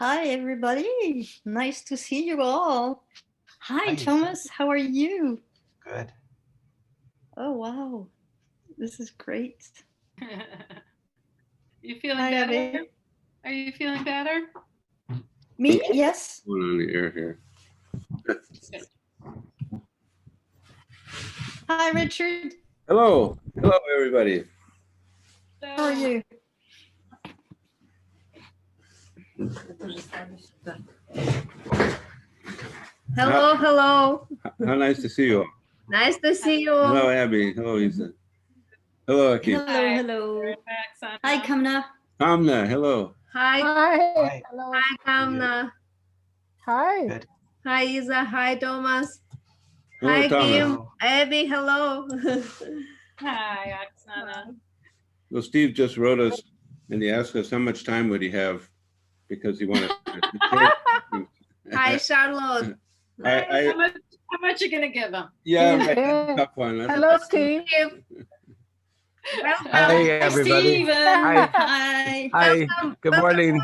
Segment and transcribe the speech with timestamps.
[0.00, 1.28] Hi, everybody.
[1.44, 3.04] Nice to see you all.
[3.58, 3.94] Hi, Hi.
[3.96, 4.48] Thomas.
[4.48, 5.42] How are you?
[5.84, 6.10] Good.
[7.36, 8.06] Oh, wow.
[8.78, 9.62] This is great.
[11.82, 12.52] you feeling Hi, better?
[12.54, 12.78] Abby.
[13.44, 14.46] Are you feeling better?
[15.58, 15.82] Me?
[15.92, 16.40] Yes.
[16.46, 17.38] Going on the air here.
[21.68, 22.54] Hi, Richard.
[22.88, 24.44] Hello, hello, everybody.
[25.62, 26.22] How are you?
[33.16, 34.28] Hello, hello.
[34.66, 35.46] How nice to see you.
[35.88, 36.72] Nice to see you.
[36.72, 37.54] Hello, Abby.
[37.54, 38.12] Hello, Isa.
[39.06, 39.52] Hello, Aki.
[39.52, 39.88] Hello, Hi.
[39.94, 40.38] hello.
[40.40, 41.84] We're back, Hi, Kamna.
[42.20, 43.14] Kamna, hello.
[43.32, 43.96] Hi, Hi.
[43.96, 44.42] Hi.
[44.50, 44.72] Hello.
[44.74, 45.72] hi, Kamna.
[46.66, 47.06] Hi.
[47.06, 47.26] Good.
[47.64, 48.22] Hi, Isa.
[48.24, 49.20] Hi, Thomas.
[50.00, 50.50] Hello, Hi, Thomas.
[50.50, 50.82] Kim.
[51.00, 52.06] Abby, hello.
[53.20, 54.54] Hi, Oksana.
[55.30, 56.42] Well, Steve just wrote us
[56.90, 58.69] and he asked us how much time would he have
[59.30, 59.88] because he wanted.
[59.88, 61.26] To-
[61.72, 62.76] Hi, Charlotte.
[63.24, 63.92] I- I- how, much,
[64.30, 65.24] how much you gonna give him?
[65.44, 66.34] Yeah, right, Yeah.
[66.36, 66.78] tough one.
[66.78, 67.62] That's- Hello, Steve.
[67.66, 68.02] Steve.
[69.42, 69.66] Welcome.
[69.70, 70.60] Hi, Hi, everybody.
[70.60, 70.94] Steven.
[70.96, 71.48] Hi.
[71.52, 72.30] Hi.
[72.32, 72.96] Hi, Welcome.
[73.02, 73.60] good morning.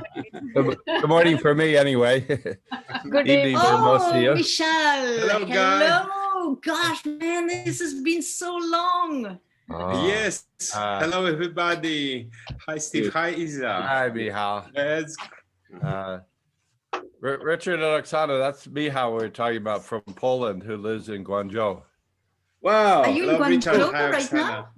[0.54, 2.20] Good good morning for me, anyway.
[2.20, 4.34] Good Evening for most of Oh, you.
[4.34, 5.18] Michelle.
[5.18, 5.90] Hello, guys.
[5.90, 6.54] Hello.
[6.62, 9.40] Gosh, man, this has been so long.
[9.70, 10.44] Oh, Yes.
[10.76, 12.30] uh, Hello, everybody.
[12.68, 13.12] Hi, Steve.
[13.14, 13.72] Hi, Isa.
[13.82, 14.66] Hi, Mihal.
[14.76, 15.16] Let's
[15.82, 16.18] Uh,
[17.20, 21.82] Ri- Richard and Oksana, that's Mihal we're talking about from Poland, who lives in Guangzhou.
[22.60, 23.02] Wow.
[23.02, 24.68] Are you in Hello, Guangzhou Hi, right now?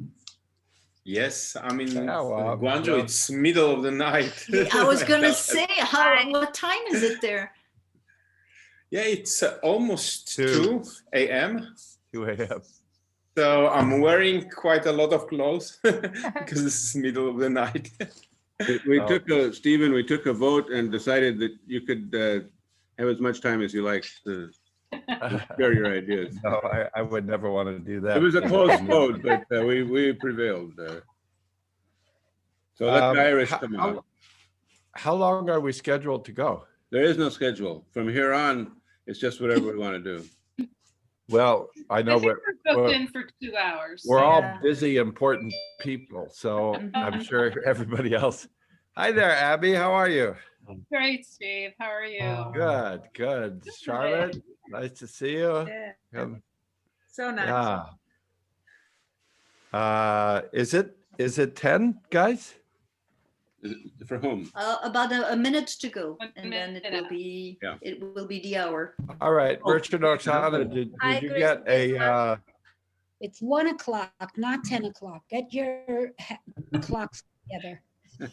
[1.04, 3.00] Yes, I'm in Yeah, well, I'm- Guangzhou.
[3.00, 4.46] It's middle of the night.
[4.72, 6.14] I was gonna say, how?
[6.30, 7.52] What time is it there?
[8.90, 10.82] Yeah, it's uh, almost Two.
[10.82, 11.74] 2 a.m.
[12.14, 12.62] 2 a.m.
[13.36, 17.90] So I'm wearing quite a lot of clothes because it's middle of the night.
[18.66, 19.06] We- We Oh.
[19.06, 22.40] took a, Stephen, we took a vote and decided that you could uh,
[22.98, 24.50] have as much time as you like to
[25.56, 26.36] share your ideas.
[26.44, 28.16] No, I, I would never want to do that.
[28.16, 30.72] It was a close vote, but uh, we, we prevailed.
[30.80, 31.00] uh.
[32.74, 34.04] So let Um, the Irish how- come how- out.
[34.94, 36.64] How long are we scheduled to go?
[36.90, 37.86] There is no schedule.
[37.92, 38.72] From here on,
[39.06, 40.24] it's just whatever we want to do.
[41.28, 42.32] Well, I I know think
[42.66, 44.02] we're, we're booked in for two hours.
[44.06, 48.48] we're all busy, important people, so I'm sure everybody else.
[48.96, 50.34] Hi there, Abby, how are you?
[50.90, 51.72] Great, Steve.
[51.78, 52.46] How are you?
[52.54, 53.62] Good, good.
[53.80, 54.36] Charlotte,
[54.70, 55.66] nice to see you.
[55.68, 56.42] Yeah, Come-
[57.10, 57.48] so nice.
[57.48, 57.84] Yeah.
[59.78, 62.54] Uh, is it, is it ten, guys?
[63.62, 64.50] Is it- For whom?
[64.54, 67.02] Uh, about a, a minute to go, One and then it minute.
[67.02, 67.76] will be Yeah.
[67.82, 68.94] it will be the hour.
[69.20, 72.36] All right, Oh, Richard Oksana, did, Hi, did you get a, uh,
[73.20, 75.22] It's one o'clock, not 10 o'clock.
[75.28, 76.38] Get your ha-
[76.80, 77.82] clocks together.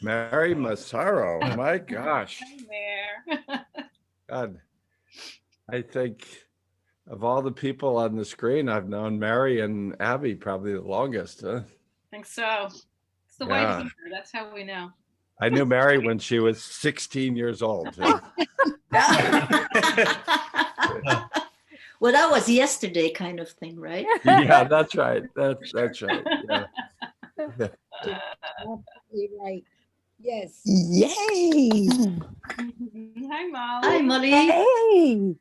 [0.01, 1.39] Mary Massaro?
[1.55, 3.65] My gosh, Hi there.
[4.29, 4.59] God.
[5.69, 6.27] I think
[7.07, 11.41] of all the people on the screen, I've known Mary and Abby probably the longest,
[11.41, 11.61] huh?
[12.11, 12.67] think so.
[12.67, 13.77] It's the Yeah.
[13.77, 13.91] white hair.
[14.11, 14.91] That's how we know.
[15.41, 17.95] I knew Mary when she was sixteen years old.
[21.99, 24.05] well, that was yesterday, kind of thing, right?
[24.23, 25.23] Yeah, that's right.
[25.35, 26.23] That's, that's right.
[26.49, 26.65] Yeah.
[27.37, 29.63] Absolutely Right.
[30.19, 30.61] Yes.
[30.65, 31.87] Yay!
[33.27, 33.87] Hi, Molly.
[33.87, 34.31] Hi, Molly.
[34.31, 35.35] Hey!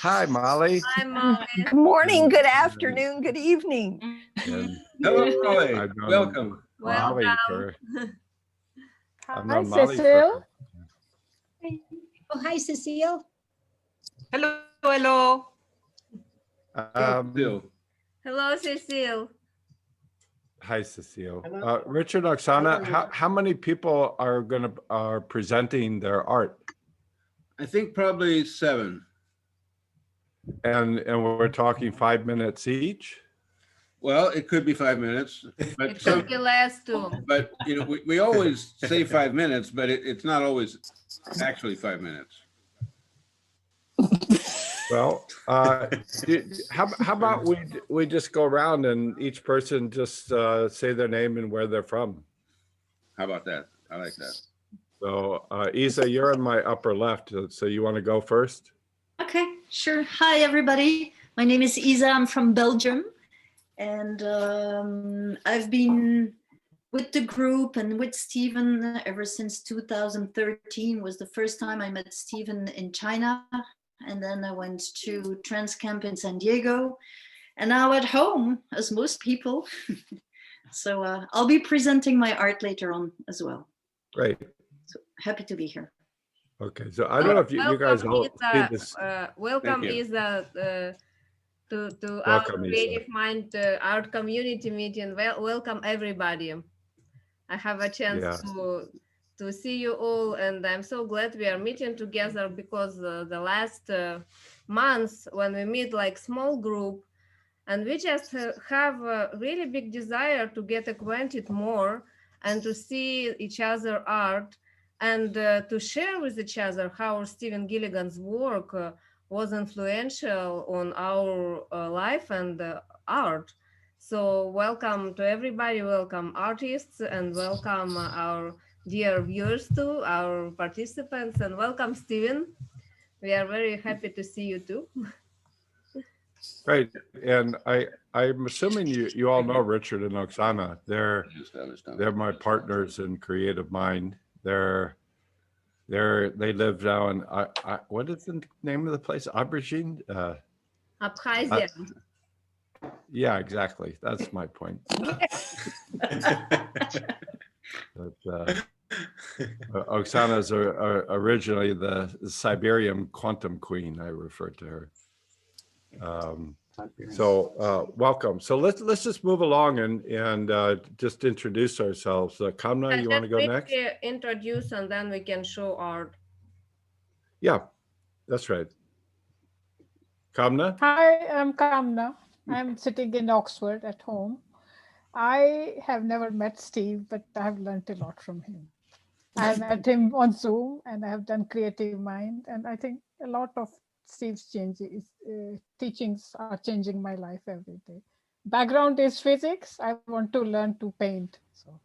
[0.00, 0.82] Hi, Molly.
[0.96, 1.46] Hi, Molly.
[1.56, 4.00] Good morning, good afternoon, good evening.
[4.46, 5.74] And Hello, Molly.
[6.08, 6.62] Welcome.
[6.80, 7.36] Molly Welcome.
[7.48, 7.74] for-
[9.30, 10.44] I've Hi, known Molly for- Cecile.
[12.32, 13.24] Oh, hi, Cecile.
[14.32, 15.46] Hello, hello.
[16.74, 17.62] Um, Bill.
[18.24, 19.28] Hello, Cecile.
[20.62, 21.42] Hi, Cecile.
[21.62, 26.58] Uh, Richard Oksana, how, how many people are gonna, are presenting their art?
[27.58, 29.02] I think probably seven.
[30.64, 33.18] And, and we're talking five minutes each?
[34.02, 35.44] Well, it could be five minutes,
[35.76, 37.10] but It some, took you last two.
[37.26, 40.78] but you know, we, we always say five minutes, but it, it's not always
[41.40, 42.34] actually five minutes.
[44.90, 45.86] Well, uh,
[46.24, 47.58] do- how, how about we,
[47.88, 51.82] we just go around and each person just, uh, say their name and where they're
[51.82, 52.24] from?
[53.16, 53.68] How about that?
[53.90, 54.34] I like that.
[55.00, 58.72] So, uh, Isa, you're in my upper left, uh, so you want to go first?
[59.20, 60.02] Okay, sure.
[60.02, 61.12] Hi, everybody.
[61.36, 62.08] My name is Isa.
[62.08, 63.04] I'm from Belgium.
[63.80, 66.34] And um, I've been
[66.92, 72.12] with the group and with Stephen ever since 2013 was the first time I met
[72.12, 73.46] Stephen in China.
[74.06, 76.98] And then I went to Transcamp in San Diego.
[77.56, 79.66] And now at home, as most people.
[80.72, 83.66] so uh, I'll be presenting my art later on as well.
[84.12, 84.36] Great.
[84.84, 85.90] So happy to be here.
[86.60, 88.96] Okay, so I don't know if you, you guys Welcome all is, see uh, this.
[88.96, 89.90] uh, Welcome you.
[89.90, 90.92] is uh,
[91.70, 92.74] to, to our Welcome, Isa.
[92.74, 95.14] Creative Mind uh, Art Community Meeting.
[95.16, 96.54] Well, welcome everybody.
[97.48, 98.52] I have a chance Yeah.
[98.52, 98.88] to,
[99.38, 103.40] to see you all and I'm so glad we are meeting together because uh, the
[103.40, 104.18] last uh,
[104.68, 107.04] months when we meet like small group
[107.66, 108.34] and we just
[108.68, 112.04] have a really big desire to get acquainted more
[112.42, 114.56] and to see each other art
[115.00, 118.90] and uh, to share with each other how Stephen Gilligan's work uh,
[119.30, 123.52] was influential on our uh, life and uh, art.
[123.98, 128.56] So welcome to everybody, welcome artists and welcome our
[128.88, 132.48] dear viewers too, our participants and welcome Stephen.
[133.22, 134.88] We are very happy to see you too.
[136.64, 136.90] Great,
[137.24, 140.78] and I, I'm assuming you, you all know Richard and Oksana.
[140.86, 141.26] They're,
[141.96, 144.16] they're my partners in Creative Mind.
[144.42, 144.96] They're,
[145.90, 149.26] they're, they live down, I, I, what is the name of the place?
[149.34, 150.00] Aubergine?
[150.08, 150.34] Uh,
[151.02, 151.68] Abkhazia.
[153.10, 153.98] yeah, exactly.
[154.00, 154.80] That's my point.
[157.96, 158.54] But, uh,
[159.40, 164.00] uh, Oksana's are, are originally the Siberian quantum queen.
[164.00, 164.90] I refer to her.
[166.00, 166.56] Um,
[167.10, 168.40] so uh, welcome.
[168.40, 172.40] So let's let's just move along and and uh, just introduce ourselves.
[172.40, 173.70] Uh, Kamna, And you want to just go next?
[173.70, 176.10] briefly Introduce and then we can show our,
[177.40, 177.60] Yeah,
[178.28, 178.68] that's right.
[180.34, 180.78] Kamna.
[180.80, 182.14] Hi, I'm Kamna.
[182.48, 184.38] I'm sitting in Oxford at home.
[185.14, 188.68] I have never met Steve, but I have learned a lot from him.
[189.36, 192.46] I met him on Zoom and I have done Creative Mind.
[192.48, 193.68] And I think a lot of
[194.10, 198.00] Steve's changes, uh, teachings are changing my life every day.
[198.44, 199.78] Background is physics.
[199.80, 201.38] I want to learn to paint.
[201.52, 201.78] So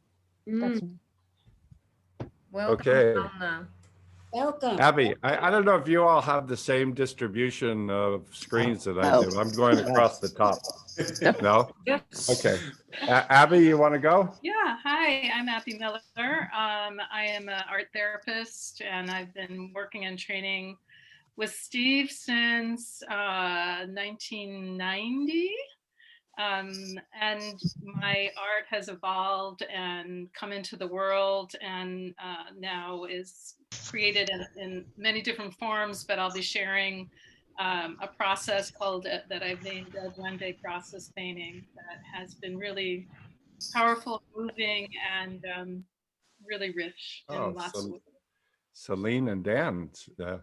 [0.48, 0.96] that's me.
[2.52, 3.16] Welcome, Okay.
[3.36, 3.68] Anna.
[4.32, 4.80] Welcome.
[4.80, 8.98] Abby, I, I don't know if you all have the same distribution of screens that
[8.98, 9.38] I do.
[9.40, 10.60] I'm going across the top.
[11.42, 11.70] No?
[11.86, 12.30] Yes.
[12.30, 12.60] Okay.
[13.04, 14.34] A- Abby, you want to go?
[14.42, 16.00] Yeah, hi, I'm Abby Miller.
[16.18, 20.78] Um, I am an art therapist and I've been working and training
[21.38, 25.50] with Steve since uh, 1990.
[26.38, 26.74] Um,
[27.22, 33.56] and my art has evolved and come into the world and uh, now is
[33.90, 37.10] created in, in many different forms, but I'll be sharing
[37.58, 42.58] um, a process called uh, that I've named a Duende process painting that has been
[42.58, 43.08] really
[43.74, 45.84] powerful, moving, and um,
[46.46, 48.02] really rich in Oh, lots so- of
[48.74, 49.90] Celine and Dan.
[50.22, 50.40] Uh,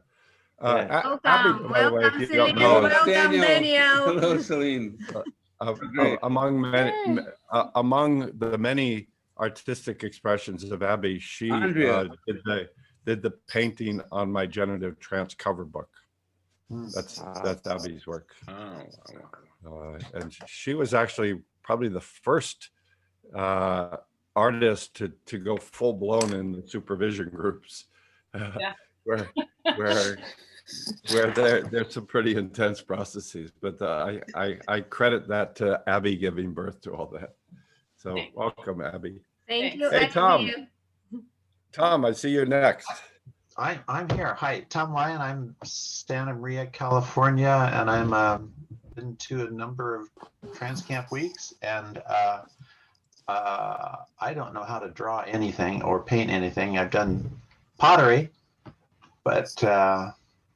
[0.62, 1.00] uh, Yeah.
[1.14, 2.58] A- Abby, Welcome, by the way, if welcome, you don't Celine.
[2.58, 3.42] know, Welcome, Daniel.
[3.42, 4.04] Daniel.
[4.04, 4.98] Hello, Celine.
[5.60, 6.18] uh, Great.
[6.22, 7.20] among many,
[7.50, 11.60] uh, among the many artistic expressions of Abby, she uh,
[12.26, 12.68] did the
[13.04, 15.88] did the painting on my generative trance cover book.
[16.94, 18.84] That's that's Abby's work, Oh, wow,
[19.64, 19.94] wow.
[19.96, 22.70] uh, and she was actually probably the first
[23.36, 23.96] uh,
[24.34, 27.86] artist to to go full blown in the supervision groups,
[28.34, 28.72] Yeah.
[29.04, 29.28] where
[29.76, 30.18] where
[31.10, 33.50] where there there's some pretty intense processes.
[33.60, 37.34] But uh, I, I I credit that to Abby giving birth to all that.
[37.96, 38.36] So Thanks.
[38.36, 39.20] welcome, Abby.
[39.48, 39.90] Thank you.
[39.90, 40.12] Hey, Abby.
[40.12, 40.50] Tom.
[41.72, 42.90] Tom, I see you next.
[43.56, 44.34] I, I'm here.
[44.34, 45.20] Hi, Tom Lyon.
[45.20, 48.52] I'm Santa Maria, California, and I'm um,
[48.94, 50.08] been to a number of
[50.54, 52.42] Trans Camp weeks, and uh,
[53.28, 56.78] uh, I don't know how to draw anything or paint anything.
[56.78, 57.30] I've done
[57.78, 58.30] pottery,
[59.24, 60.12] but uh,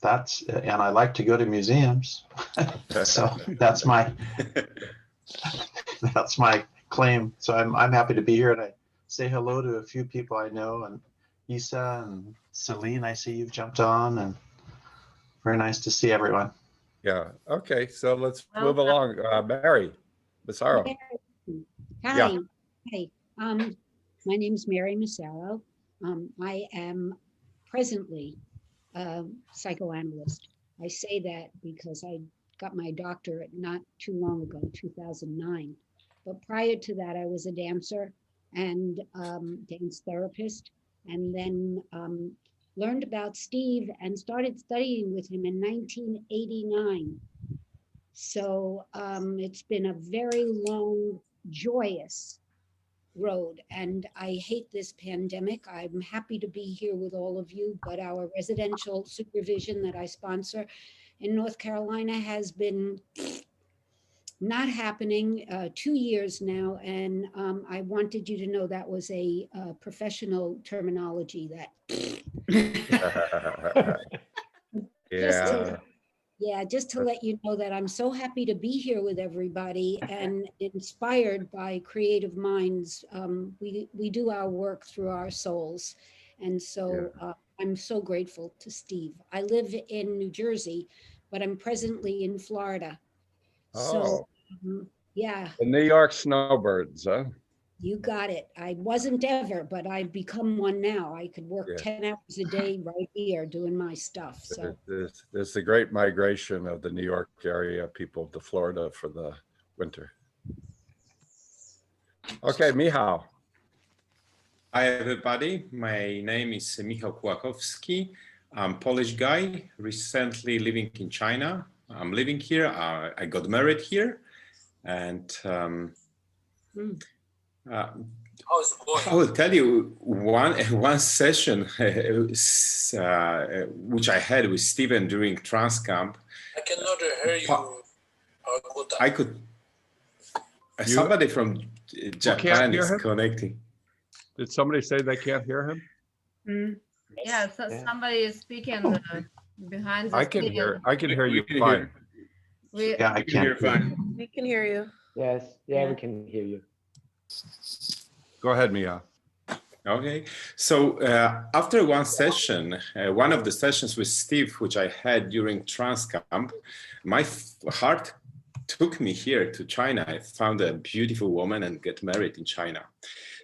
[0.06, 2.24] that's and I like to go to museums,
[3.04, 4.12] so that's my
[6.14, 7.32] that's my claim.
[7.38, 8.72] So I'm I'm happy to be here, and I
[9.08, 11.00] say hello to a few people I know, and
[11.48, 14.34] Isa and Celine, I see you've jumped on and
[15.42, 16.52] very nice to see everyone.
[17.02, 17.28] Yeah.
[17.48, 17.88] Okay.
[17.88, 19.18] So let's move along.
[19.18, 19.92] Uh, Mary
[20.46, 20.84] Massaro.
[22.02, 22.28] Yeah.
[22.28, 22.38] Hi,
[22.92, 23.10] hi.
[23.40, 23.76] Um,
[24.24, 25.60] my name's Mary Massaro.
[26.04, 27.14] Um, I am
[27.68, 28.36] presently
[28.96, 30.48] a psychoanalyst.
[30.82, 32.18] I say that because I
[32.58, 35.74] got my doctorate not too long ago, 2009.
[36.24, 38.12] But prior to that, I was a dancer
[38.54, 40.70] and um, dance therapist,
[41.06, 42.32] and then um,
[42.76, 47.20] learned about Steve and started studying with him in 1989.
[48.14, 52.40] So um, it's been a very long, joyous
[53.16, 53.60] road.
[53.70, 55.64] And I hate this pandemic.
[55.70, 60.06] I'm happy to be here with all of you, but our residential supervision that I
[60.06, 60.66] sponsor
[61.20, 63.00] in North Carolina has been
[64.38, 66.78] not happening uh, two years now.
[66.82, 71.72] And um, I wanted you to know that was a uh, professional terminology that
[75.10, 75.76] Yeah,
[76.38, 79.98] Yeah, just to let you know that I'm so happy to be here with everybody
[80.10, 83.04] and inspired by creative minds.
[83.12, 85.96] Um, we, we do our work through our souls.
[86.40, 89.14] And so uh, I'm so grateful to Steve.
[89.32, 90.88] I live in New Jersey,
[91.30, 92.98] but I'm presently in Florida.
[93.74, 93.92] Oh.
[93.92, 94.28] So,
[94.64, 97.24] um, yeah, the New York snowbirds, huh?
[97.80, 98.48] You got it.
[98.56, 101.14] I wasn't ever, but I've become one now.
[101.14, 101.76] I could work Yeah.
[101.76, 104.42] 10 hours a day right here doing my stuff.
[104.44, 104.62] So.
[104.62, 109.08] There- There's, there's the great migration of the New York area people to Florida for
[109.08, 109.34] the
[109.76, 110.12] winter.
[112.42, 113.24] Okay, Mihao.
[114.72, 115.66] Hi, everybody.
[115.72, 118.12] My name is Michał Kłakowski.
[118.52, 121.66] I'm Polish guy, recently living in China.
[121.90, 122.66] I'm living here.
[122.66, 124.20] Uh, I got married here.
[124.84, 125.92] And um,
[127.70, 127.88] uh,
[129.08, 136.14] I will tell you one one session uh, which I had with Stephen during Transcamp.
[136.56, 137.46] I cannot hear you.
[137.46, 137.68] Pa-
[139.00, 139.30] I could.
[140.36, 140.40] uh,
[140.86, 141.60] You- Somebody from
[142.18, 142.98] Japan is him?
[142.98, 143.58] connecting.
[144.36, 146.80] Did somebody say they can't hear him?
[147.24, 149.22] Yeah, so somebody is speaking uh,
[149.68, 150.52] behind the I can screen.
[150.52, 151.88] hear, I can hear you fine.
[152.72, 153.96] We, Yeah, I You can hear fine.
[154.18, 154.82] We can hear you.
[155.16, 155.88] Yes, yeah, Yeah.
[155.90, 156.60] we can hear you.
[158.40, 159.02] Go ahead, Mia.
[159.86, 160.24] Okay,
[160.56, 165.30] so uh, after one session, uh, one of the sessions with Steve, which I had
[165.30, 166.50] during Transcamp,
[167.04, 167.24] my
[167.70, 168.12] heart
[168.66, 170.04] took me here to China.
[170.08, 172.82] I found a beautiful woman and get married in China.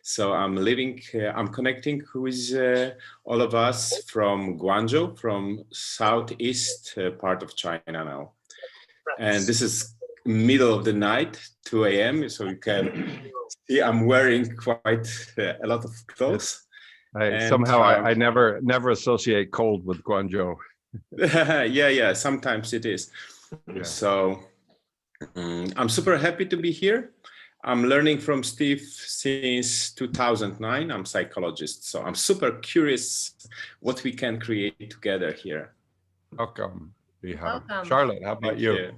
[0.02, 2.90] So I'm living, uh, I'm connecting with uh,
[3.24, 8.32] all of us from Guangzhou, from southeast uh, part of China now.
[9.20, 12.28] And this is middle of the night, 2 a.m.
[12.28, 13.30] So you can
[13.72, 16.66] see I'm wearing quite uh, a lot of clothes.
[17.14, 20.56] I And, somehow um, I, I never, never associate cold with Guangzhou.
[21.18, 23.10] yeah, yeah, sometimes it is.
[23.74, 23.82] Yeah.
[23.82, 24.40] So
[25.34, 27.12] mm, I'm super happy to be here.
[27.64, 30.90] I'm learning from Steve since 2009.
[30.90, 33.34] I'm psychologist, so I'm super curious
[33.80, 35.72] what we can create together here.
[36.36, 37.42] Welcome, Mihao.
[37.42, 37.84] Welcome.
[37.84, 38.92] Charlotte, how about you?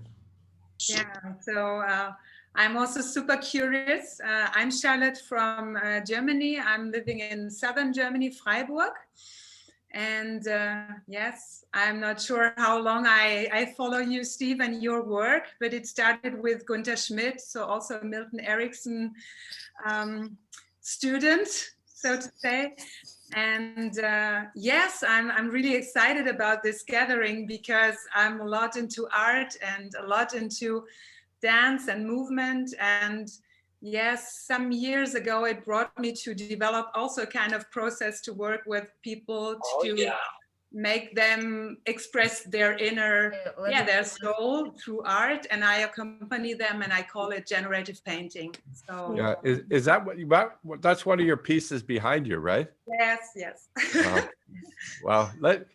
[0.88, 1.04] Yeah,
[1.40, 2.12] so uh,
[2.56, 4.20] I'm also super curious.
[4.24, 6.60] Uh, I'm Charlotte from uh, Germany.
[6.60, 8.92] I'm living in southern Germany, Freiburg.
[9.92, 15.02] And uh, yes, I'm not sure how long I, I follow you, Steve, and your
[15.02, 19.12] work, but it started with Gunther Schmidt, so also a Milton Erickson
[19.84, 20.36] um,
[20.80, 21.48] student,
[21.86, 22.74] so to say.
[23.34, 29.08] And uh, yes, I'm, I'm really excited about this gathering because I'm a lot into
[29.12, 30.84] art and a lot into
[31.44, 32.66] dance and movement.
[32.80, 33.26] And
[33.98, 34.18] yes,
[34.50, 38.62] some years ago, it brought me to develop also a kind of process to work
[38.66, 40.16] with people Oh, to yeah.
[40.90, 43.16] make them express their inner,
[43.62, 45.42] let yeah, me- their soul through art.
[45.52, 48.50] And I accompany them and I call it generative painting.
[48.86, 52.22] So Yeah, is, is that what you, what- what- that's one of your pieces behind
[52.30, 52.68] you, right?
[53.00, 53.56] yes, yes.
[54.06, 54.20] Wow.
[55.02, 55.66] Well, let,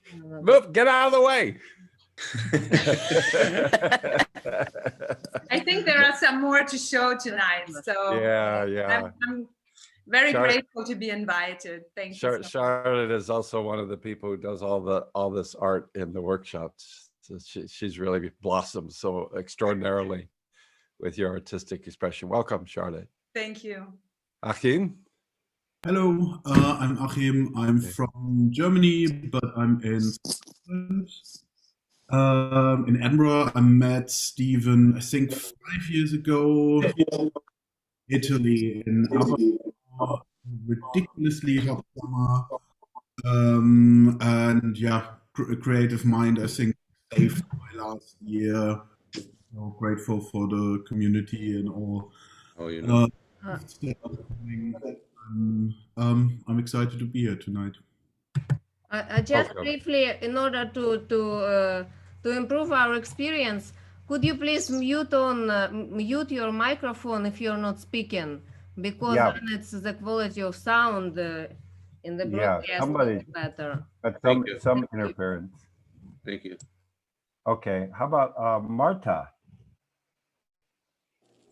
[0.47, 1.43] move, get out of the way.
[5.51, 7.69] I think there are some more to show tonight.
[7.83, 8.87] So Yeah, yeah.
[8.87, 9.47] I'm, I'm
[10.07, 11.83] very Char- grateful to be invited.
[11.95, 12.19] Thank you.
[12.19, 12.41] So.
[12.41, 16.13] Charlotte is also one of the people who does all the, all this art in
[16.13, 17.09] the workshops.
[17.21, 20.29] So she, she's really blossomed so extraordinarily
[20.99, 22.27] with your artistic expression.
[22.27, 23.07] Welcome, Charlotte.
[23.33, 23.93] Thank you.
[24.43, 24.97] Achim?
[25.83, 27.53] Hello, uh, I'm Achim.
[27.55, 31.09] I'm from Germany, but I'm in Scotland.
[32.11, 33.51] Um, in Edinburgh.
[33.53, 36.81] I met Stephen, I think, five years ago.
[38.09, 39.59] Italy in Aberystwyth,
[40.65, 42.45] ridiculously hot summer.
[43.25, 46.75] Um, and yeah, cr- Creative Mind, I think,
[47.13, 48.81] saved my last year.
[49.13, 52.11] So grateful for the community and all.
[52.57, 53.07] Oh, you know.
[53.45, 53.57] Uh,
[55.29, 57.73] um, um, I'm excited to be here tonight.
[58.91, 59.61] Uh, uh, just Okay.
[59.61, 61.85] briefly, in order to to uh,
[62.23, 63.73] to improve our experience,
[64.07, 68.41] could you please mute on uh, mute your microphone if you're not speaking,
[68.81, 69.31] because Yeah.
[69.33, 71.47] then it's the quality of sound uh,
[72.03, 73.83] in the broadcast Yeah, broadcast somebody- is better.
[74.01, 75.53] But some, some interference.
[76.25, 76.57] Thank you.
[77.47, 79.29] Okay, how about uh, Marta?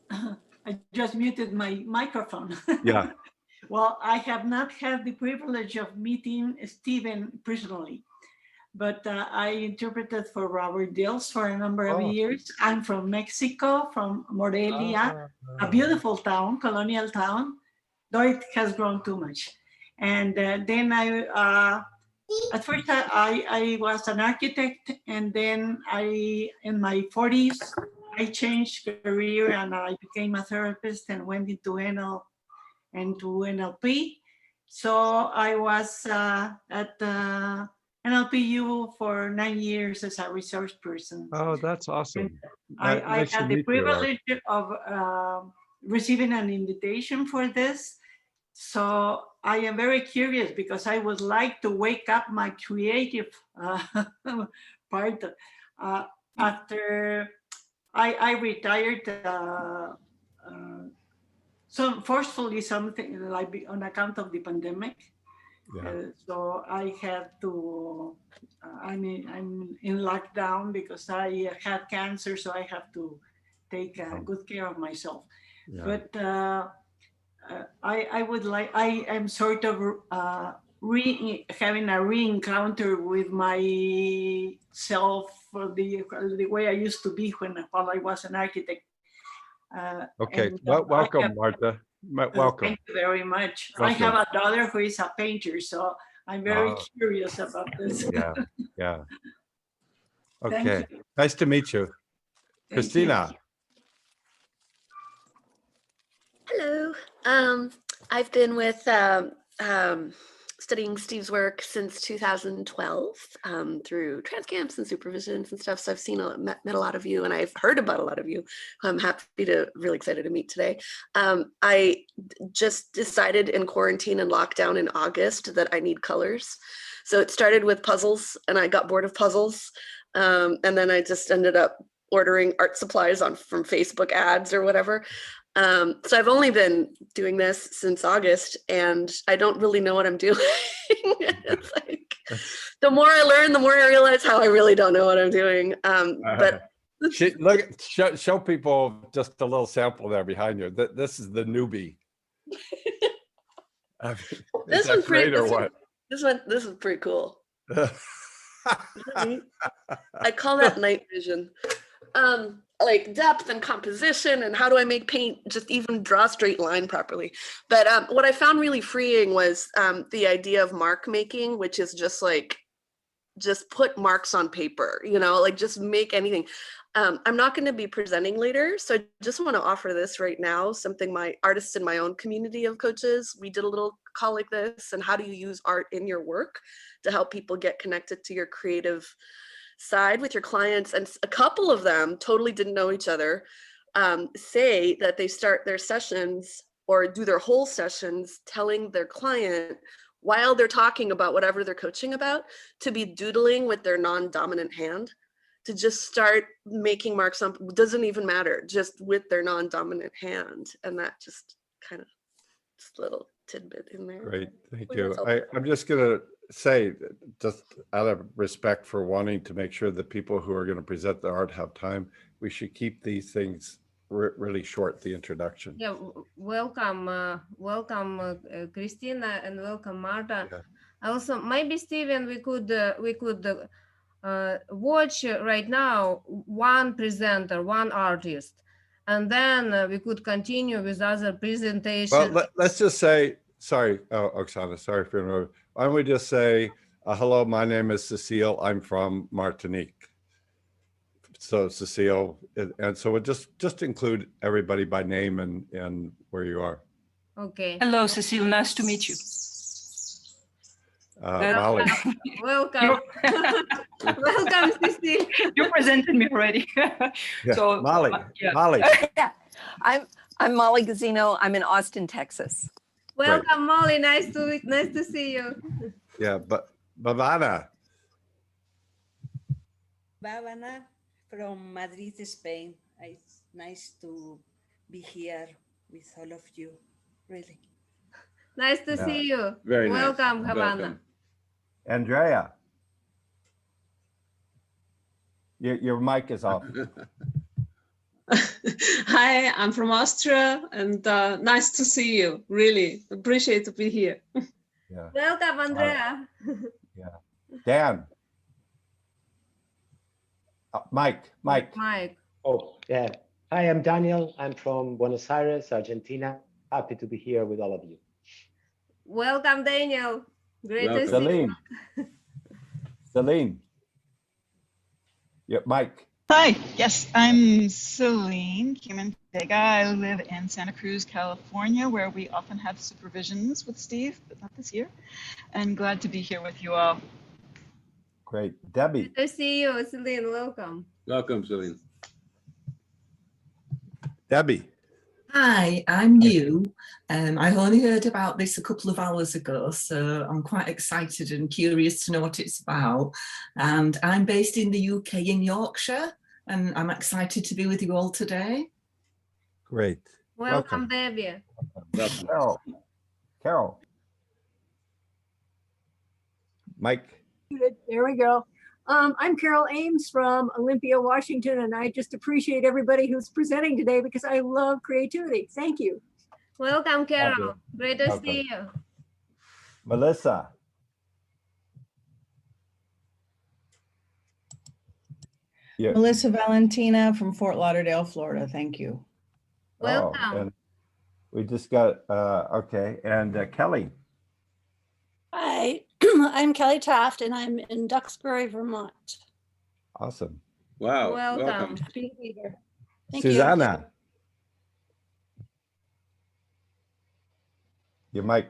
[0.65, 2.57] I just muted my microphone.
[2.83, 3.11] Yeah.
[3.69, 8.03] well, I have not had the privilege of meeting Stephen personally,
[8.77, 12.11] but uh, I interpreted for Robert Dilts for a number of Oh.
[12.11, 12.51] years.
[12.61, 15.29] I'm from Mexico, from Morelia,
[15.59, 17.57] a beautiful town, colonial town,
[18.11, 19.49] though it has grown too much.
[19.97, 21.81] And uh, then I uh,
[22.53, 27.57] at first I, I was an architect and then I, in my 40s,
[28.17, 32.21] I changed career and I became a therapist and went into NL,
[32.93, 34.17] into NLP.
[34.67, 34.93] So
[35.33, 37.01] I was uh, at
[38.07, 41.29] the NLPU for nine years as a resource person.
[41.33, 42.39] Oh, that's awesome.
[42.79, 45.41] I, I nice had the you, privilege of uh,
[45.85, 47.97] receiving an invitation for this.
[48.53, 53.27] So I am very curious because I would like to wake up my creative
[53.59, 53.79] uh,
[54.91, 55.23] part
[55.79, 56.03] uh,
[56.37, 57.29] after
[57.93, 59.07] I, I retired.
[59.07, 59.93] Uh,
[60.45, 60.89] uh,
[61.67, 65.13] so forcefully something like on account of the pandemic.
[65.75, 65.89] Yeah.
[65.89, 68.15] Uh, so I had to,
[68.63, 73.19] uh, I mean, I'm in lockdown because I had cancer, so I have to
[73.69, 75.23] take uh, good care of myself.
[75.67, 75.83] Yeah.
[75.83, 76.67] But uh,
[77.49, 79.81] uh, I, I would like, I am sort of
[80.11, 84.55] uh, re having a re-encounter with myself,
[85.75, 86.03] the
[86.37, 88.83] the way I used to be when while I was an architect.
[89.75, 91.81] Uh, Okay, well, I welcome, have- Martha.
[92.09, 92.67] Ma- Welcome.
[92.69, 93.71] Thank you very much.
[93.79, 95.93] I have a daughter who is a painter, so
[96.27, 96.83] I'm very Oh.
[96.97, 98.09] curious about this.
[98.13, 98.33] Yeah,
[98.77, 99.03] yeah.
[100.45, 100.85] Okay,
[101.17, 101.79] nice to meet you.
[101.81, 101.93] you.
[102.75, 103.33] Christina,
[106.47, 106.93] Hello.
[107.25, 107.71] Um,
[108.11, 110.13] I've been with um, um,
[110.67, 115.79] studying Steve's work since 2012 um, through transcamps and supervisions and stuff.
[115.79, 118.03] So I've seen a, met, met a lot of you, and I've heard about a
[118.03, 118.43] lot of you.
[118.83, 120.79] I'm happy to, really excited to meet today.
[121.15, 122.03] Um, I
[122.51, 126.57] just decided in quarantine and lockdown in August that I need colors.
[127.05, 129.71] So it started with puzzles, and I got bored of puzzles,
[130.15, 131.77] um, and then I just ended up
[132.11, 135.05] ordering art supplies on from Facebook ads or whatever.
[135.57, 140.05] Um, so I've only been doing this since August, and I don't really know what
[140.05, 140.37] I'm doing.
[140.89, 142.13] it's like
[142.81, 145.31] the more I learn, the more I realize how I really don't know what I'm
[145.31, 145.73] doing.
[145.83, 146.69] Um, but
[147.11, 150.69] She- look, show, show people just a little sample there behind you.
[150.69, 151.95] Th- This is the newbie.
[154.01, 155.31] I mean, Is this one's pretty.
[155.31, 155.69] This one,
[156.11, 157.39] this one, this is pretty cool.
[159.15, 161.49] I call that night vision.
[162.13, 166.59] Um, like depth and composition and how do I make paint just even draw straight
[166.59, 167.31] line properly.
[167.69, 171.79] But um, what I found really freeing was um, the idea of mark making, which
[171.79, 172.57] is just like
[173.39, 176.45] just put marks on paper, you know, like just make anything.
[176.95, 180.19] Um, I'm not going to be presenting later, so I just want to offer this
[180.19, 180.71] right now.
[180.71, 184.49] Something my artists in my own community of coaches, we did a little call like
[184.49, 186.59] this, and how do you use art in your work
[187.03, 189.07] to help people get connected to your creative
[189.77, 190.93] side with your clients?
[190.93, 193.43] And a couple of them totally didn't know each other.
[193.95, 199.77] Um, say that they start their sessions or do their whole sessions telling their client
[200.21, 202.43] while they're talking about whatever they're coaching about
[202.79, 205.11] to be doodling with their non-dominant hand
[205.65, 210.97] to just start making marks on doesn't even matter just with their non-dominant hand and
[210.97, 211.55] that just
[211.87, 212.07] kind of
[212.79, 215.15] just a little tidbit in there Great, thank you.
[215.25, 215.41] I.
[215.53, 216.19] I'm just gonna
[216.51, 216.93] say,
[217.41, 221.21] just out of respect for wanting to make sure that people who are gonna present
[221.21, 223.79] the art have time, we should keep these things
[224.09, 225.75] re- really short, the introduction.
[225.77, 230.63] Yeah, w- welcome, uh, welcome, uh, uh, Christina, and welcome, Marta.
[231.03, 237.61] Also, maybe Stephen, we could uh, we could uh, uh, watch right now one presenter,
[237.61, 238.55] one artist,
[239.07, 242.11] and then uh, we could continue with other presentations.
[242.11, 245.55] Well, let, let's just say, sorry, oh, Oksana, sorry for interrupting.
[245.77, 246.71] Why don't we just say,
[247.05, 248.59] uh, hello, my name is Cecile.
[248.63, 250.09] I'm from Martinique.
[251.37, 256.45] So Cecile, and, and so we'll just, just include everybody by name and, and where
[256.45, 256.79] you are.
[257.37, 257.77] Okay.
[257.79, 258.43] Hello, Cecile.
[258.45, 259.13] Nice to meet you.
[261.21, 261.85] Uh, That- Molly,
[262.41, 262.99] Welcome,
[264.03, 265.27] welcome, Cecile.
[265.55, 266.65] You presented me already.
[266.75, 267.11] Yeah,
[267.53, 268.51] So Molly, uh, yeah.
[268.53, 268.81] Molly.
[269.15, 269.29] Yeah,
[269.83, 270.07] I'm
[270.39, 271.37] I'm Molly Gazino.
[271.39, 272.67] I'm in Austin, Texas.
[273.17, 273.97] Welcome, Molly.
[273.97, 275.55] Nice to nice to see you.
[276.19, 276.69] yeah, but
[277.01, 277.67] Bavana,
[280.23, 280.85] Bavana
[281.29, 282.75] from Madrid, Spain.
[283.01, 284.37] It's nice to
[284.89, 285.49] be here
[285.91, 286.71] with all of you,
[287.29, 287.59] really.
[288.55, 289.05] Nice to Yeah.
[289.05, 289.55] see you.
[289.65, 290.01] Very nice.
[290.01, 290.81] welcome, Havana.
[290.81, 290.99] Welcome.
[291.85, 292.53] Andrea.
[295.59, 296.63] Your, your mic is off.
[299.07, 302.43] Hi, I'm from Austria and uh, nice to see you.
[302.49, 304.19] Really appreciate to be here.
[304.89, 305.09] Yeah.
[305.13, 306.27] Welcome, Andrea.
[306.97, 307.13] Yeah,
[307.63, 308.05] Dan.
[310.73, 311.77] Uh, Mike, Mike.
[311.77, 312.17] Mike.
[312.43, 313.07] Oh, yeah.
[313.51, 314.33] Hi, I'm Daniel.
[314.39, 316.39] I'm from Buenos Aires, Argentina.
[316.71, 317.99] Happy to be here with all of you.
[319.05, 320.23] Welcome, Daniel.
[320.65, 321.07] Great to see you.
[321.07, 321.55] Celine.
[323.13, 323.59] Celine.
[325.45, 326.06] Yeah, Mike.
[326.29, 329.51] Hi, yes, I'm Celine Kimantega.
[329.53, 334.51] I live in Santa Cruz, California, where we often have supervisions with Steve, but not
[334.57, 334.89] this year.
[335.53, 336.99] And glad to be here with you all.
[338.25, 338.55] Great.
[338.73, 339.03] Debbie.
[339.03, 340.29] Good to see you, Celine.
[340.29, 340.85] Welcome.
[341.07, 341.79] Welcome, Celine.
[344.29, 344.63] Debbie.
[345.33, 346.63] Hi, I'm new.
[347.09, 351.31] Um, I only heard about this a couple of hours ago, so I'm quite excited
[351.31, 353.11] and curious to know what it's about.
[353.57, 356.13] And I'm based in the UK in Yorkshire,
[356.47, 358.67] and I'm excited to be with you all today.
[359.65, 359.99] Great.
[360.37, 361.43] Welcome, Debbie.
[361.93, 362.61] Carol.
[363.43, 363.79] Carol.
[366.79, 367.09] Mike.
[367.89, 368.45] There we go.
[368.89, 373.99] Um, I'm Carol Ames from Olympia, Washington, and I just appreciate everybody who's presenting today
[373.99, 375.49] because I love creativity.
[375.53, 376.01] Thank you.
[376.57, 377.55] Welcome, Carol.
[377.75, 378.25] Great to Welcome.
[378.25, 378.69] see you.
[379.85, 380.49] Melissa.
[385.77, 385.91] Yeah.
[385.91, 388.47] Melissa Valentina from Fort Lauderdale, Florida.
[388.47, 389.03] Thank you.
[389.81, 390.37] Oh, Welcome.
[390.37, 390.51] and
[391.31, 393.89] We just got, uh, okay, and uh, Kelly.
[395.33, 399.17] Hi, I'm Kelly Taft and I'm in Duxbury, Vermont.
[399.95, 400.41] Awesome.
[400.79, 401.13] Wow.
[401.13, 401.77] Welcome.
[401.77, 402.55] Happy to be here.
[403.11, 403.31] Thank you.
[403.31, 403.87] Susanna.
[408.11, 408.49] Your mic.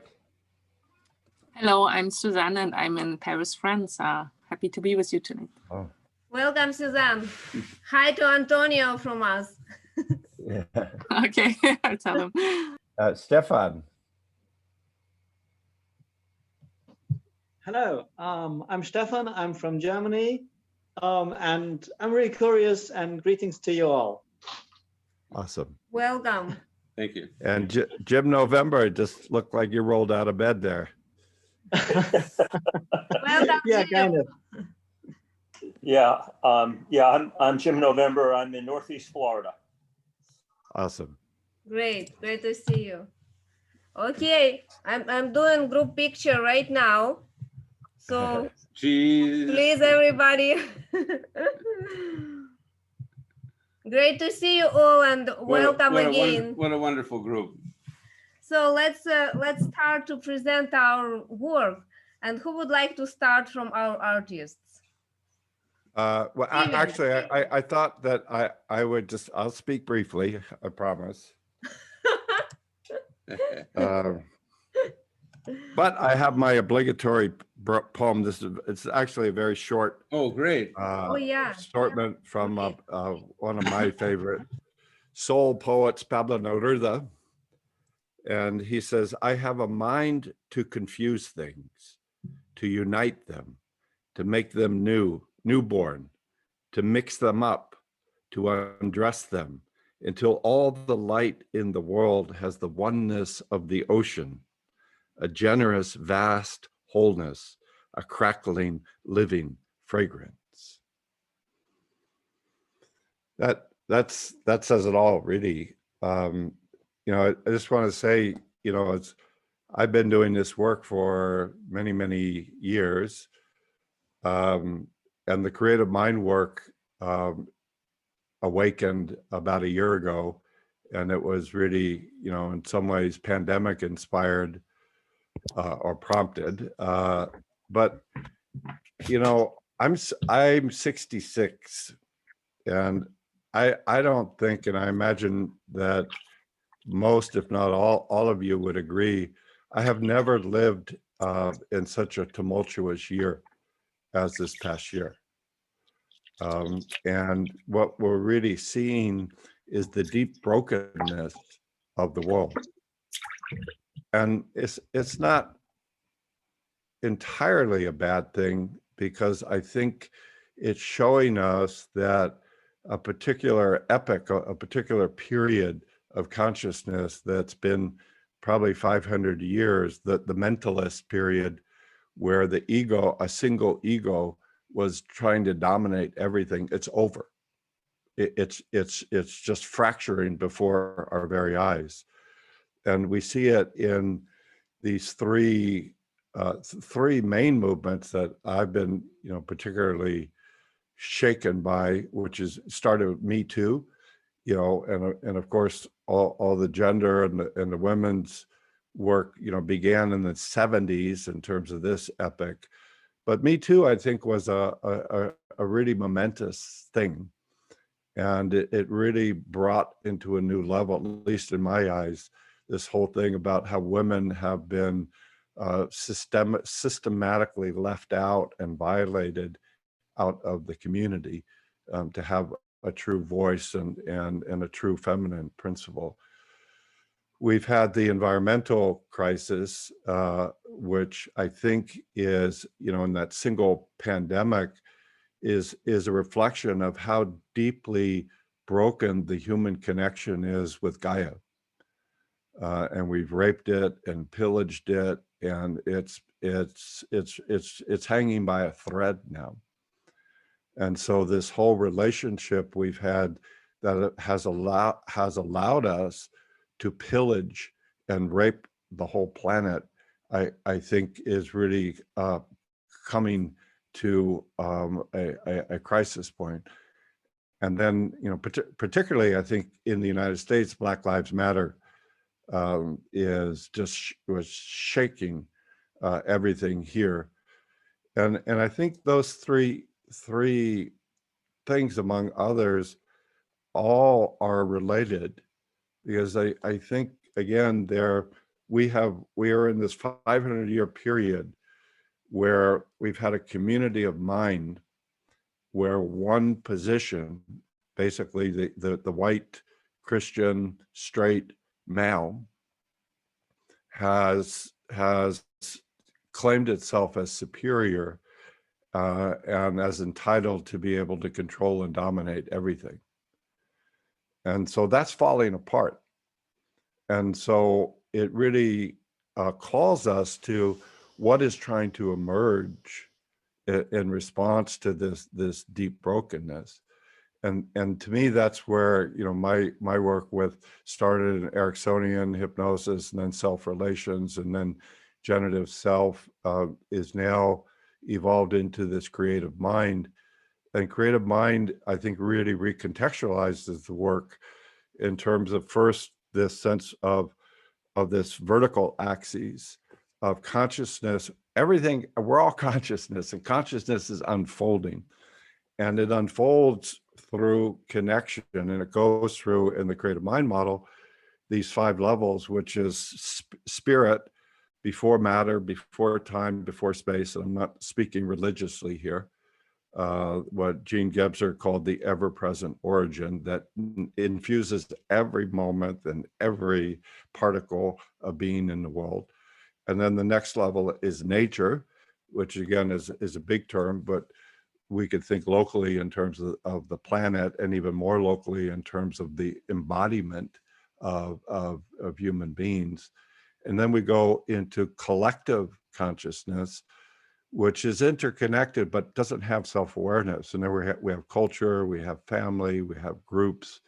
[1.54, 4.00] Hello, I'm Suzanne and I'm in Paris, France.
[4.00, 5.50] Uh, happy to be with you tonight.
[5.72, 5.90] Oh.
[6.30, 7.30] Welcome, Suzanne.
[7.90, 9.54] Hi to Antonio from us.
[10.38, 10.64] Yeah.
[11.26, 12.78] okay, I'll tell him.
[12.98, 13.84] Uh, Stefan.
[17.68, 19.28] Hello, um, I'm Stefan.
[19.28, 20.46] I'm from Germany.
[21.02, 24.24] Um, and I'm really curious and greetings to you all.
[25.36, 25.76] Awesome.
[25.92, 26.56] Welcome.
[26.96, 27.28] Thank you.
[27.42, 30.88] And J- Jim November, it just looked like you rolled out of bed there.
[31.74, 33.60] Welcome.
[33.66, 34.22] Yeah, to kind you.
[34.22, 34.28] of.
[35.82, 38.34] Yeah, um, yeah, I'm, I'm Jim November.
[38.34, 39.54] I'm in Northeast Florida.
[40.74, 41.18] Awesome.
[41.68, 43.08] Great, great to see you.
[44.00, 47.27] Okay, I'm, I'm doing group picture right now.
[48.10, 49.48] So Jeez.
[49.52, 50.56] please, everybody.
[53.90, 56.54] Great to see you all and What a- welcome what a won- again.
[56.56, 57.58] What a wonderful group.
[58.42, 61.80] So let's uh, let's start to present our work.
[62.22, 64.82] And who would like to start from our artists?
[65.96, 69.86] Uh, well, I, actually, I, I, I thought that I, I would just, I'll speak
[69.86, 71.34] briefly, I promise.
[73.76, 74.24] Um,
[75.76, 77.32] But I have my obligatory
[77.68, 78.24] bro- poem.
[78.24, 80.06] This is, it's actually a very short.
[80.12, 80.72] Oh, great.
[80.80, 81.52] Uh, Oh, yeah.
[81.52, 84.42] Assortment from uh, uh, one of my favorite
[85.14, 87.08] soul poets, Pablo Neruda.
[88.26, 91.98] And he says, I have a mind to confuse things,
[92.58, 93.58] to unite them,
[94.16, 96.10] to make them new, newborn,
[96.74, 97.76] to mix them up,
[98.32, 98.50] to
[98.82, 99.62] undress them,
[100.02, 104.40] until all the light in the world has the oneness of the ocean,
[105.20, 107.57] a generous, vast wholeness,
[107.98, 109.58] a crackling, living
[109.88, 110.80] fragrance.
[113.40, 115.76] That that's that says it all, really.
[116.02, 116.54] Um,
[117.06, 119.16] you know, I, I just want to say, you know, it's
[119.74, 123.28] I've been doing this work for many, many years,
[124.24, 124.88] um,
[125.28, 126.62] and the creative mind work
[127.02, 127.48] um,
[128.42, 130.42] awakened about a year ago,
[130.94, 134.62] and it was really, you know, in some ways, pandemic inspired
[135.56, 136.70] uh, or prompted.
[136.80, 137.28] Uh,
[137.70, 138.02] but
[139.08, 139.96] you know, I'm
[140.30, 141.96] I'm 66,
[142.66, 143.06] and
[143.54, 146.08] I I don't think, and I imagine that
[146.86, 149.30] most, if not all, all of you would agree.
[149.74, 153.42] I have never lived uh, in such a tumultuous year
[154.14, 155.16] as this past year.
[156.40, 159.32] Um, and what we're really seeing
[159.68, 161.34] is the deep brokenness
[161.98, 162.54] of the world.
[164.14, 165.57] And it's it's not
[167.04, 170.10] entirely a bad thing because I think
[170.58, 172.40] it's showing us that
[172.90, 177.94] a particular epoch, a particular period of consciousness that's been
[178.42, 181.62] probably 500 years, the, the mentalist period,
[182.16, 184.38] where the ego, a single ego,
[184.74, 187.30] was trying to dominate everything, it's over.
[188.18, 192.06] It, it's it's it's just fracturing before our very eyes,
[192.86, 194.24] and we see it in
[194.82, 195.94] these three
[196.38, 200.32] uh, th- three main movements that I've been, you know, particularly
[200.96, 203.86] shaken by, which is started with Me Too,
[204.46, 207.78] you know, and uh, and of course all, all the gender and the, and the
[207.78, 208.46] women's
[208.96, 212.68] work, you know, began in the 70s in terms of this epic,
[213.26, 217.30] But Me Too, I think, was a, a, a- a really momentous thing.
[218.16, 222.30] And it, it really brought into a new level, at least in my eyes,
[222.70, 225.08] this whole thing about how women have been
[225.60, 229.58] uh, system, systematically left out and violated
[230.20, 231.44] out of the community
[231.94, 236.18] um, to have a true voice and, and, and a true feminine principle.
[237.40, 243.90] We've had the environmental crisis, uh, which I think is, you know, in that single
[244.00, 244.72] pandemic,
[245.44, 248.28] is is a reflection of how deeply
[248.66, 251.34] broken the human connection is with Gaia.
[252.60, 258.46] Uh, and we've raped it and pillaged it, and it's it's it's it's it's hanging
[258.46, 259.56] by a thread now.
[260.76, 263.38] And so this whole relationship we've had
[263.82, 266.30] that has allowed has allowed us
[266.80, 267.74] to pillage
[268.10, 269.84] and rape the whole planet,
[270.32, 272.40] I I think is really uh,
[273.08, 273.56] coming
[273.96, 276.32] to um, a, a, a crisis.
[277.62, 281.78] And then, you know, parti- particularly, I think in the United States, Black Lives Matter
[282.52, 285.46] um, is just was shaking
[286.02, 287.30] uh, everything here,
[288.16, 290.92] and and I think those three three
[291.66, 292.98] things, among others,
[293.74, 295.42] all are related
[296.06, 298.28] because I I think again there
[298.70, 301.54] we have we are in this 500 year period
[302.30, 304.80] where we've had a community of mind
[305.72, 307.42] where one position,
[307.96, 309.62] basically the, the, the white
[310.04, 311.54] Christian straight
[311.88, 312.44] male,
[313.90, 315.44] has has
[316.34, 318.20] claimed itself as superior
[318.94, 323.00] uh, and as entitled to be able to control and dominate everything.
[324.46, 326.02] And so that's falling apart.
[327.10, 328.98] And so it really
[329.36, 330.80] uh, calls us to
[331.18, 333.10] what is trying to emerge
[333.70, 336.82] i- in response to this this deep brokenness
[337.44, 342.36] and and to me that's where you know my my work with started in ericksonian
[342.36, 344.76] hypnosis and then self relations and then
[345.24, 347.64] generative self uh, is now
[348.04, 350.08] evolved into this creative mind.
[350.74, 354.38] And creative mind i think really recontextualizes the work
[355.00, 357.34] in terms of first this sense of
[357.96, 359.80] of this vertical axis
[360.22, 361.32] of consciousness.
[361.56, 365.04] Everything we're all consciousness and consciousness is unfolding.
[365.80, 370.88] And it unfolds through connection and it goes through in the creative mind model
[371.50, 374.22] these five levels which is sp- spirit
[374.84, 379.30] before matter before time before space and i'm not speaking religiously here
[379.98, 383.64] uh, what Jean Gebser called the ever present origin that
[384.18, 387.00] infuses every moment and every
[387.34, 389.26] particle of being in the world.
[389.88, 391.86] And then the next level is nature,
[392.30, 394.26] which again is, is a big term, but
[394.90, 398.82] we could think locally in terms of, of the planet and even more locally in
[398.84, 400.60] terms of the embodiment
[401.02, 403.12] of, of, of human beings.
[403.66, 406.84] And then we go into collective consciousness,
[407.52, 410.54] which is interconnected but doesn't have self-awareness.
[410.54, 413.82] And then we have, we have culture, we have family, we have groups,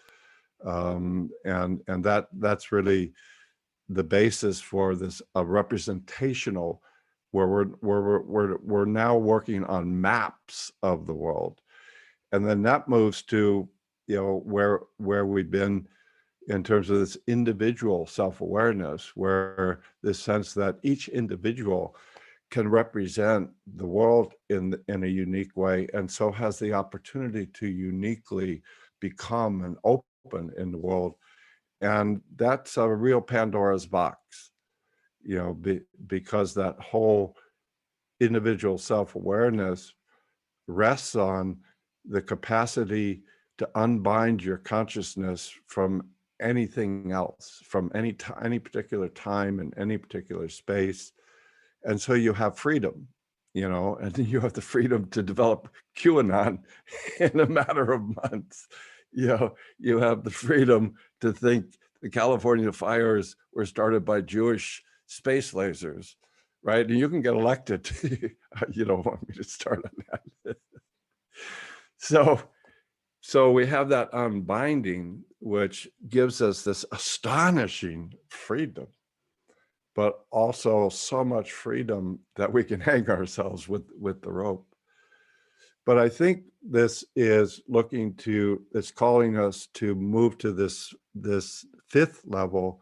[0.65, 3.13] um, and and that that's really
[3.87, 6.81] the basis for this a representational
[7.31, 11.61] where we're we're, we're we're now working on maps of the world.
[12.31, 13.67] And then that moves to
[14.07, 15.87] you know where where we've been
[16.47, 21.95] in terms of this individual self-awareness where this sense that each individual
[22.49, 27.67] can represent the world in in a unique way and so has the opportunity to
[27.67, 28.63] uniquely
[28.99, 31.13] become and open in the world.
[31.81, 34.48] And that's a real pandora's box
[35.29, 37.35] you know be, because that whole
[38.19, 39.93] individual self-awareness
[40.67, 41.55] rests on
[42.05, 43.21] the capacity
[43.59, 46.03] to unbind your consciousness from
[46.41, 51.11] anything else from any ti any particular time and any particular space.
[51.83, 53.07] And so you have freedom
[53.53, 56.59] you know and you have the freedom to develop qanon
[57.19, 58.67] in a matter of months.
[59.11, 61.65] You know you have the freedom to think
[62.01, 66.15] the california fires were started by jewish space lasers
[66.63, 66.85] right?
[66.89, 67.89] And you can get elected
[68.71, 70.57] you don't want me to start on that.
[72.01, 72.39] So
[73.19, 78.87] so we have that unbinding which gives us this astonishing freedom
[79.95, 84.65] but also so much freedom that we can hang ourselves with with the rope.
[85.85, 91.65] But i think this is looking to it's calling us to move to this this
[91.89, 92.81] fifth level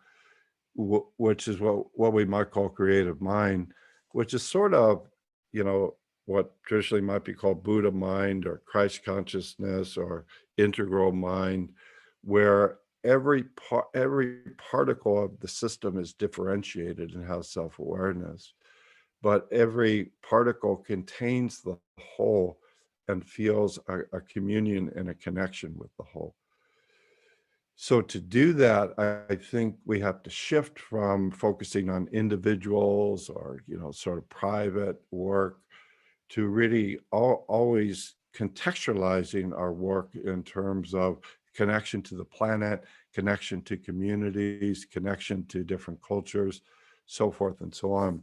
[0.78, 3.74] wh- which is what what we might call creative mind
[4.12, 5.08] which is sort of
[5.52, 10.26] you know what traditionally might be called Buddha mind or Christ consciousness or
[10.58, 11.70] integral mind,
[12.22, 18.54] where every part every particle of the system is differentiated and has self-awareness
[19.22, 22.60] but every particle contains the whole
[23.08, 26.36] and feels a, a communion and a connection with the whole
[27.80, 28.94] so to do that
[29.30, 34.28] I, think we have to shift from focusing on individuals or you know sort of
[34.30, 35.60] private work
[36.30, 41.20] to really al- always contextualizing our work in terms of
[41.56, 46.62] connection to the planet, connection to communities, connection to different cultures,
[47.06, 48.22] so forth and so on.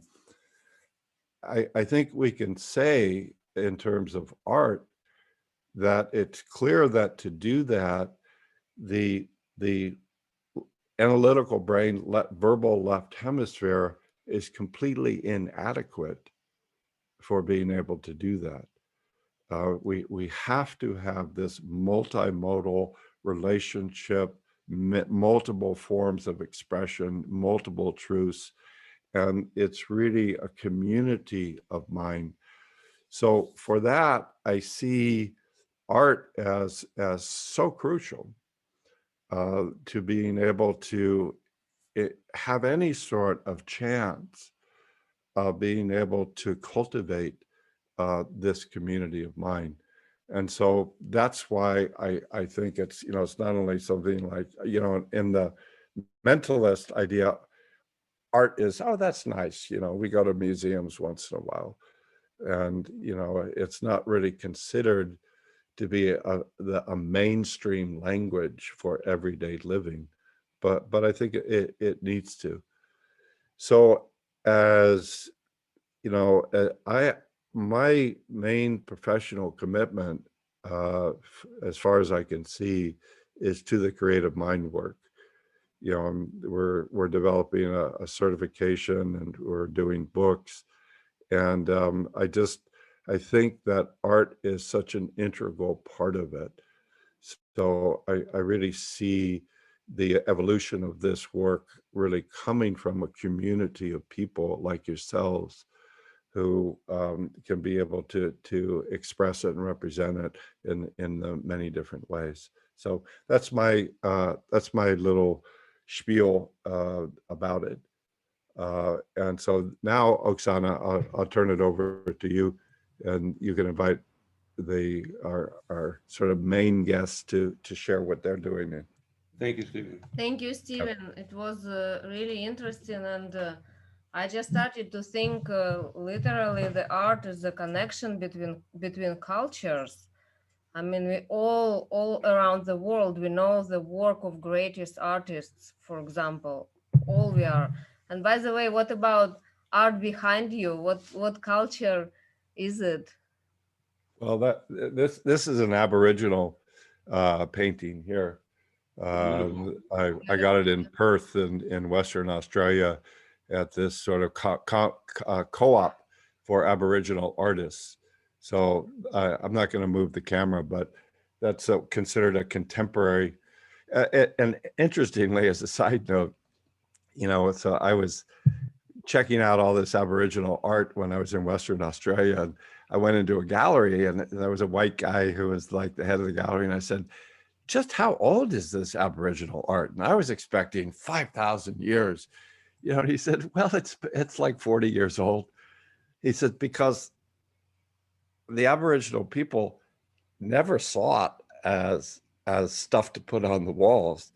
[1.43, 4.87] I, I think we can say in terms of art
[5.75, 8.13] that it's clear that to do that,
[8.77, 9.97] the the
[10.99, 16.29] analytical brain, le- verbal left hemisphere is completely inadequate
[17.21, 18.65] for being able to do that.
[19.51, 24.35] Uh, we we have to have this multimodal relationship,
[24.67, 28.53] mi- multiple forms of expression, multiple truths,
[29.13, 32.33] and it's really a community of mind.
[33.09, 35.35] So for that, I see
[35.87, 38.33] art as as so crucial
[39.31, 41.35] uh, to being able to
[41.97, 44.51] eh, have any sort of chance
[45.35, 47.35] of being able to cultivate
[47.97, 49.75] uh, this community of mine.
[50.29, 54.47] And so that's why I, I think it's, you know, it's not only something like,
[54.65, 55.53] you know, in the
[56.25, 57.37] mentalist idea,
[58.33, 59.69] art is, oh, that's nice.
[59.69, 61.77] You know, we go to museums once in a while.
[62.39, 65.17] And, you know, it's not really considered
[65.77, 66.41] to be a,
[66.87, 70.07] a mainstream language for everyday living.
[70.61, 72.61] But, but I think it, it needs to.
[73.57, 74.07] So
[74.45, 75.29] as
[76.03, 76.43] you know,
[76.85, 77.15] I
[77.55, 80.21] my main professional commitment,
[80.69, 81.13] uh,
[81.65, 82.97] as far as I can see,
[83.37, 84.97] is to the creative mind work.
[85.81, 90.63] You know, I'm, we're we're developing a, a certification and we're doing books,
[91.31, 92.59] and um, I just
[93.07, 96.51] I think that art is such an integral part of it.
[97.55, 99.43] So I, I really see
[99.93, 105.65] the evolution of this work really coming from a community of people like yourselves
[106.33, 111.39] who um, can be able to to express it and represent it in in the
[111.43, 112.49] many different ways.
[112.75, 115.45] So that's my uh, that's my little
[115.87, 117.79] spiel uh, about it.
[118.57, 122.57] Uh, and so now, Oksana, I'll, I'll turn it over to you,
[123.03, 123.99] and you can invite
[124.57, 128.71] the our our sort of main guests to to share what they're doing.
[128.71, 128.85] In.
[129.39, 129.99] Thank you, Stephen.
[130.15, 131.13] Thank you, Stephen.
[131.17, 133.55] It was uh, really interesting, and uh,
[134.13, 140.07] I just started to think uh, literally the art is the connection between between cultures.
[140.73, 145.73] I mean, we all all around the world we know the work of greatest artists,
[145.81, 146.69] for example,
[147.07, 147.69] all we are.
[148.09, 149.41] And by the way, what about
[149.73, 150.75] art behind you?
[150.75, 152.09] What what culture
[152.55, 153.09] is it?
[154.19, 156.57] Well, that this this is an Aboriginal
[157.11, 158.39] uh, painting here.
[159.01, 162.99] Um, I I got it in Perth in in Western Australia
[163.51, 165.99] at this sort of co- co- uh, co-op
[166.43, 167.97] for Aboriginal artists.
[168.39, 170.93] So uh, I'm not going to move the camera, but
[171.41, 173.35] that's uh, considered a contemporary.
[173.93, 174.05] Uh,
[174.39, 176.33] and interestingly, as a side note,
[177.15, 178.23] you know, so I was
[179.05, 182.55] checking out all this Aboriginal art when I was in Western Australia, and
[182.89, 186.05] I went into a gallery, and there was a white guy who was like the
[186.05, 187.05] head of the gallery, and I said,
[187.67, 192.27] "Just how old is this Aboriginal art?" And I was expecting five thousand years
[192.85, 195.47] you know, he said, well, it's it's like 40 years old.
[196.21, 197.11] He said, because
[198.47, 199.81] the Aboriginal people
[200.39, 201.31] never saw it
[201.63, 204.31] as as stuff to put on the walls.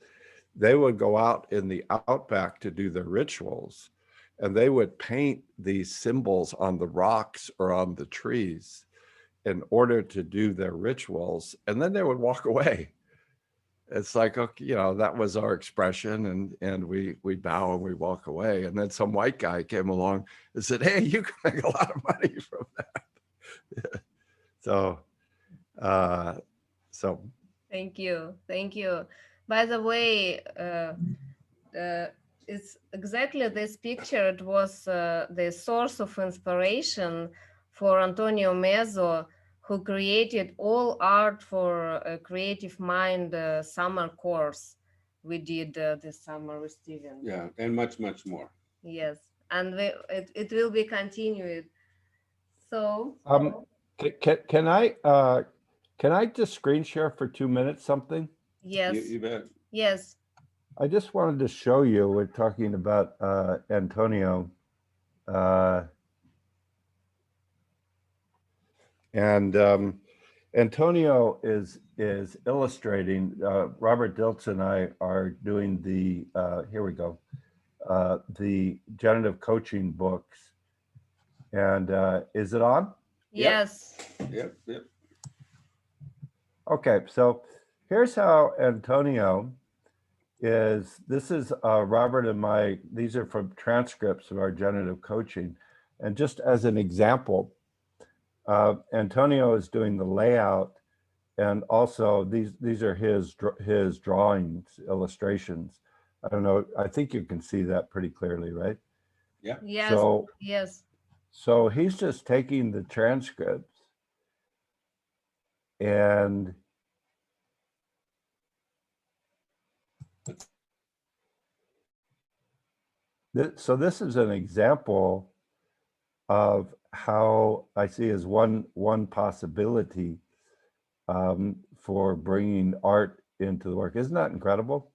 [0.55, 3.91] They would go out in the outback to do their rituals,
[4.39, 8.85] and they would paint these symbols on the rocks or on the trees
[9.45, 12.91] in order to do their rituals, and then they would walk away.
[13.91, 17.81] It's like okay, you know that was our expression and and we we bow and
[17.81, 18.65] we walk away.
[18.65, 21.91] And then some white guy came along and said hey you can make a lot
[21.95, 24.01] of money from that.
[24.61, 24.99] So
[25.81, 26.35] uh
[26.91, 27.19] so
[27.71, 29.05] Thank you, thank you.
[29.47, 30.93] By the way, uh,
[31.77, 32.07] uh,
[32.49, 34.29] it's exactly this picture.
[34.29, 37.29] It was uh, the source of inspiration
[37.71, 39.27] for Antonio Mezzo,
[39.61, 44.75] who created all art for a creative mind uh, summer course
[45.23, 47.19] we did uh, this summer with Stephen.
[47.23, 48.49] Yeah, and much, much more.
[48.83, 49.17] Yes,
[49.51, 51.65] and we, it, it will be continued.
[52.69, 53.53] So, Um,
[53.97, 55.43] can, can I, uh,
[55.97, 58.29] can I just screen share for two minutes something?
[58.63, 59.43] yes, You you bet.
[59.71, 60.15] yes.
[60.81, 64.49] I just wanted to show you, we're talking about, uh, Antonio.
[65.27, 65.83] Uh,
[69.13, 69.99] And, um,
[70.53, 76.91] Antonio is, is illustrating, uh, Robert Dilts and I are doing the, uh, here we
[76.91, 77.17] go.
[77.87, 80.51] Uh, the generative coaching books.
[81.53, 82.93] And, uh, is it on?
[83.31, 83.97] Yes.
[84.31, 84.85] Yep, yep.
[86.69, 87.41] Okay, so
[87.89, 89.51] here's how Antonio
[90.41, 95.55] is, this is uh, Robert and my, these are from transcripts of our generative coaching.
[95.99, 97.51] And just as an example,
[98.47, 100.73] uh, Antonio is doing the layout
[101.37, 103.35] and also these, these are his,
[103.65, 105.79] his drawings, illustrations.
[106.23, 108.77] I don't know, I think you can see that pretty clearly, right?
[109.41, 109.55] Yeah.
[109.63, 110.83] Yes, So- yes.
[111.31, 113.83] So he's just taking the transcripts
[115.79, 116.53] and
[123.55, 125.31] so this is an example
[126.27, 130.17] of how I see as one one possibility
[131.07, 133.95] um, for bringing art into the work.
[133.95, 134.91] Isn't that incredible?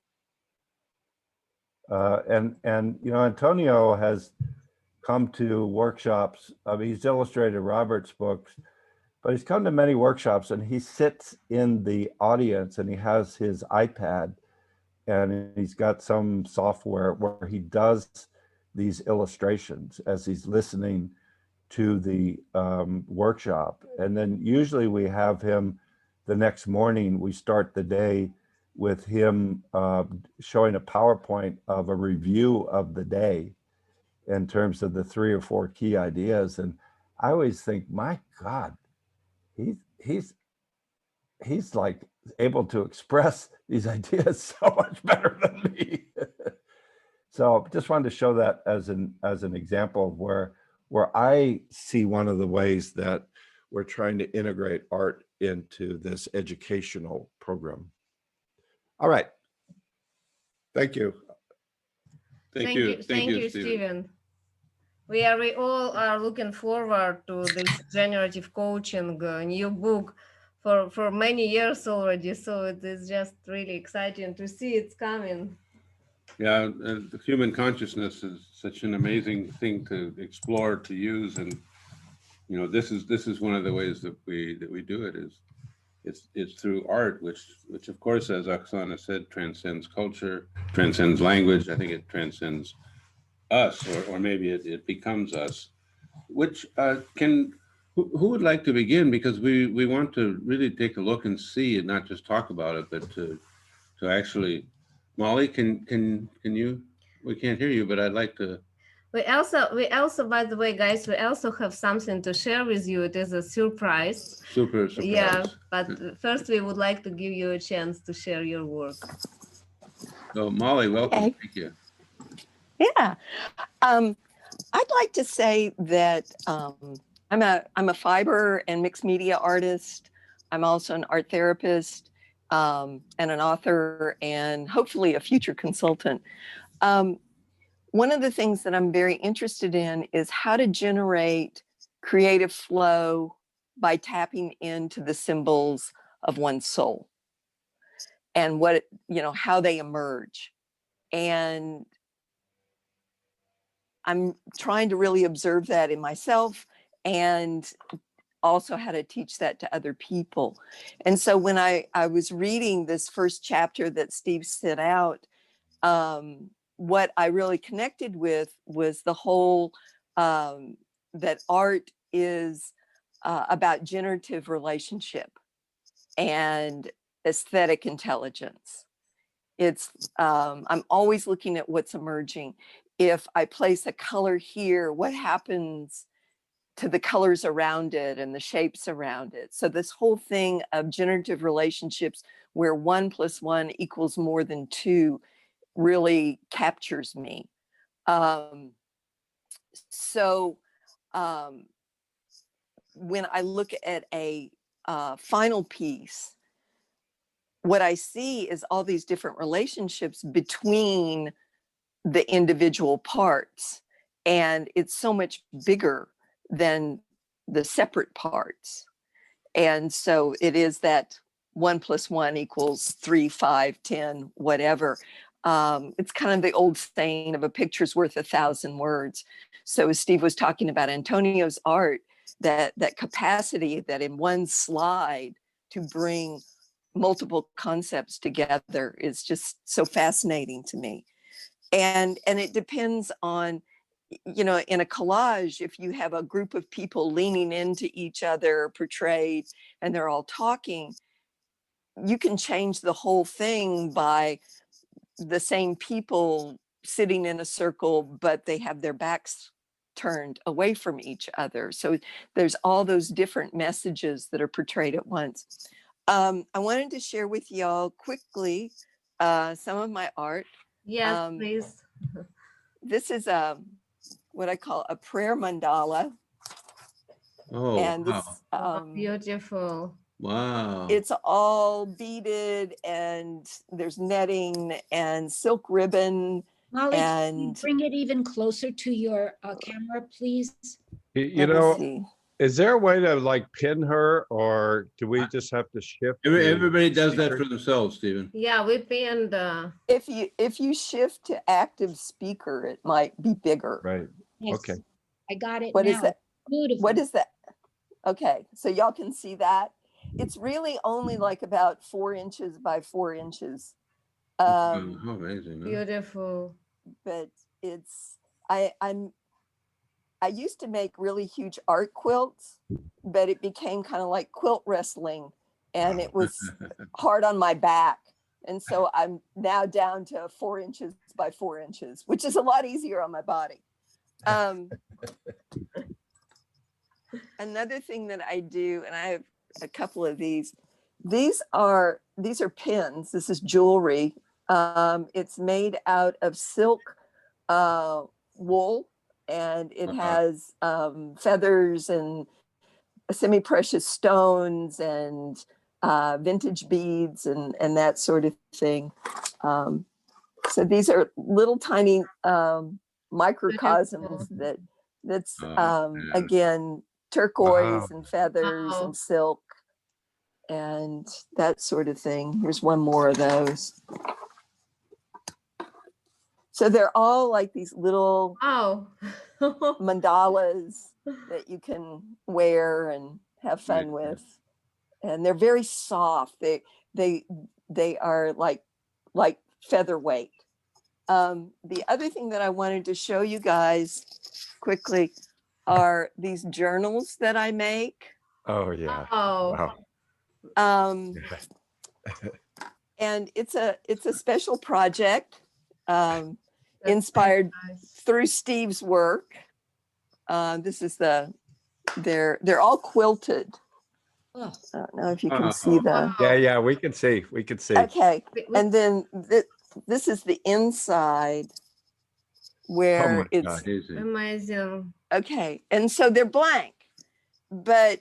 [1.91, 4.33] Uh, and and you know Antonio has
[5.07, 6.53] come to workshops.
[6.67, 8.53] I mean, he's illustrated Robert's books,
[9.23, 13.37] but he's come to many workshops and he sits in the audience and he has
[13.37, 14.35] his iPad
[15.07, 18.29] and he's got some software where he does
[18.75, 21.11] these illustrations as he's listening
[21.71, 23.85] to the um, workshop.
[23.99, 25.79] And then usually we have him
[26.27, 28.31] the next morning, we start the day
[28.77, 30.05] with him uh,
[30.41, 33.53] showing a PowerPoint of a review of the day
[34.27, 36.59] in terms of the three or four key ideas.
[36.59, 36.75] And
[37.21, 38.77] I always think, my God,
[39.57, 40.35] he's he's
[41.45, 42.01] he's like
[42.39, 46.05] able to express these ideas so much better than me.
[47.31, 50.53] so just wanted to show that as an as an example of where
[50.89, 53.27] where I see one of the ways that
[53.71, 57.91] we're trying to integrate art into this educational program.
[59.01, 59.27] All right.
[60.75, 61.15] Thank you.
[62.55, 64.09] Thank you, Thank you, Stephen.
[65.09, 70.15] We are, we all are looking forward to this generative coaching uh, new book
[70.65, 72.35] for, for many years already.
[72.35, 75.57] So it is just really exciting to see it's coming.
[76.39, 81.53] Yeah, and the human consciousness is such an amazing thing to explore, to use, and
[82.49, 85.05] you know, this is this is one of the ways that we that we do
[85.05, 85.33] it is
[86.05, 91.69] it's it's through art, which which of course, as Oksana said, transcends culture, transcends language.
[91.69, 92.75] I think it transcends
[93.51, 95.69] us, or or maybe it, it becomes us.
[96.29, 97.53] Which uh, can
[97.97, 99.11] who, who would like to begin?
[99.11, 102.51] Because we we want to really take a look and see, and not just talk
[102.51, 103.39] about it, but to
[104.01, 104.67] to actually
[105.17, 106.83] Molly, can can can you?
[107.23, 108.61] We can't hear you, but I'd like to.
[109.13, 112.89] We also, we also, by the way, guys, we also have something to share with
[112.89, 113.03] you.
[113.03, 114.43] It is a surprise.
[114.53, 115.07] Super surprise.
[115.07, 115.87] Yeah, but
[116.21, 118.97] first we would like to give you a chance to share your work.
[120.35, 121.19] So Molly, welcome.
[121.19, 121.35] Okay.
[121.41, 121.73] Thank you.
[122.79, 123.15] Yeah.
[123.83, 124.17] Um,
[124.73, 126.97] I'd like to say that um,
[127.35, 130.13] I'm a I'm a fiber and mixed media artist.
[130.53, 132.11] I'm also an art therapist
[132.51, 136.23] um, and an author, and hopefully a future consultant.
[136.81, 137.19] Um,
[137.91, 141.65] one of the things that I'm very interested in is how to generate
[142.03, 143.35] creative flow
[143.77, 147.09] by tapping into the symbols of one's soul
[148.37, 150.53] and what you know how they emerge
[151.13, 151.85] and
[154.05, 156.67] i'm trying to really observe that in myself
[157.05, 157.71] and
[158.45, 160.57] also how to teach that to other people.
[161.05, 165.27] And so when i i was reading this first chapter that steve set out
[165.83, 169.73] um, what i really connected with was the whole
[170.17, 170.77] um,
[171.15, 172.73] that art is
[173.25, 175.31] uh, about generative relationship
[176.19, 176.91] and
[177.27, 178.85] aesthetic intelligence.
[179.57, 182.55] It's um, i'm always looking at what's emerging.
[182.99, 186.07] If i place a color here what happens
[186.77, 190.91] to the colors around it and the shapes around it so this whole thing of
[190.91, 192.23] generative relationships
[192.53, 195.21] where one plus one equals more than two
[195.77, 197.49] really captures me
[198.07, 198.71] um,
[199.89, 200.59] so
[201.15, 201.65] um,
[202.95, 204.51] when i look at a
[204.87, 206.35] uh, final piece
[207.65, 211.33] what I see is all these different relationships between
[212.05, 213.81] the individual parts.
[214.27, 216.09] And it's so much bigger
[216.57, 217.01] than
[217.49, 218.87] the separate parts.
[219.55, 221.19] And so it is that
[221.53, 224.99] one plus one equals three, five, ten, whatever.
[225.45, 229.25] Um, it's kind of the old saying of a picture's worth a thousand words.
[229.65, 232.01] So as Steve was talking about Antonio's art,
[232.41, 235.35] that that capacity that in one slide
[235.71, 236.41] to bring
[236.95, 241.05] multiple concepts together is just so fascinating to me.
[241.73, 243.63] And and it depends on
[244.27, 248.23] you know, in a collage, if you have a group of people leaning into each
[248.23, 249.47] other portrayed
[249.81, 250.95] and they're all talking,
[252.05, 254.39] you can change the whole thing by
[255.19, 259.51] the same people sitting in a circle, but they have their backs
[259.97, 261.71] turned away from each other.
[261.73, 261.99] So
[262.35, 265.69] there's all those different messages that are portrayed at once.
[266.09, 268.73] Um, I wanted to share with y'all quickly
[269.21, 270.47] uh, some of my art.
[270.85, 271.83] Yes, Um, please.
[272.87, 273.57] This is a
[274.35, 276.13] what I call a prayer mandala,
[277.53, 278.77] Oh, and this, wow.
[278.81, 279.95] um, Beautiful.
[280.21, 280.87] Wow.
[280.89, 287.93] it's all beaded and there's netting and silk ribbon Molly, can you and bring it
[287.93, 290.57] even closer to your uh, camera, please?
[291.15, 292.03] You, you know, see.
[292.39, 296.19] is there a way to like pin her or do we just have to shift?
[296.25, 297.45] Every- the Everybody does that speaker?
[297.45, 298.31] for themselves, Stephen.
[298.33, 299.35] Yeah, we pinned.
[299.35, 303.81] Uh, if you if you shift to active speaker, it might be bigger.
[303.85, 304.09] Right.
[304.45, 304.81] Yes, Okay.
[305.31, 306.03] I got it What is now.
[306.03, 306.19] that?
[306.49, 306.83] Beautiful.
[306.83, 307.29] What is that?
[308.07, 309.73] Okay, so y'all can see that.
[310.19, 313.75] It's really only like about four inches by four inches.
[314.39, 315.63] Um, How amazing.
[315.63, 315.69] huh?
[315.69, 316.55] beautiful.
[317.05, 317.31] but
[317.63, 318.19] it's
[318.51, 319.13] I I'm
[320.21, 322.59] I used to make really huge art quilts,
[323.05, 325.31] but it became kind of like quilt wrestling
[325.73, 326.51] and it was
[326.97, 327.99] hard on my back.
[328.47, 332.67] And so I'm now down to four inches by four inches, which is a lot
[332.67, 333.63] easier on my body.
[334.27, 334.71] Um,
[337.39, 339.23] another thing that I do, and I have
[339.63, 340.55] a couple of these,
[341.05, 343.13] these are these are pins.
[343.13, 344.15] This is jewelry.
[344.49, 346.81] Um, it's made out of silk
[347.49, 348.03] uh,
[348.37, 348.89] wool,
[349.29, 350.03] and it Uh-huh.
[350.03, 352.27] has um, feathers and
[353.11, 355.45] semi-precious stones and
[355.83, 358.93] uh, vintage beads and and that sort of thing.
[359.43, 359.85] Um,
[360.49, 362.79] so these are little tiny um,
[363.15, 364.59] microcosms that
[365.05, 366.11] that's Oh, um, man.
[366.25, 367.97] again turquoise Wow.
[367.99, 368.85] and feathers Wow.
[368.87, 369.43] and silk
[370.49, 371.07] and
[371.37, 372.41] that sort of thing.
[372.43, 373.81] Here's one more of those.
[376.53, 378.89] So they're all like these little Wow.
[379.41, 380.91] mandalas
[381.29, 384.39] that you can wear and have fun with.
[385.03, 386.35] And they're very soft.
[386.41, 386.63] They
[386.95, 387.25] they
[387.69, 388.63] they are like
[389.15, 390.31] like featherweight.
[391.09, 394.05] Um, the other thing that I wanted to show you guys
[394.61, 395.13] quickly
[395.67, 398.07] are these journals that I make.
[398.47, 399.07] Oh, yeah.
[399.11, 399.75] Oh, Wow.
[400.57, 401.15] Um,
[402.99, 405.41] and it's a it's a special project
[405.89, 406.37] um,
[406.85, 407.81] inspired nice.
[408.05, 409.35] through Steve's work.
[410.29, 411.33] Uh, this is the
[411.97, 413.55] they're they're all quilted.
[414.35, 416.15] Oh, I don't know if you can see the.
[416.21, 417.77] Yeah, yeah, we can see, we can see.
[417.77, 419.45] Okay, We- we- and then th-
[419.87, 421.47] this is the inside
[422.69, 423.63] Oh where my it's God.
[423.63, 423.99] Amazing.
[423.99, 424.95] Amazing.
[425.13, 426.75] okay, and so they're blank,
[427.51, 428.01] but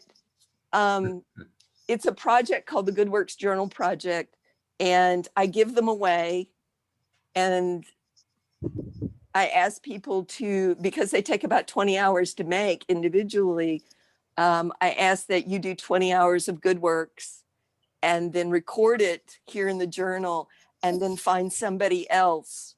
[0.71, 1.23] um,
[1.87, 4.37] it's a project called the Good Works Journal Project,
[4.79, 6.49] and I give them away,
[7.35, 7.85] and
[9.35, 13.83] I ask people to because they take about twenty hours to make individually.
[14.37, 17.43] Um, I ask that you do twenty hours of Good Works,
[18.01, 20.49] and then record it here in the journal,
[20.83, 22.75] and then find somebody else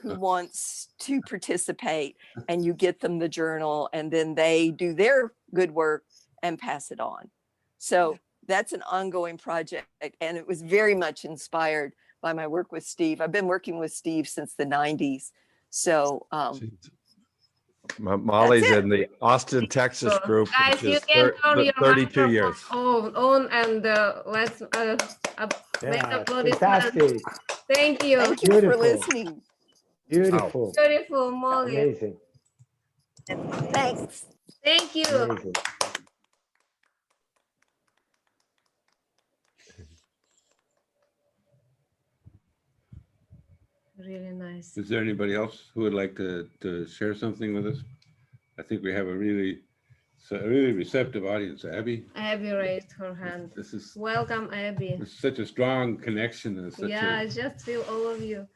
[0.00, 2.16] who wants to participate
[2.48, 6.04] and you get them the journal and then they do their good work
[6.42, 7.30] and pass it on.
[7.78, 9.86] So that's an ongoing project
[10.20, 11.92] and it was very much inspired
[12.22, 13.20] by my work with Steve.
[13.20, 15.30] I've been working with Steve since the 90s.
[15.70, 16.78] So um,
[17.98, 21.72] Molly's in the Austin, Texas So, group, Guys, which you is can thir- turn your
[21.74, 22.56] 32 years.
[22.70, 24.96] On, on and uh, let's uh,
[25.38, 26.58] up, make Yeah, applaudissements.
[26.58, 27.20] fantastic.
[27.72, 28.18] Thank you.
[28.20, 28.80] thank you for Beautiful.
[28.80, 29.42] listening.
[30.08, 30.72] Beautiful.
[30.76, 31.76] Beautiful, Molly.
[31.76, 32.16] Amazing.
[33.26, 34.26] Thanks.
[34.64, 35.06] Thank you.
[35.06, 35.52] Amazing.
[44.06, 44.76] Really nice.
[44.76, 47.78] Is there anybody else who would like to, to share something with us?
[48.58, 49.60] I think we have a really,
[50.18, 51.64] so a really receptive audience.
[51.64, 53.50] Abby, Abby raised her hand.
[53.54, 54.96] this is Welcome, Abby.
[55.00, 58.46] it's such a strong connection and such Yeah, I a, just feel all of you.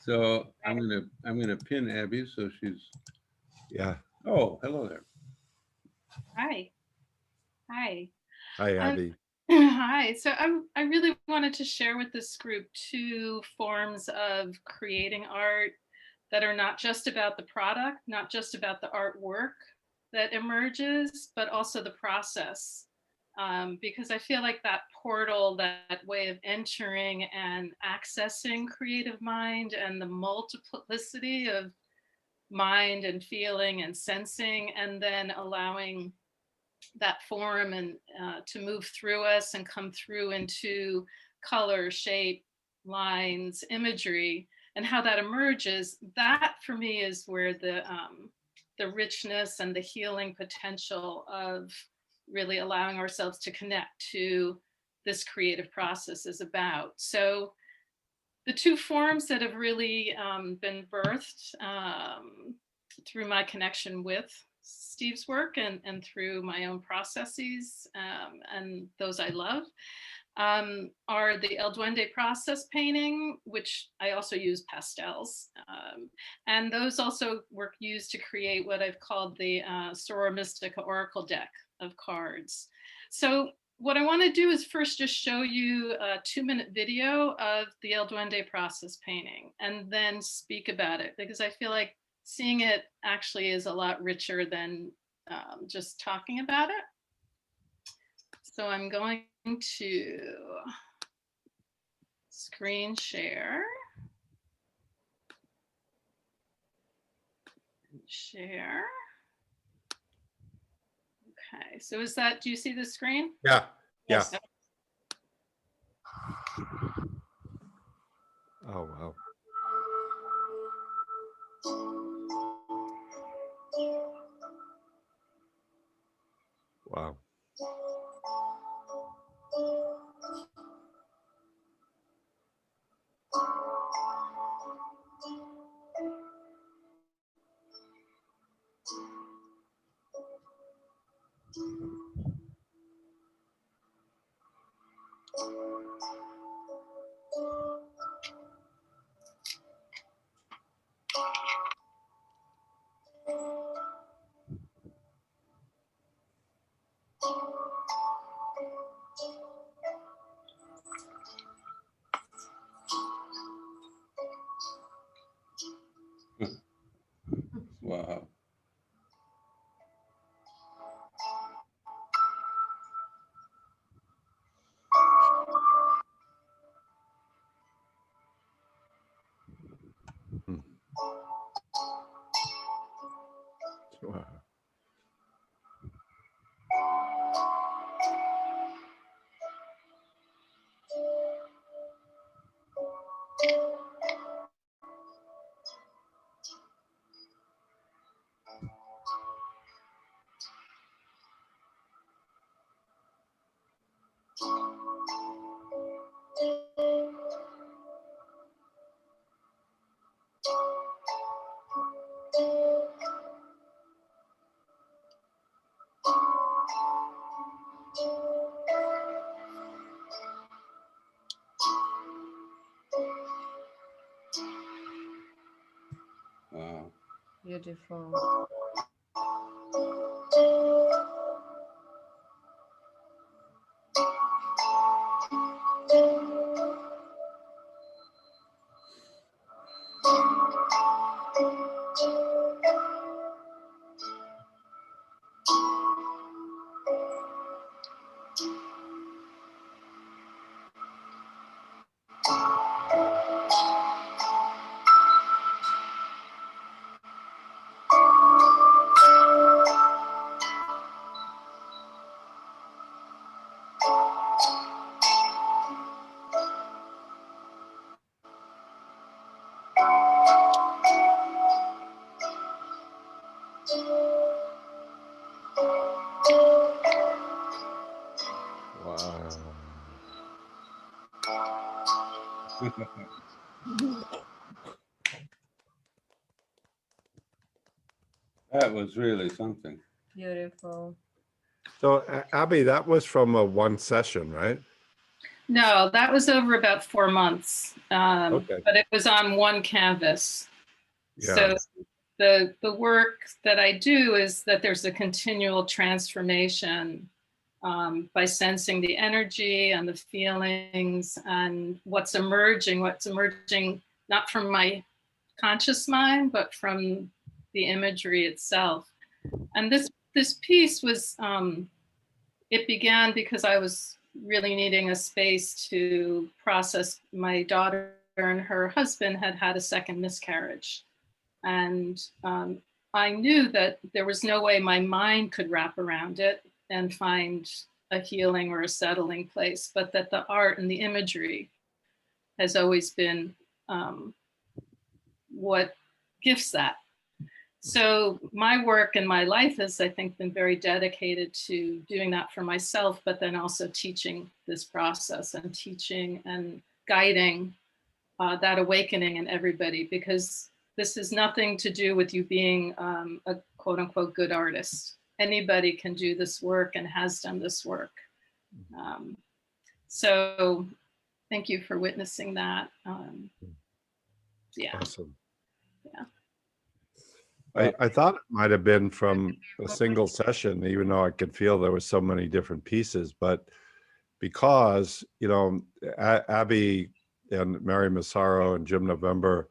[0.00, 2.90] so I'm gonna, I'm gonna pin Abby so she's,
[3.70, 3.94] Yeah.
[4.26, 5.04] oh, hello there.
[6.36, 6.70] Hi.
[7.70, 8.08] Hi.
[8.58, 9.14] Hi, Um, Abby.
[9.50, 10.12] Hi.
[10.14, 15.72] So I'm, I really wanted to share with this group two forms of creating art
[16.30, 19.52] that are not just about the product, not just about the artwork
[20.12, 22.84] that emerges, but also the process.
[23.38, 29.72] Um, because I feel like that portal, that way of entering and accessing creative mind
[29.74, 31.72] and the multiplicity of
[32.50, 36.12] mind and feeling and sensing, and then allowing
[37.00, 41.06] that form and uh, to move through us and come through into
[41.44, 42.44] color, shape,
[42.84, 45.98] lines, imagery, and how that emerges.
[46.16, 48.30] That for me is where the um,
[48.78, 51.72] the richness and the healing potential of
[52.30, 54.60] really allowing ourselves to connect to
[55.04, 56.92] this creative process is about.
[56.96, 57.52] So
[58.46, 62.54] the two forms that have really um, been birthed um,
[63.06, 64.30] through my connection with
[64.68, 69.64] Steve's work and, and through my own processes um, and those I love
[70.36, 75.48] um, are the El Duende process painting, which I also use pastels.
[75.68, 76.08] Um,
[76.46, 79.94] and those also were used to create what I've called the uh,
[80.32, 81.50] Mystica Oracle deck
[81.80, 82.68] of cards.
[83.10, 87.34] So what I want to do is first just show you a two minute video
[87.40, 91.96] of the El Duende process painting and then speak about it because I feel like
[92.28, 94.92] seeing it actually is a lot richer than
[95.30, 96.84] um, just talking about it.
[98.42, 99.24] So I'm going
[99.78, 100.18] to
[102.28, 103.64] screen share.
[108.06, 108.84] Share.
[111.54, 113.30] Okay, so is that, do you see the screen?
[113.42, 113.64] Yeah,
[114.06, 114.16] yeah.
[114.30, 114.34] Yes.
[118.68, 118.86] Oh, wow.
[119.00, 119.14] Wow.
[126.90, 127.18] Wow.
[227.48, 228.48] Beautiful.
[288.52, 289.78] That was really something.
[290.14, 290.96] Beautiful.
[291.80, 294.60] So A- Abby, that was from a one session, right?
[295.48, 297.74] No, that was over about four months.
[297.90, 298.58] Um, Okay.
[298.64, 300.48] But it was on one canvas.
[301.16, 301.34] Yeah.
[301.34, 301.56] So
[302.18, 307.08] the the work that I do is that there's a continual transformation
[307.62, 314.50] um, by sensing the energy and the feelings and what's emerging, what's emerging not from
[314.50, 314.82] my
[315.40, 317.10] conscious mind, but from
[317.52, 318.90] the imagery itself.
[319.54, 321.68] And this this piece was um,
[322.50, 328.68] it began because I was really needing a space to process my daughter and her
[328.68, 330.84] husband had had a second miscarriage.
[331.44, 332.58] And um,
[332.94, 337.50] I knew that there was no way my mind could wrap around it and find
[337.90, 341.50] a healing or a settling place, but that the art and the imagery
[342.38, 343.34] has always been
[343.68, 344.14] um,
[345.30, 345.74] what
[346.22, 346.76] gifts that.
[347.60, 352.32] So my work and my life has, I think, been very dedicated to doing that
[352.32, 357.54] for myself, but then also teaching this process and teaching and guiding
[358.20, 363.20] uh, that awakening in everybody, because this is nothing to do with you being um,
[363.26, 364.96] a quote unquote good artist.
[365.18, 367.90] Anybody can do this work and has done this work.
[368.78, 369.16] Um,
[369.88, 370.68] so
[371.28, 372.70] thank you for witnessing that.
[372.86, 373.30] Um,
[374.56, 374.76] yeah.
[374.80, 375.14] Awesome.
[375.84, 376.04] Yeah.
[377.56, 381.34] I, I thought it might have been from a single session, even though I could
[381.34, 383.48] feel there was so many different pieces, but
[384.20, 385.62] because, you know,
[385.98, 386.90] A- Abby
[387.30, 389.48] and Mary Massaro and Jim November,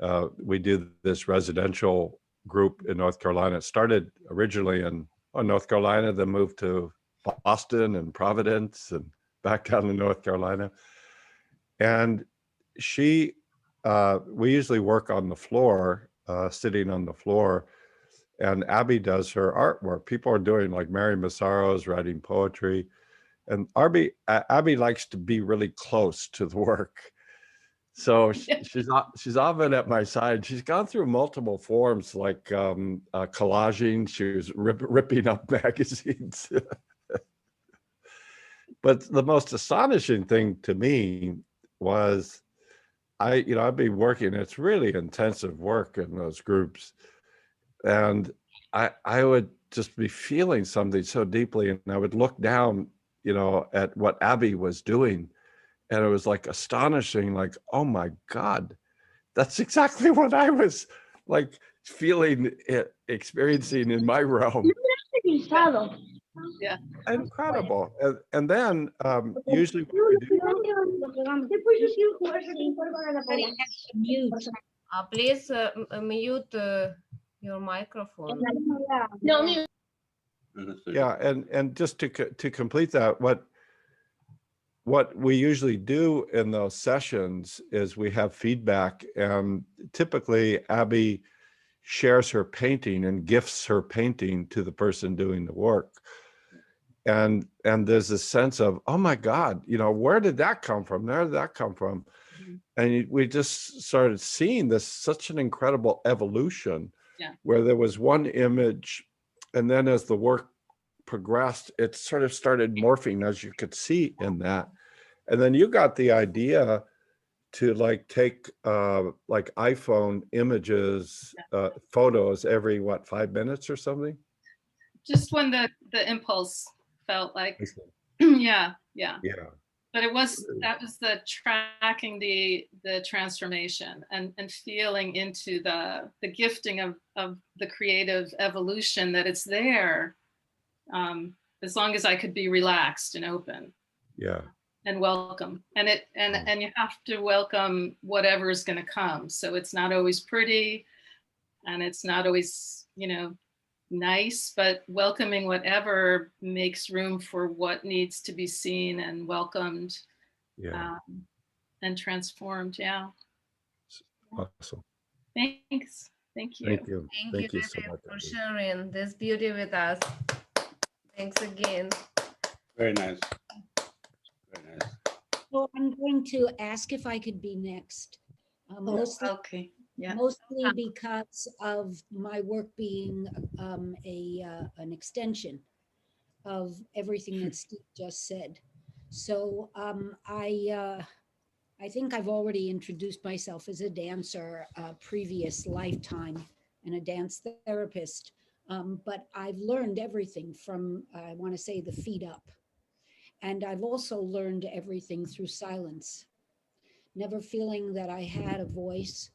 [0.00, 3.56] uh, we do this residential group in North Carolina.
[3.56, 6.92] It started originally in oh, North Carolina, then moved to
[7.44, 9.04] Boston and Providence and
[9.42, 10.70] back down to North Carolina.
[11.78, 12.24] And
[12.78, 13.32] she,
[13.84, 17.66] uh, we usually work on the floor, uh, sitting on the floor.
[18.38, 20.06] And Abby does her artwork.
[20.06, 22.86] People are doing like Mary Massaro's writing poetry.
[23.48, 27.12] And Abby, Abby likes to be really close to the work.
[27.92, 28.88] So sh- she's
[29.18, 30.44] she's often at my side.
[30.46, 34.08] She's gone through multiple forms like um, uh, collaging.
[34.08, 36.50] She was rip, ripping up magazines.
[38.82, 41.34] but the most astonishing thing to me
[41.80, 42.42] was
[43.20, 46.94] I, you know, I'd be working, it's really intensive work in those groups.
[47.84, 48.30] And
[48.72, 51.70] I, I would just be feeling something so deeply.
[51.70, 52.88] And I would look down,
[53.22, 55.28] you know, at what Abby was doing.
[55.90, 58.76] And it was like astonishing, like, oh my God,
[59.34, 60.86] that's exactly what I was
[61.26, 64.70] like feeling, it, experiencing in my realm.
[66.60, 66.76] Yeah.
[67.08, 67.92] Incredible.
[68.00, 70.40] And, and then um, usually what we do
[74.92, 76.88] Uh, please uh, uh, mute uh,
[77.40, 78.40] your microphone.
[79.22, 79.66] no mute
[80.86, 83.46] Yeah, and and just to to complete that, what
[84.84, 91.22] what we usually do in those sessions is we have feedback, and typically Abby
[91.82, 95.92] shares her painting and gifts her painting to the person doing the work.
[97.06, 100.84] And and there's a sense of, oh my God, you know, where did that come
[100.84, 101.06] from?
[101.06, 102.04] Where did that come from?
[102.42, 102.54] Mm-hmm.
[102.76, 107.32] And we just started seeing this such an incredible evolution Yeah.
[107.42, 109.04] where there was one image
[109.54, 110.50] and then as the work
[111.10, 114.68] progressed it sort of started morphing as you could see in that.
[115.26, 116.84] And then you got the idea
[117.54, 124.16] to like take uh like iphone images uh photos every what five minutes or something?
[125.04, 126.64] Just when the the impulse
[127.08, 127.58] felt like,
[128.20, 129.16] yeah, yeah.
[129.24, 129.50] yeah.
[129.92, 136.08] But it was that was the tracking the the transformation and and feeling into the
[136.22, 140.14] the gifting of of the creative evolution that it's there
[140.92, 143.72] um as long as i could be relaxed and open.
[144.16, 144.42] Yeah.
[144.86, 145.62] And welcome.
[145.76, 149.28] And it and and you have to welcome whatever is going to come.
[149.28, 150.86] So it's not always pretty
[151.66, 153.34] and it's not always you know
[153.90, 159.98] nice but welcoming whatever makes room for what needs to be seen and welcomed
[160.56, 160.90] yeah.
[160.92, 161.22] um,
[161.82, 162.76] and transformed.
[162.78, 163.08] Yeah.
[164.32, 164.82] Awesome.
[165.34, 166.10] Thanks.
[166.36, 166.66] Thank you.
[166.66, 167.08] Thank you.
[167.12, 169.98] Thank, thank you, you so much for sharing this beauty with us.
[171.20, 171.90] Thanks again.
[172.78, 173.18] Very nice.
[173.76, 174.88] Very nice.
[175.52, 178.20] So I'm going to ask if I could be next.
[178.70, 180.14] Uh, Oh, Mostly, okay, yeah.
[180.14, 185.60] mostly because of my work being um, a, uh, an extension
[186.46, 188.58] of everything that Steve just said.
[189.10, 191.02] So um, I, uh,
[191.82, 196.46] I think I've already introduced myself as a dancer, uh, previous lifetime,
[196.86, 198.32] and a dance therapist.
[198.70, 202.44] Um, but I've learned everything from, I want to say, the feet up.
[203.42, 206.24] And I've also learned everything through silence,
[207.16, 209.30] never feeling that I had a voice.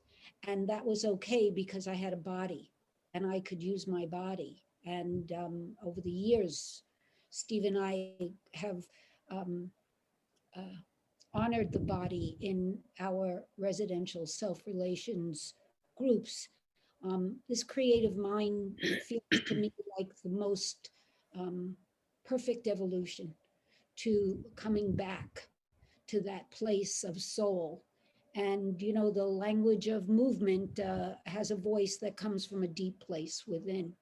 [0.47, 2.71] And that was okay because I had a body
[3.13, 4.63] and I could use my body.
[4.85, 6.83] And um, over the years,
[7.29, 8.13] Steve and I
[8.53, 8.83] have
[9.29, 9.69] um,
[10.55, 10.77] uh,
[11.33, 15.55] honored the body in our residential self-relations
[15.97, 16.47] groups.
[17.03, 20.89] Um, this creative mind feels to me like the most
[21.37, 21.75] um,
[22.25, 23.33] perfect evolution
[23.97, 25.47] to coming back
[26.07, 27.83] to that place of soul.
[28.35, 32.67] And, you know, the language of movement uh, has a voice that comes from a
[32.67, 33.93] deep place within.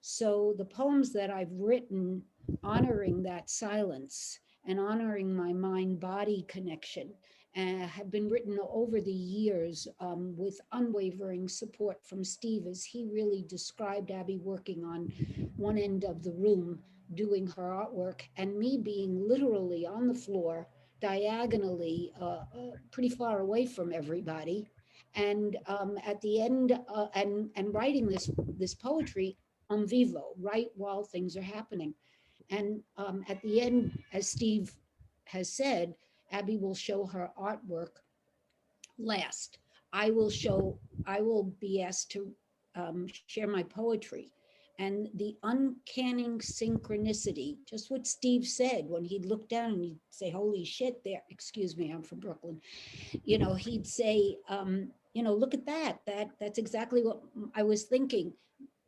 [0.00, 2.22] So the poems that I've written
[2.64, 7.10] honoring that silence and honoring my mind body connection
[7.56, 13.06] uh, have been written over the years um, with unwavering support from Steve as he
[13.12, 15.12] really described Abby working on
[15.56, 16.78] one end of the room
[17.14, 20.68] doing her artwork and me being literally on the floor
[21.00, 24.68] diagonally uh, uh, pretty far away from everybody.
[25.14, 29.36] And um, at the end uh, and and writing this this poetry
[29.68, 31.94] on vivo right while things are happening.
[32.50, 34.72] And um, at the end as steve
[35.24, 35.94] has said
[36.30, 38.02] abby will show her artwork
[38.98, 39.58] last
[39.92, 42.32] i will show i will be asked to
[42.76, 44.32] um, share my poetry
[44.80, 50.30] and the uncanny synchronicity, just what Steve said when he'd look down and he'd say,
[50.30, 52.62] Holy shit, there, excuse me, I'm from Brooklyn.
[53.24, 55.98] You know, he'd say, um, you know, look at that.
[56.06, 57.20] That that's exactly what
[57.54, 58.32] I was thinking.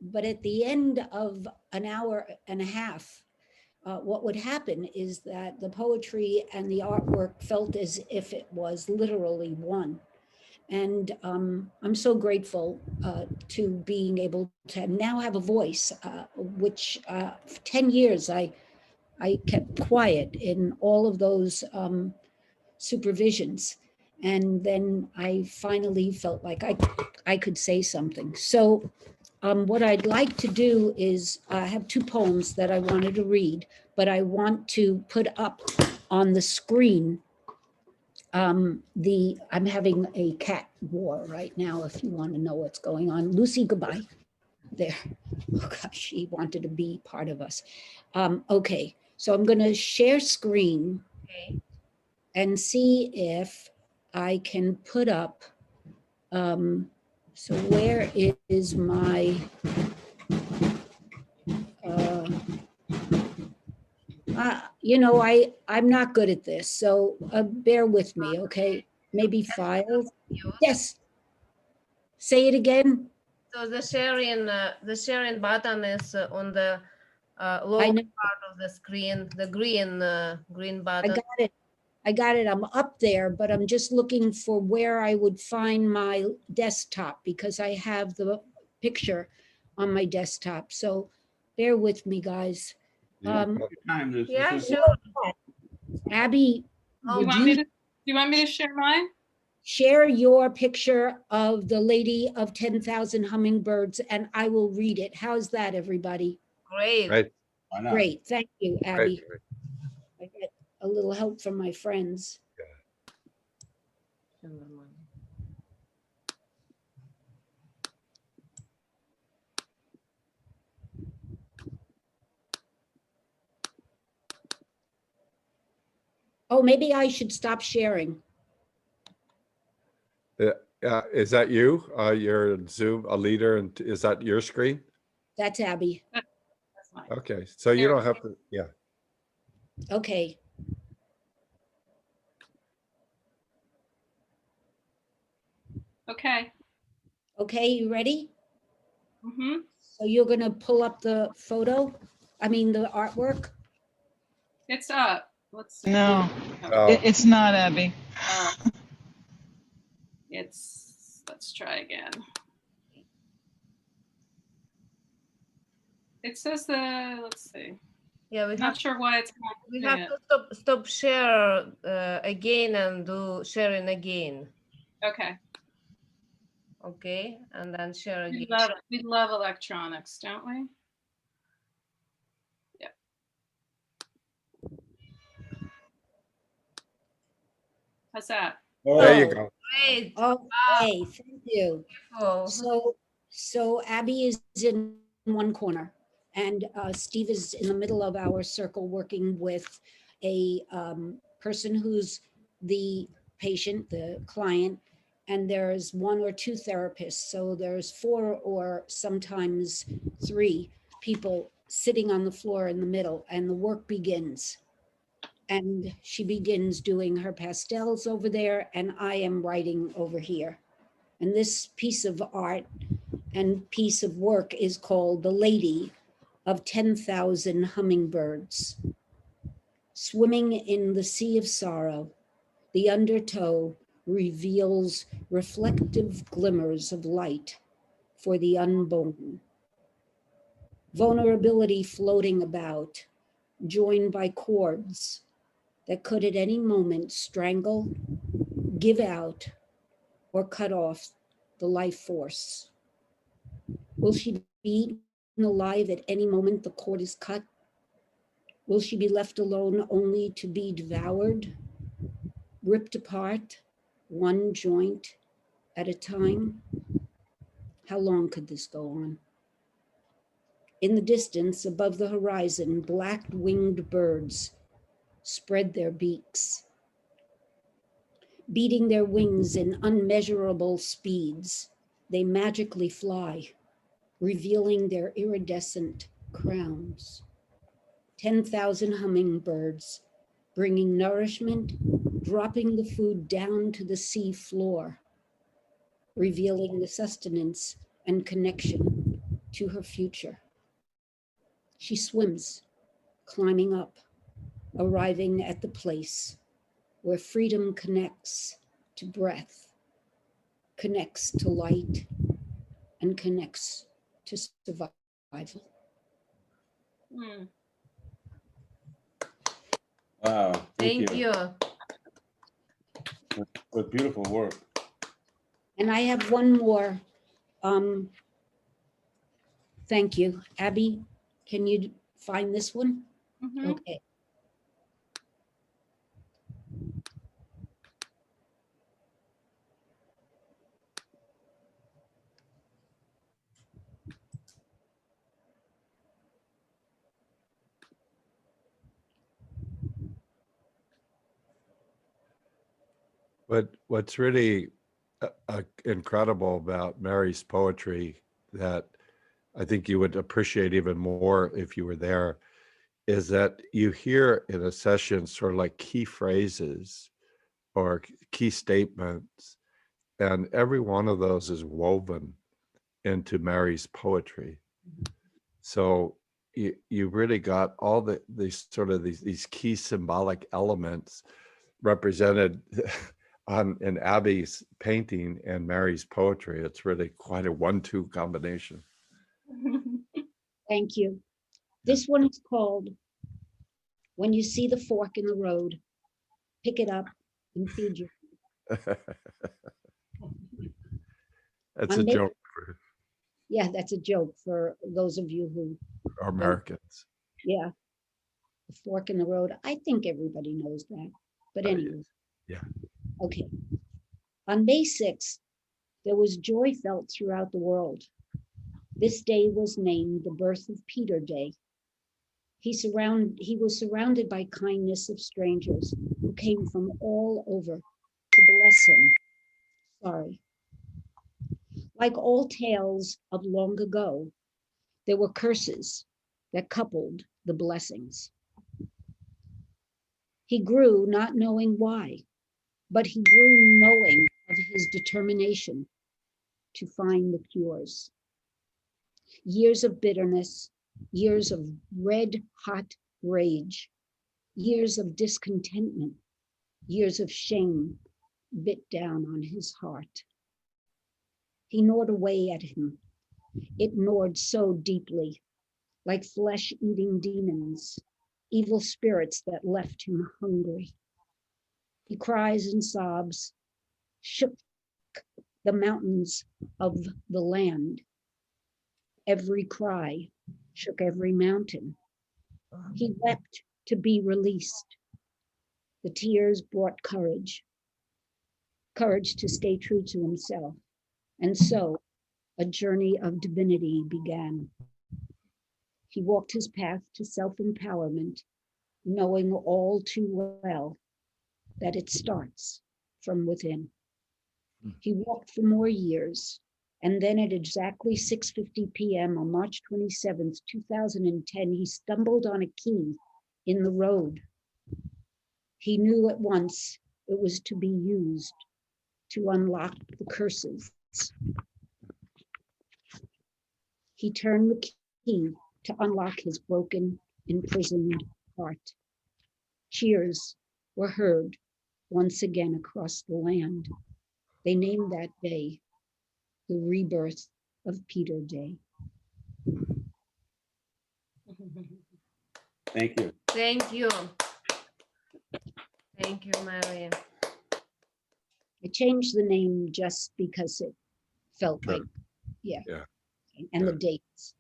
[0.01, 3.22] But at the end of an hour and a half,
[3.85, 8.47] uh, what would happen is that the poetry and the artwork felt as if it
[8.53, 9.99] was literally one.
[10.71, 16.25] And um, I'm so grateful uh, to being able to now have a voice, uh,
[16.37, 18.53] which uh, for 10 years I,
[19.21, 22.15] I kept quiet in all of those um,
[22.79, 23.77] supervisions.
[24.23, 26.77] And then I finally felt like I,
[27.27, 28.35] I could say something.
[28.37, 28.91] So
[29.43, 33.25] um, what I'd like to do is I have two poems that I wanted to
[33.25, 33.67] read,
[33.97, 35.61] but I want to put up
[36.11, 37.21] on the screen
[38.33, 42.79] um, the, I'm having a cat war right now, if you want to know what's
[42.79, 43.33] going on.
[43.33, 44.01] Lucy, goodbye.
[44.71, 44.97] There.
[45.55, 47.63] Oh gosh, she wanted to be part of us.
[48.15, 51.03] Um, okay, so I'm going to share screen
[52.35, 53.69] and see if
[54.15, 55.43] I can put up.
[56.31, 56.91] Um,
[57.35, 58.11] so where
[58.49, 59.37] is my?
[61.87, 62.29] Uh,
[64.37, 68.87] uh, you know, I, I'm not good at this, so uh, bear with me, okay?
[69.13, 70.11] Maybe files.
[70.61, 70.97] Yes.
[72.19, 73.11] Say it again.
[73.55, 76.81] So the sharing, uh, the sharing button is uh, on the
[77.39, 81.15] uh, lower part of the screen, the green, uh, green I button.
[81.15, 81.53] got it.
[82.05, 82.47] I got it.
[82.47, 87.61] I'm up there, but I'm just looking for where I would find my desktop because
[87.61, 88.41] I have the
[88.81, 89.29] picture
[89.79, 90.73] on my desktop.
[90.73, 91.11] So
[91.57, 92.75] bear with me, guys.
[93.25, 93.63] Um,
[94.29, 94.97] Yeah, sure.
[96.11, 96.65] Abby,
[97.05, 97.65] You would want me you to,
[98.05, 99.07] you want me to share mine?
[99.65, 105.17] share your picture of the lady of 10,000 hummingbirds and I will read it.
[105.17, 106.41] How's that, everybody?
[106.65, 107.09] Great.
[107.09, 107.33] Right.
[107.91, 108.27] Great.
[108.27, 108.99] Thank you, Abby.
[108.99, 109.09] right.
[109.09, 109.52] I get
[110.83, 112.41] a little help from my friends.
[126.51, 128.21] Oh, maybe I should stop sharing.
[130.39, 130.51] Uh,
[130.85, 131.91] uh, is that you?
[131.99, 134.81] Uh, you're in Zoom, a leader, and is that your screen?
[135.39, 136.03] That's Abby.
[137.11, 138.67] Okay, so you don't have to, yeah.
[139.91, 140.39] Okay.
[146.11, 146.53] Okay.
[147.39, 148.31] Okay, you ready?
[149.25, 149.61] Mm-hmm.
[149.79, 151.95] So you're gonna pull up the photo?
[152.41, 153.51] I mean, the artwork?
[154.69, 155.31] It's up.
[155.53, 155.83] Let's.
[155.83, 155.91] see.
[155.91, 156.29] No,
[156.73, 156.91] Oh.
[156.91, 157.93] it- it's not Abby.
[158.17, 158.53] Uh,
[160.31, 162.11] It's, let's try again.
[166.23, 167.75] It says the, let's see.
[168.31, 170.09] Yeah, we Not have, sure why it's not we have it.
[170.09, 174.49] to stop, stop share uh, again and do sharing again.
[175.05, 175.37] Okay.
[176.85, 178.47] Okay, and then share We again.
[178.51, 180.67] love, we love electronics, don't we?
[182.81, 182.89] Yeah.
[188.13, 188.57] How's that?
[188.85, 189.49] Oh, there you go.
[189.87, 190.13] Great.
[190.19, 191.85] Okay, thank you.
[192.19, 192.47] Beautiful.
[192.49, 192.97] So,
[193.31, 195.93] so Abby is in one corner
[196.35, 199.81] and uh, Steve is in the middle of our circle working with
[200.25, 202.21] a um, person who's
[202.61, 203.09] the
[203.41, 204.79] patient, the client,
[205.29, 207.31] and there's one or two therapists.
[207.31, 209.85] So there's four or sometimes
[210.27, 210.71] three
[211.01, 214.59] people sitting on the floor in the middle, and the work begins.
[215.49, 220.59] And she begins doing her pastels over there, and I am writing over here.
[221.21, 222.67] And this piece of art
[223.35, 225.93] and piece of work is called The Lady
[226.47, 228.77] of 10,000 Hummingbirds.
[229.95, 232.11] Swimming in the sea of sorrow,
[232.73, 237.59] the undertow reveals reflective glimmers of light
[238.17, 239.41] for the unborn.
[240.95, 243.07] Vulnerability floating about,
[243.67, 245.23] joined by cords
[245.87, 247.89] that could at any moment strangle,
[248.79, 249.49] give out,
[250.33, 251.11] or cut off
[251.59, 252.71] the life force.
[253.97, 254.99] Will she be
[255.39, 257.43] alive at any moment the cord is cut?
[258.67, 261.57] Will she be left alone only to be devoured,
[262.63, 263.62] ripped apart,
[264.13, 265.17] one joint
[265.75, 266.61] at a time?
[267.89, 269.19] How long could this go on?
[270.83, 274.53] In the distance, above the horizon, black winged birds
[275.23, 276.67] spread their beaks,
[278.53, 281.71] beating their wings in unmeasurable speeds.
[282.11, 283.49] They magically fly,
[284.21, 287.23] revealing their iridescent crowns.
[288.19, 290.03] 10,000 hummingbirds
[290.55, 291.73] bringing nourishment,
[292.25, 294.99] dropping the food down to the sea floor,
[296.15, 297.77] revealing the sustenance
[298.07, 299.21] and connection
[299.53, 300.39] to her future.
[301.79, 302.63] She swims,
[303.25, 303.97] climbing up,
[304.79, 306.37] arriving at the place
[307.03, 308.59] where freedom connects
[308.97, 309.73] to breath,
[310.77, 312.07] connects to light,
[313.01, 313.87] and connects
[314.27, 314.93] to survival.
[317.15, 317.45] Hmm.
[320.23, 320.53] Wow.
[320.79, 321.33] Thank you.
[323.35, 324.55] What- What beautiful work.
[325.79, 327.01] And I have one more.
[327.63, 328.11] Um,
[329.89, 330.43] thank you.
[330.59, 331.03] Abby,
[331.47, 333.05] can you find this one?
[333.43, 333.71] Mhm.
[333.73, 334.01] Okay.
[353.53, 354.69] What what's really
[355.21, 358.23] uh, uh, incredible about Mary's poetry
[358.55, 358.87] that
[359.55, 362.39] I think you would appreciate even more if you were there
[363.07, 367.11] is that you hear in a session sort of like key phrases
[367.75, 368.01] or
[368.31, 369.59] key statements,
[370.19, 372.33] and every one of those is woven
[373.05, 374.57] into Mary's poetry.
[375.61, 376.17] So
[376.55, 381.23] you you really got all the these sort of these these key symbolic elements
[381.83, 382.59] represented
[383.49, 386.65] on in Abby's painting and Mary's poetry.
[386.65, 388.83] It's really quite a one-two combination.
[390.69, 391.19] Thank you.
[391.85, 392.89] This one is called
[394.17, 395.75] When You See the Fork in the Road,
[396.65, 397.07] Pick It Up
[397.57, 398.09] and Feed You.
[401.77, 402.77] That's a May- joke for
[403.49, 405.77] Yeah, that's a joke for those of you who,
[406.23, 407.07] our Americans.
[407.45, 407.71] yeah.
[408.69, 409.53] The fork in the road.
[409.65, 411.11] I think everybody knows that.
[411.55, 411.75] But Oh, yeah.
[411.75, 412.03] anyway,
[412.49, 412.61] Yeah.
[413.23, 413.49] Okay.
[414.49, 415.39] On May 6th,
[416.05, 418.03] there was joy felt throughout the world.
[419.01, 421.53] This day was named the birth of Peter Day.
[422.61, 427.81] He surround he was surrounded by kindness of strangers who came from all over
[428.33, 429.13] to bless him.
[430.05, 430.41] Sorry.
[431.97, 434.31] Like all tales of long ago,
[435.07, 436.05] there were curses
[436.53, 438.31] that coupled the blessings.
[440.47, 442.19] He grew not knowing why,
[442.93, 445.87] but he grew knowing of his determination
[446.75, 448.11] to find the cures.
[449.45, 450.71] Years of bitterness,
[451.11, 451.67] years of
[451.97, 453.91] red hot rage,
[454.55, 456.13] years of discontentment,
[456.87, 457.99] years of shame
[458.63, 460.23] bit down on his heart.
[461.69, 462.99] He gnawed away at him.
[463.79, 465.41] It gnawed so deeply,
[466.05, 467.99] like flesh eating demons,
[468.51, 470.91] evil spirits that left him hungry.
[472.13, 473.55] He cries and sobs,
[474.21, 474.55] shook
[475.65, 476.45] the mountains
[476.79, 476.95] of
[477.31, 478.03] the land.
[479.27, 480.29] Every cry
[480.75, 481.97] shook every mountain.
[482.97, 484.99] He wept to be released.
[486.05, 487.65] The tears brought courage,
[488.95, 490.75] courage to stay true to himself.
[491.41, 491.97] And so
[492.59, 494.69] a journey of divinity began.
[496.11, 498.43] He walked his path to self empowerment,
[499.07, 500.29] knowing all too
[500.63, 500.99] well
[501.81, 502.81] that it starts
[503.23, 503.91] from within.
[504.83, 504.91] Hmm.
[505.01, 506.61] He walked for more years.
[507.05, 509.37] And then at exactly 6:50 p.m.
[509.37, 513.17] on March 27th, 2010, he stumbled on a key
[513.67, 514.41] in the road.
[515.79, 518.55] He knew at once it was to be used
[519.31, 520.93] to unlock the curses.
[524.15, 524.93] He turned the
[525.25, 525.51] key
[525.85, 527.19] to unlock his broken,
[527.49, 528.23] imprisoned
[528.57, 528.93] heart.
[529.91, 530.55] Cheers
[530.95, 531.57] were heard
[532.13, 533.89] once again across the land.
[534.65, 535.81] They named that day
[536.69, 537.49] the rebirth
[537.87, 538.77] of Peter Day.
[542.95, 543.33] Thank you.
[543.49, 544.11] Thank you.
[546.21, 547.11] Thank you, Maria.
[548.85, 550.95] I changed the name just because it
[551.59, 551.95] felt Sure.
[551.95, 552.03] like,
[552.63, 552.81] yeah.
[552.87, 553.05] Yeah.
[553.73, 554.55] And the dates.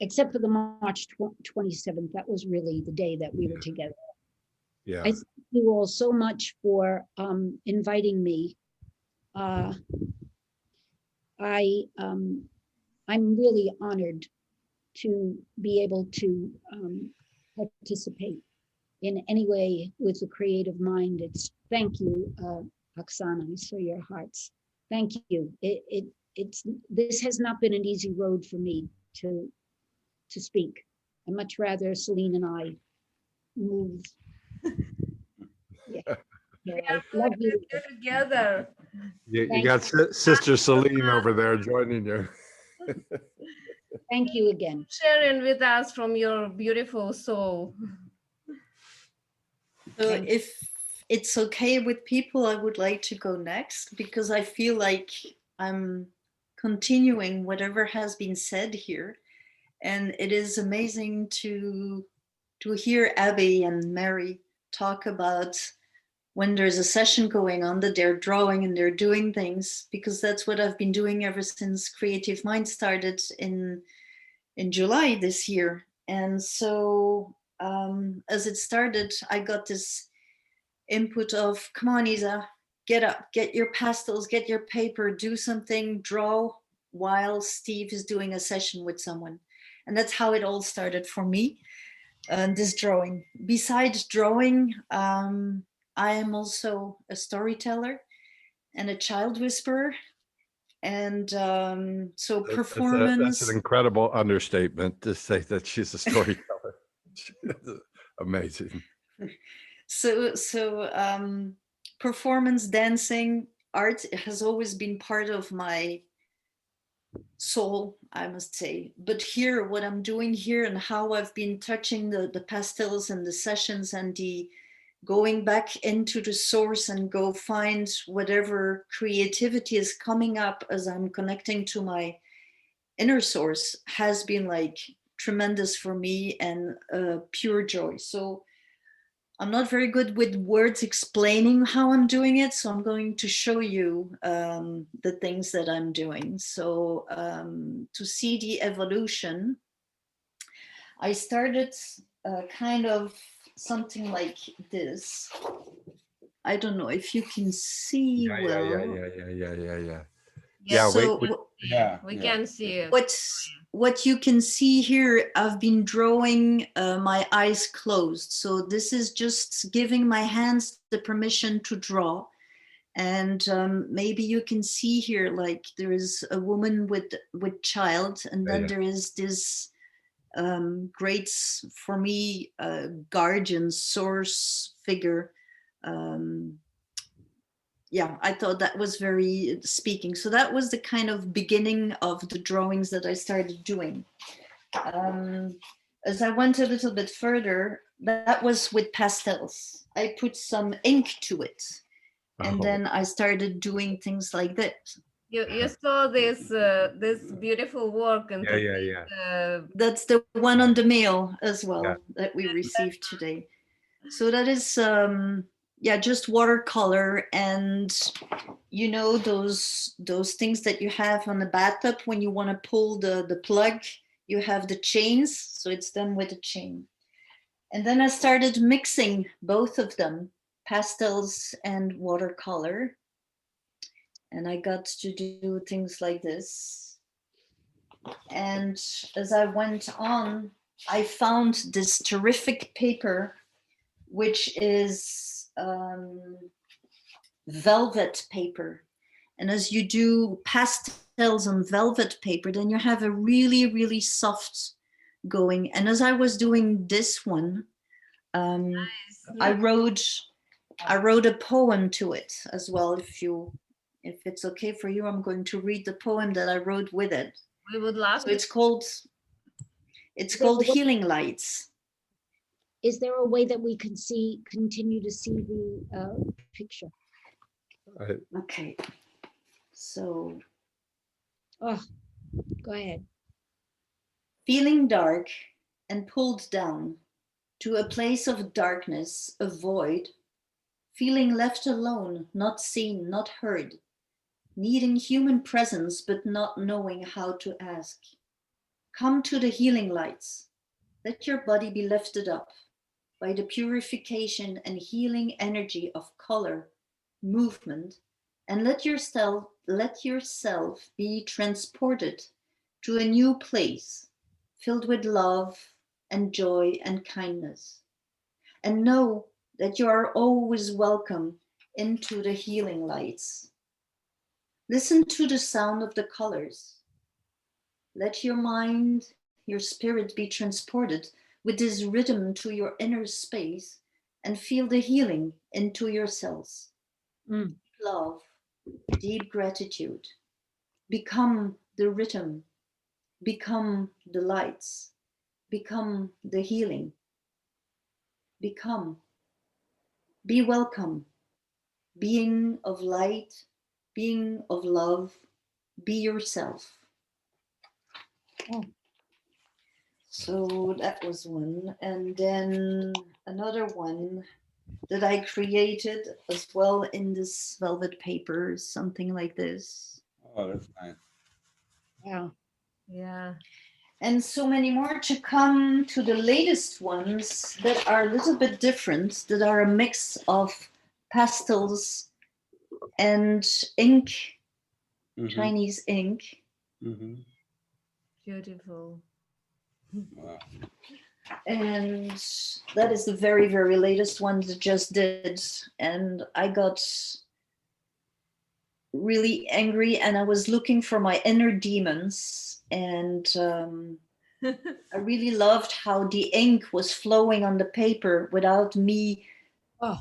[0.00, 3.94] Except for the March tw- 27th, that was really the day that we were together.
[4.84, 5.00] Yeah.
[5.02, 5.24] I thank
[5.54, 8.56] you all so much for um, inviting me.
[9.34, 9.74] Uh,
[11.40, 12.44] I, um,
[13.08, 14.26] I'm really honored
[14.98, 17.10] to be able to um,
[17.56, 18.38] participate
[19.02, 21.20] in any way with the creative mind.
[21.20, 24.50] It's, thank you, uh, Oksana, I your hearts.
[24.90, 25.52] Thank you.
[25.62, 26.04] It, it,
[26.36, 29.50] it's, this has not been an easy road for me to,
[30.30, 30.84] to speak.
[31.28, 32.76] I much rather Celine and I
[33.56, 34.02] move.
[36.64, 37.00] Yeah.
[37.12, 37.60] Love you.
[37.72, 38.68] We're together.
[39.28, 40.06] You, you got you.
[40.12, 42.28] Si- Sister Celine over there joining you.
[44.10, 44.86] Thank you again.
[44.88, 47.74] Sharing with us from your beautiful soul.
[49.98, 50.52] So if
[51.08, 55.10] it's okay with people, I would like to go next because I feel like
[55.58, 56.06] I'm
[56.56, 59.18] continuing whatever has been said here.
[59.82, 62.04] And it is amazing to
[62.60, 64.40] to hear Abby and Mary
[64.72, 65.56] talk about
[66.34, 70.46] when there's a session going on that they're drawing and they're doing things because that's
[70.46, 73.82] what I've been doing ever since Creative Mind started in
[74.56, 75.86] in July this year.
[76.06, 80.08] And so um, as it started, I got this
[80.88, 82.46] input of come on, Isa,
[82.86, 86.50] get up, get your pastels, get your paper, do something, draw
[86.90, 89.38] while Steve is doing a session with someone.
[89.86, 91.58] And that's how it all started for me.
[92.28, 93.24] Uh, this drawing.
[93.44, 95.62] Besides drawing, um,
[95.96, 98.00] I am also a storyteller
[98.74, 99.94] and a child whisperer.
[100.82, 103.38] And um, so That- that's a- performance.
[103.40, 106.74] That's an incredible understatement to say that she's a storyteller.
[108.20, 108.82] Amazing.
[109.86, 111.54] so so um
[112.00, 116.00] performance dancing art has always been part of my
[117.38, 122.10] soul i must say but here what i'm doing here and how i've been touching
[122.10, 124.48] the the pastels and the sessions and the
[125.04, 131.08] going back into the source and go find whatever creativity is coming up as i'm
[131.08, 132.16] connecting to my
[132.98, 134.78] inner source has been like
[135.16, 138.42] tremendous for me and uh, pure joy so
[139.40, 143.26] I'm not very good with words explaining how I'm doing it, so I'm going to
[143.26, 146.38] show you um, the things that I'm doing.
[146.38, 149.56] So um, to see the evolution,
[151.00, 151.74] I started
[152.24, 153.12] uh, kind of
[153.56, 154.38] something like
[154.70, 155.30] this.
[156.44, 158.64] I don't know if you can see Yeah, yeah, well.
[158.64, 160.02] yeah, yeah, yeah, yeah, yeah, yeah.
[160.66, 161.98] Yeah, Yeah, so we, we, yeah.
[162.04, 162.22] We yeah.
[162.22, 162.86] can see you.
[162.90, 163.16] what
[163.72, 169.12] what you can see here i've been drawing uh, my eyes closed so this is
[169.12, 172.24] just giving my hands the permission to draw
[172.96, 178.22] and um, maybe you can see here like there is a woman with with child
[178.30, 178.66] and Yeah, then yeah.
[178.68, 179.70] there is this
[180.36, 181.28] um, great
[181.84, 185.32] for me uh, guardian source figure
[185.84, 186.58] um,
[187.94, 190.16] yeah, I thought that was very speaking.
[190.16, 194.04] So that was the kind of beginning of the drawings that I started doing.
[194.92, 195.56] Um,
[196.04, 199.86] as I went a little bit further, that was with pastels.
[199.94, 201.62] I put some ink to it.
[202.40, 202.64] And Oh.
[202.64, 204.74] then I started doing things like that.
[205.30, 209.04] You you saw this uh, this beautiful work and Yeah, yeah, yeah.
[209.18, 211.96] uh, That's the one on the mail as well Yeah.
[212.16, 213.48] that we received today.
[214.10, 215.44] So that is um
[215.80, 217.90] yeah, just watercolor and
[218.70, 222.68] you know those those things that you have on the bathtub when you want to
[222.68, 223.80] pull the the plug,
[224.28, 226.86] you have the chains, so it's done with a chain.
[227.72, 230.30] And then I started mixing both of them,
[230.68, 232.96] pastels and watercolor.
[234.34, 236.98] And I got to do things like this.
[238.30, 238.76] And
[239.16, 240.50] as I went on,
[240.88, 243.36] I found this terrific paper,
[244.08, 246.20] which is um,
[247.46, 248.82] velvet paper.
[249.38, 254.72] And as you do pastels on velvet paper, then you have a really, really soft
[255.28, 255.72] going.
[255.72, 257.64] And as I was doing this one,
[258.34, 258.74] um,
[259.40, 260.04] I wrote
[260.84, 262.94] I wrote a poem to it as well.
[262.94, 263.52] If you
[264.04, 267.12] if it's okay for you, I'm going to read the poem that I wrote with
[267.12, 267.36] it.
[267.72, 268.84] We would love So it's called
[270.16, 271.70] it's Is there a called way- Healing Lights.
[272.82, 276.88] Is there a way that we can see, continue to see the uh, picture?
[278.38, 278.76] Okay.
[279.72, 280.38] So
[281.62, 281.80] Oh,
[282.62, 283.02] go ahead.
[284.46, 285.28] feeling dark
[285.88, 286.96] and pulled down
[287.60, 290.08] to a place of darkness, a void,
[290.94, 293.74] feeling left alone, not seen, not heard,
[294.56, 298.00] needing human presence but not knowing how to ask.
[298.96, 300.48] Come to the healing lights.
[301.04, 302.48] Let your body be lifted up
[303.20, 306.68] by the purification and healing energy of color,
[307.22, 307.96] movement,
[308.48, 312.22] and let yourself let yourself be transported
[312.82, 314.08] to a new place
[314.58, 315.58] filled with love
[316.10, 317.80] and joy and kindness.
[318.62, 319.26] And know
[319.58, 321.34] that you are always welcome
[321.76, 323.50] into the healing lights.
[324.70, 326.76] Listen to the sound of the colors.
[327.94, 329.04] Let your mind,
[329.46, 331.06] your spirit be transported
[331.44, 333.78] with this rhythm to your inner space
[334.24, 336.70] and feel the healing into your cells.
[337.30, 337.54] Mm.
[337.84, 338.22] Love,
[338.98, 340.06] deep gratitude.
[340.88, 342.42] Become the rhythm,
[343.22, 344.92] become the lights,
[345.50, 346.92] become the healing.
[348.40, 348.96] Become,
[350.24, 351.04] be welcome,
[351.98, 353.34] being of light,
[353.94, 355.12] being of love,
[355.84, 356.76] be yourself.
[358.52, 358.64] Oh.
[360.08, 361.74] So that was one.
[361.80, 362.92] And then
[363.26, 364.22] another one
[364.88, 370.00] that I created as well in this velvet paper, something like this.
[370.36, 370.94] Oh, that's nice.
[372.04, 372.28] Yeah.
[372.88, 373.34] Yeah.
[374.00, 378.60] And so many more to come to the latest ones that are a little bit
[378.60, 380.52] different, that are a mix of
[381.12, 382.08] pastels
[382.98, 383.44] and
[383.76, 384.38] ink,
[385.18, 385.30] Mhm.
[385.30, 386.42] Chinese ink.
[386.82, 387.24] Mhm.
[388.24, 389.00] Beautiful.
[390.14, 390.38] Wow.
[391.46, 392.10] And
[392.74, 395.42] that is the very, very latest one that just did.
[395.78, 396.80] And I got
[398.92, 402.62] really angry and I was looking for my inner demons.
[402.70, 403.98] And um,
[404.44, 409.26] I really loved how the ink was flowing on the paper without me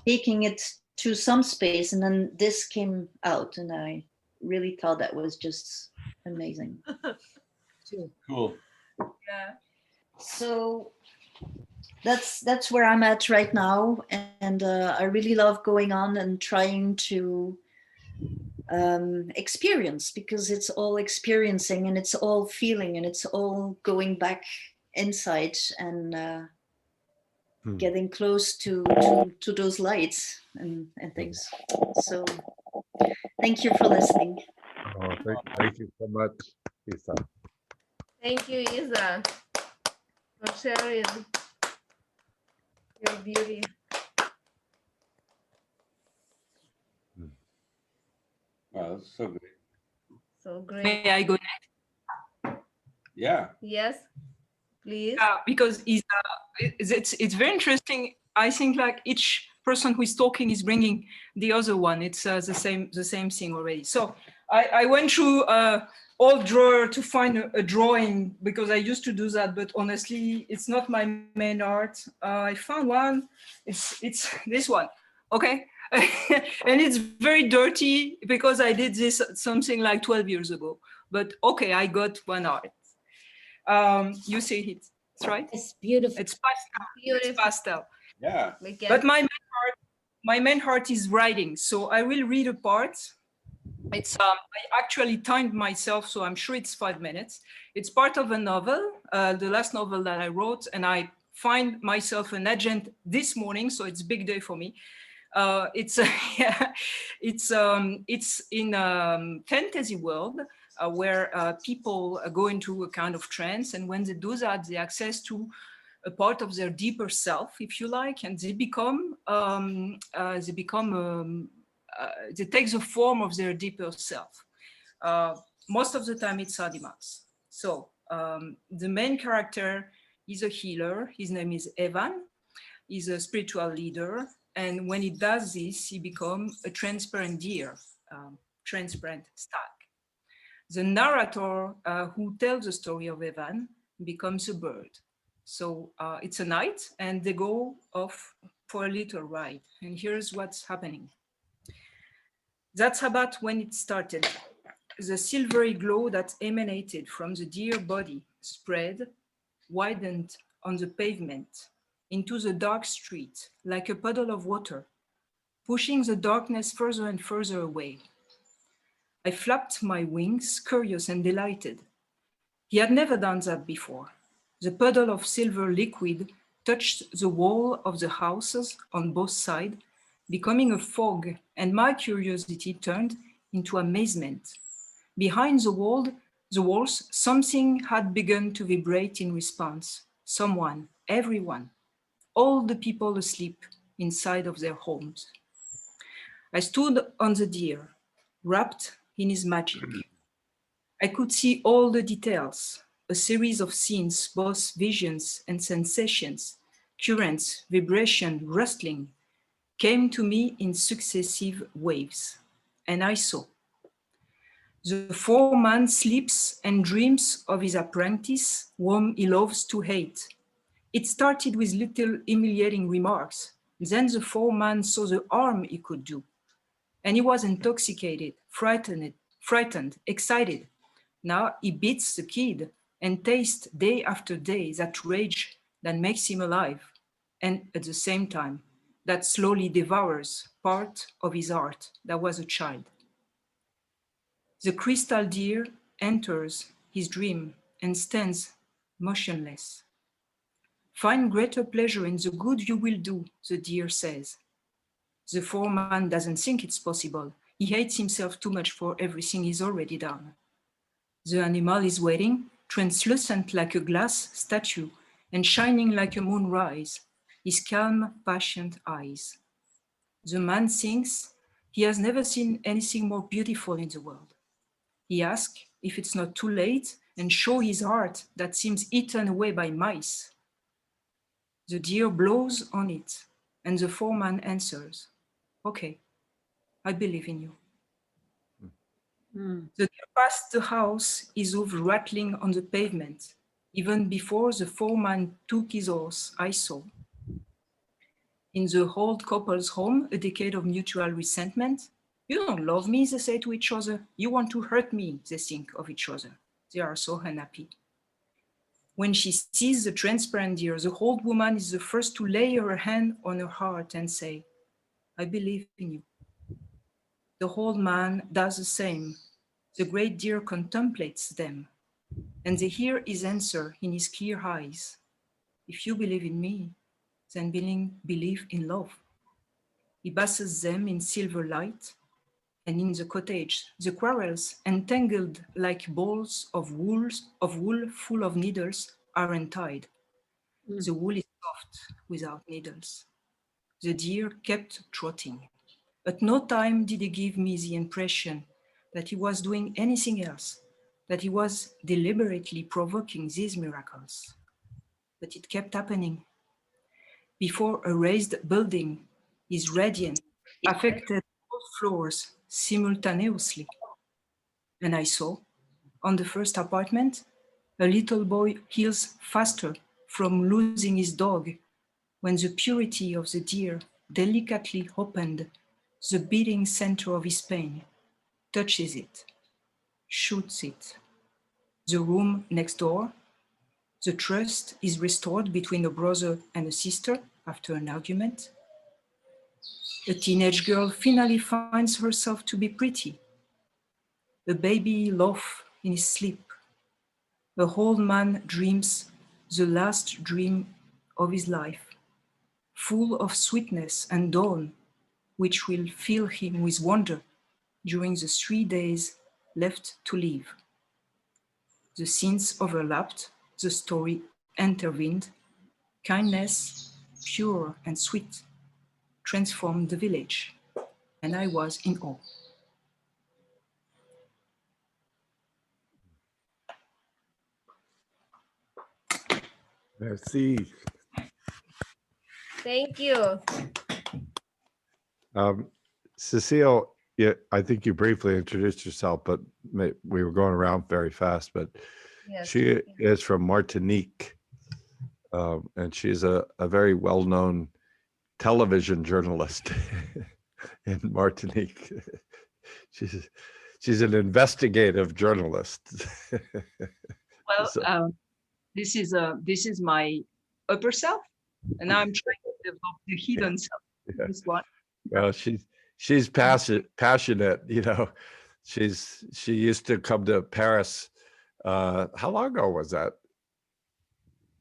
[0.08, 0.62] taking it
[0.98, 1.94] to some space.
[1.94, 4.06] And then this came out, and I
[4.42, 5.92] really thought that was just
[6.26, 6.80] amazing.
[8.28, 8.56] Cool.
[9.00, 9.52] Yeah.
[10.18, 10.94] So
[12.04, 14.00] that's that's where I'm at right now,
[14.42, 17.58] and uh, I really love going on and trying to
[18.72, 24.44] um, experience because it's all experiencing and it's all feeling and it's all going back
[24.96, 26.42] inside and uh,
[27.64, 27.78] Hmm.
[27.78, 31.48] getting close to, to to those lights and and things.
[32.02, 32.26] So
[33.42, 34.40] thank you for listening.
[35.00, 36.32] Oh, thank, thank you so much,
[36.94, 37.16] Isa.
[38.22, 39.24] Thank you, Isa,
[40.40, 41.06] for sharing
[43.02, 43.62] your beauty.
[48.72, 49.42] Wow, that's so great.
[50.40, 50.84] So great.
[50.84, 52.60] May I go next?
[53.16, 53.48] Yeah.
[53.62, 53.98] Yes,
[54.84, 55.16] please.
[55.18, 58.16] Yeah, because it's, uh, it's it's it's very interesting.
[58.36, 62.02] I think like each person who is talking is bringing the other one.
[62.02, 63.84] It's uh, the same the same thing already.
[63.84, 64.16] So
[64.52, 65.86] I, I went through uh,
[66.20, 70.46] old drawer to find a, a drawing because I used to do that, but honestly,
[70.50, 71.98] it's not my main art.
[72.22, 73.30] Uh, I found one.
[73.66, 74.88] It's it's this one.
[75.32, 75.66] Okay.
[76.66, 80.80] and it's very dirty because I did this something like 12 years ago.
[81.12, 82.72] But okay, I got one art.
[83.68, 84.86] Um, you see it,
[85.16, 85.48] it's right?
[85.54, 86.20] It's beautiful.
[86.20, 87.30] It's pastel.
[87.30, 87.88] It's pastel.
[88.24, 88.54] Yeah.
[88.62, 89.78] We But my main heart,
[90.24, 91.58] my main heart is writing.
[91.58, 92.96] So I will read a part.
[93.92, 97.42] It's um, I actually timed myself, so I'm sure it's five minutes.
[97.76, 98.82] It's part of a novel,
[99.12, 103.70] uh, the last novel that I wrote, and I find myself an agent this morning,
[103.70, 104.74] so it's big day for me.
[105.36, 105.98] Uh, it's
[106.40, 106.72] yeah,
[107.22, 110.40] it's um, it's in um, fantasy world
[110.80, 114.36] uh, where uh, people uh, go into a kind of trance, and when they do
[114.38, 115.50] that, they access to
[116.06, 120.52] a part of their deeper self, if you like, and they become um, uh, they
[120.52, 121.50] become um,
[122.00, 124.46] uh, they take the form of their deeper self.
[125.02, 125.36] Uh,
[125.70, 127.22] most of the time, it's Adimas.
[127.50, 129.92] So um, the main character
[130.28, 131.12] is a healer.
[131.18, 132.26] His name is Evan.
[132.88, 137.76] He's a spiritual leader, and when he does this, he becomes a transparent deer.
[138.12, 139.60] Um, transparent stag.
[140.70, 143.70] The narrator uh, who tells the story of Evan
[144.04, 144.90] becomes a bird.
[145.46, 148.34] So uh, it's a night and they go off
[148.68, 149.62] for a little ride.
[149.82, 151.10] And here's what's happening.
[152.76, 154.28] That's about when it started.
[154.98, 159.08] The silvery glow that emanated from the deer body spread,
[159.70, 161.68] widened on the pavement
[162.10, 164.86] into the dark street like a puddle of water,
[165.66, 168.00] pushing the darkness further and further away.
[169.26, 171.80] I flapped my wings, curious and delighted.
[172.70, 174.10] He had never done that before.
[174.64, 176.32] The puddle of silver liquid
[176.64, 179.76] touched the wall of the houses on both sides,
[180.30, 183.18] becoming a fog, and my curiosity turned
[183.52, 184.54] into amazement.
[185.18, 186.08] Behind the wall,
[186.50, 190.04] the walls, something had begun to vibrate in response.
[190.24, 191.70] Someone, everyone,
[192.34, 193.66] all the people asleep
[194.00, 195.28] inside of their homes.
[196.54, 197.90] I stood on the deer,
[198.46, 199.84] wrapped in his magic.
[201.02, 202.82] I could see all the details,
[203.14, 206.58] a series of scenes, both visions and sensations,
[207.00, 209.08] currents, vibration, rustling,
[209.78, 212.40] came to me in successive waves,
[212.88, 213.44] and I saw.
[214.84, 220.28] The foreman sleeps and dreams of his apprentice, whom he loves to hate.
[220.92, 223.52] It started with little humiliating remarks.
[223.80, 226.24] Then the foreman saw the harm he could do.
[227.04, 230.66] And he was intoxicated, frightened, frightened, excited.
[231.22, 232.72] Now he beats the kid
[233.04, 236.80] and taste day after day that rage that makes him alive.
[237.42, 238.64] And at the same time,
[239.06, 242.86] that slowly devours part of his heart that was a child.
[244.64, 245.68] The crystal deer
[246.00, 248.54] enters his dream and stands
[249.00, 249.84] motionless.
[250.94, 254.38] Find greater pleasure in the good you will do, the deer says.
[255.30, 257.34] The foreman doesn't think it's possible.
[257.60, 260.36] He hates himself too much for everything he's already done.
[261.26, 264.90] The animal is waiting, translucent like a glass statue
[265.32, 267.02] and shining like a moonrise,
[267.46, 269.38] his calm, patient eyes.
[270.24, 271.36] The man thinks
[271.70, 274.34] he has never seen anything more beautiful in the world.
[275.08, 279.52] He asks if it's not too late and show his heart that seems eaten away
[279.52, 280.32] by mice.
[281.68, 283.24] The deer blows on it,
[283.64, 285.10] and the foreman answers,
[285.64, 286.00] Okay,
[286.84, 287.56] I believe in you.
[289.34, 289.62] Hmm.
[289.78, 293.34] The deer past the house, is hoof rattling on the pavement.
[293.74, 296.84] Even before the foreman took his horse, I saw.
[298.54, 301.90] In the old couple's home, a decade of mutual resentment.
[302.28, 304.06] You don't love me, they say to each other.
[304.16, 306.38] You want to hurt me, they think of each other.
[306.72, 307.70] They are so unhappy.
[308.96, 312.76] When she sees the transparent deer, the old woman is the first to lay her
[312.76, 314.44] hand on her heart and say,
[315.18, 316.04] I believe in you.
[317.44, 319.18] The old man does the same.
[319.76, 321.68] The great deer contemplates them,
[322.46, 324.96] and they hear his answer in his clear eyes.
[325.68, 326.72] If you believe in me,
[327.34, 328.98] then believe in love.
[330.02, 331.94] He basses them in silver light,
[332.66, 337.10] and in the cottage, the quarrels, entangled like balls of wool,
[337.42, 339.88] of wool full of needles, are untied.
[340.72, 340.86] Mm.
[340.86, 343.04] The wool is soft without needles.
[343.82, 345.50] The deer kept trotting.
[346.06, 348.44] At no time did he give me the impression
[348.94, 350.62] that he was doing anything else,
[351.08, 354.34] that he was deliberately provoking these miracles.
[355.22, 356.26] But it kept happening.
[357.40, 359.08] Before a raised building
[359.50, 360.20] is radiant,
[360.68, 363.66] affected all floors simultaneously.
[364.82, 365.38] And I saw
[366.04, 367.24] on the first apartment,
[367.80, 369.74] a little boy heals faster
[370.08, 371.50] from losing his dog
[372.20, 373.80] when the purity of the deer
[374.12, 375.50] delicately opened
[376.12, 377.82] the beating center of his pain,
[378.52, 379.26] touches it,
[380.08, 380.98] shoots it.
[381.88, 383.12] The room next door,
[384.04, 388.50] the trust is restored between a brother and a sister after an argument.
[390.08, 393.20] A teenage girl finally finds herself to be pretty.
[394.48, 396.42] A baby laughs in his sleep.
[397.58, 399.12] A old man dreams
[399.56, 400.68] the last dream
[401.18, 401.86] of his life,
[402.74, 404.74] full of sweetness and dawn,
[405.38, 407.22] which will fill him with wonder
[407.86, 409.16] during the three days
[409.56, 410.48] left to live.
[411.98, 413.32] The scenes overlapped,
[413.62, 414.22] the story
[414.58, 415.30] intervened,
[416.06, 418.42] kindness, pure and sweet,
[419.24, 420.56] transformed the village,
[421.22, 422.18] and I was in awe.
[430.00, 430.58] Merci.
[432.64, 433.40] Thank you.
[435.36, 435.68] Um,
[436.16, 439.40] Cecile, yeah, I think you briefly introduced yourself, but
[439.72, 441.70] may- we were going around very fast, but
[442.30, 444.36] Yes, she is from Martinique.
[445.34, 447.68] Um, and she's a, a very well-known
[448.40, 449.72] television journalist
[450.86, 451.92] in Martinique.
[452.92, 453.28] She's,
[453.82, 456.06] she's an investigative journalist.
[457.50, 458.14] Well, So- um,
[458.76, 460.20] this is uh, this is my
[460.70, 461.22] upper self,
[461.80, 463.82] and now I'm trying to develop the hidden self.
[464.18, 464.28] Yeah.
[464.28, 464.64] This one.
[465.10, 465.66] Well, she's
[465.98, 467.62] she's passionate, passionate.
[467.68, 468.10] You know,
[468.64, 471.10] she's she used to come to Paris.
[471.66, 473.14] Uh, how long ago was that?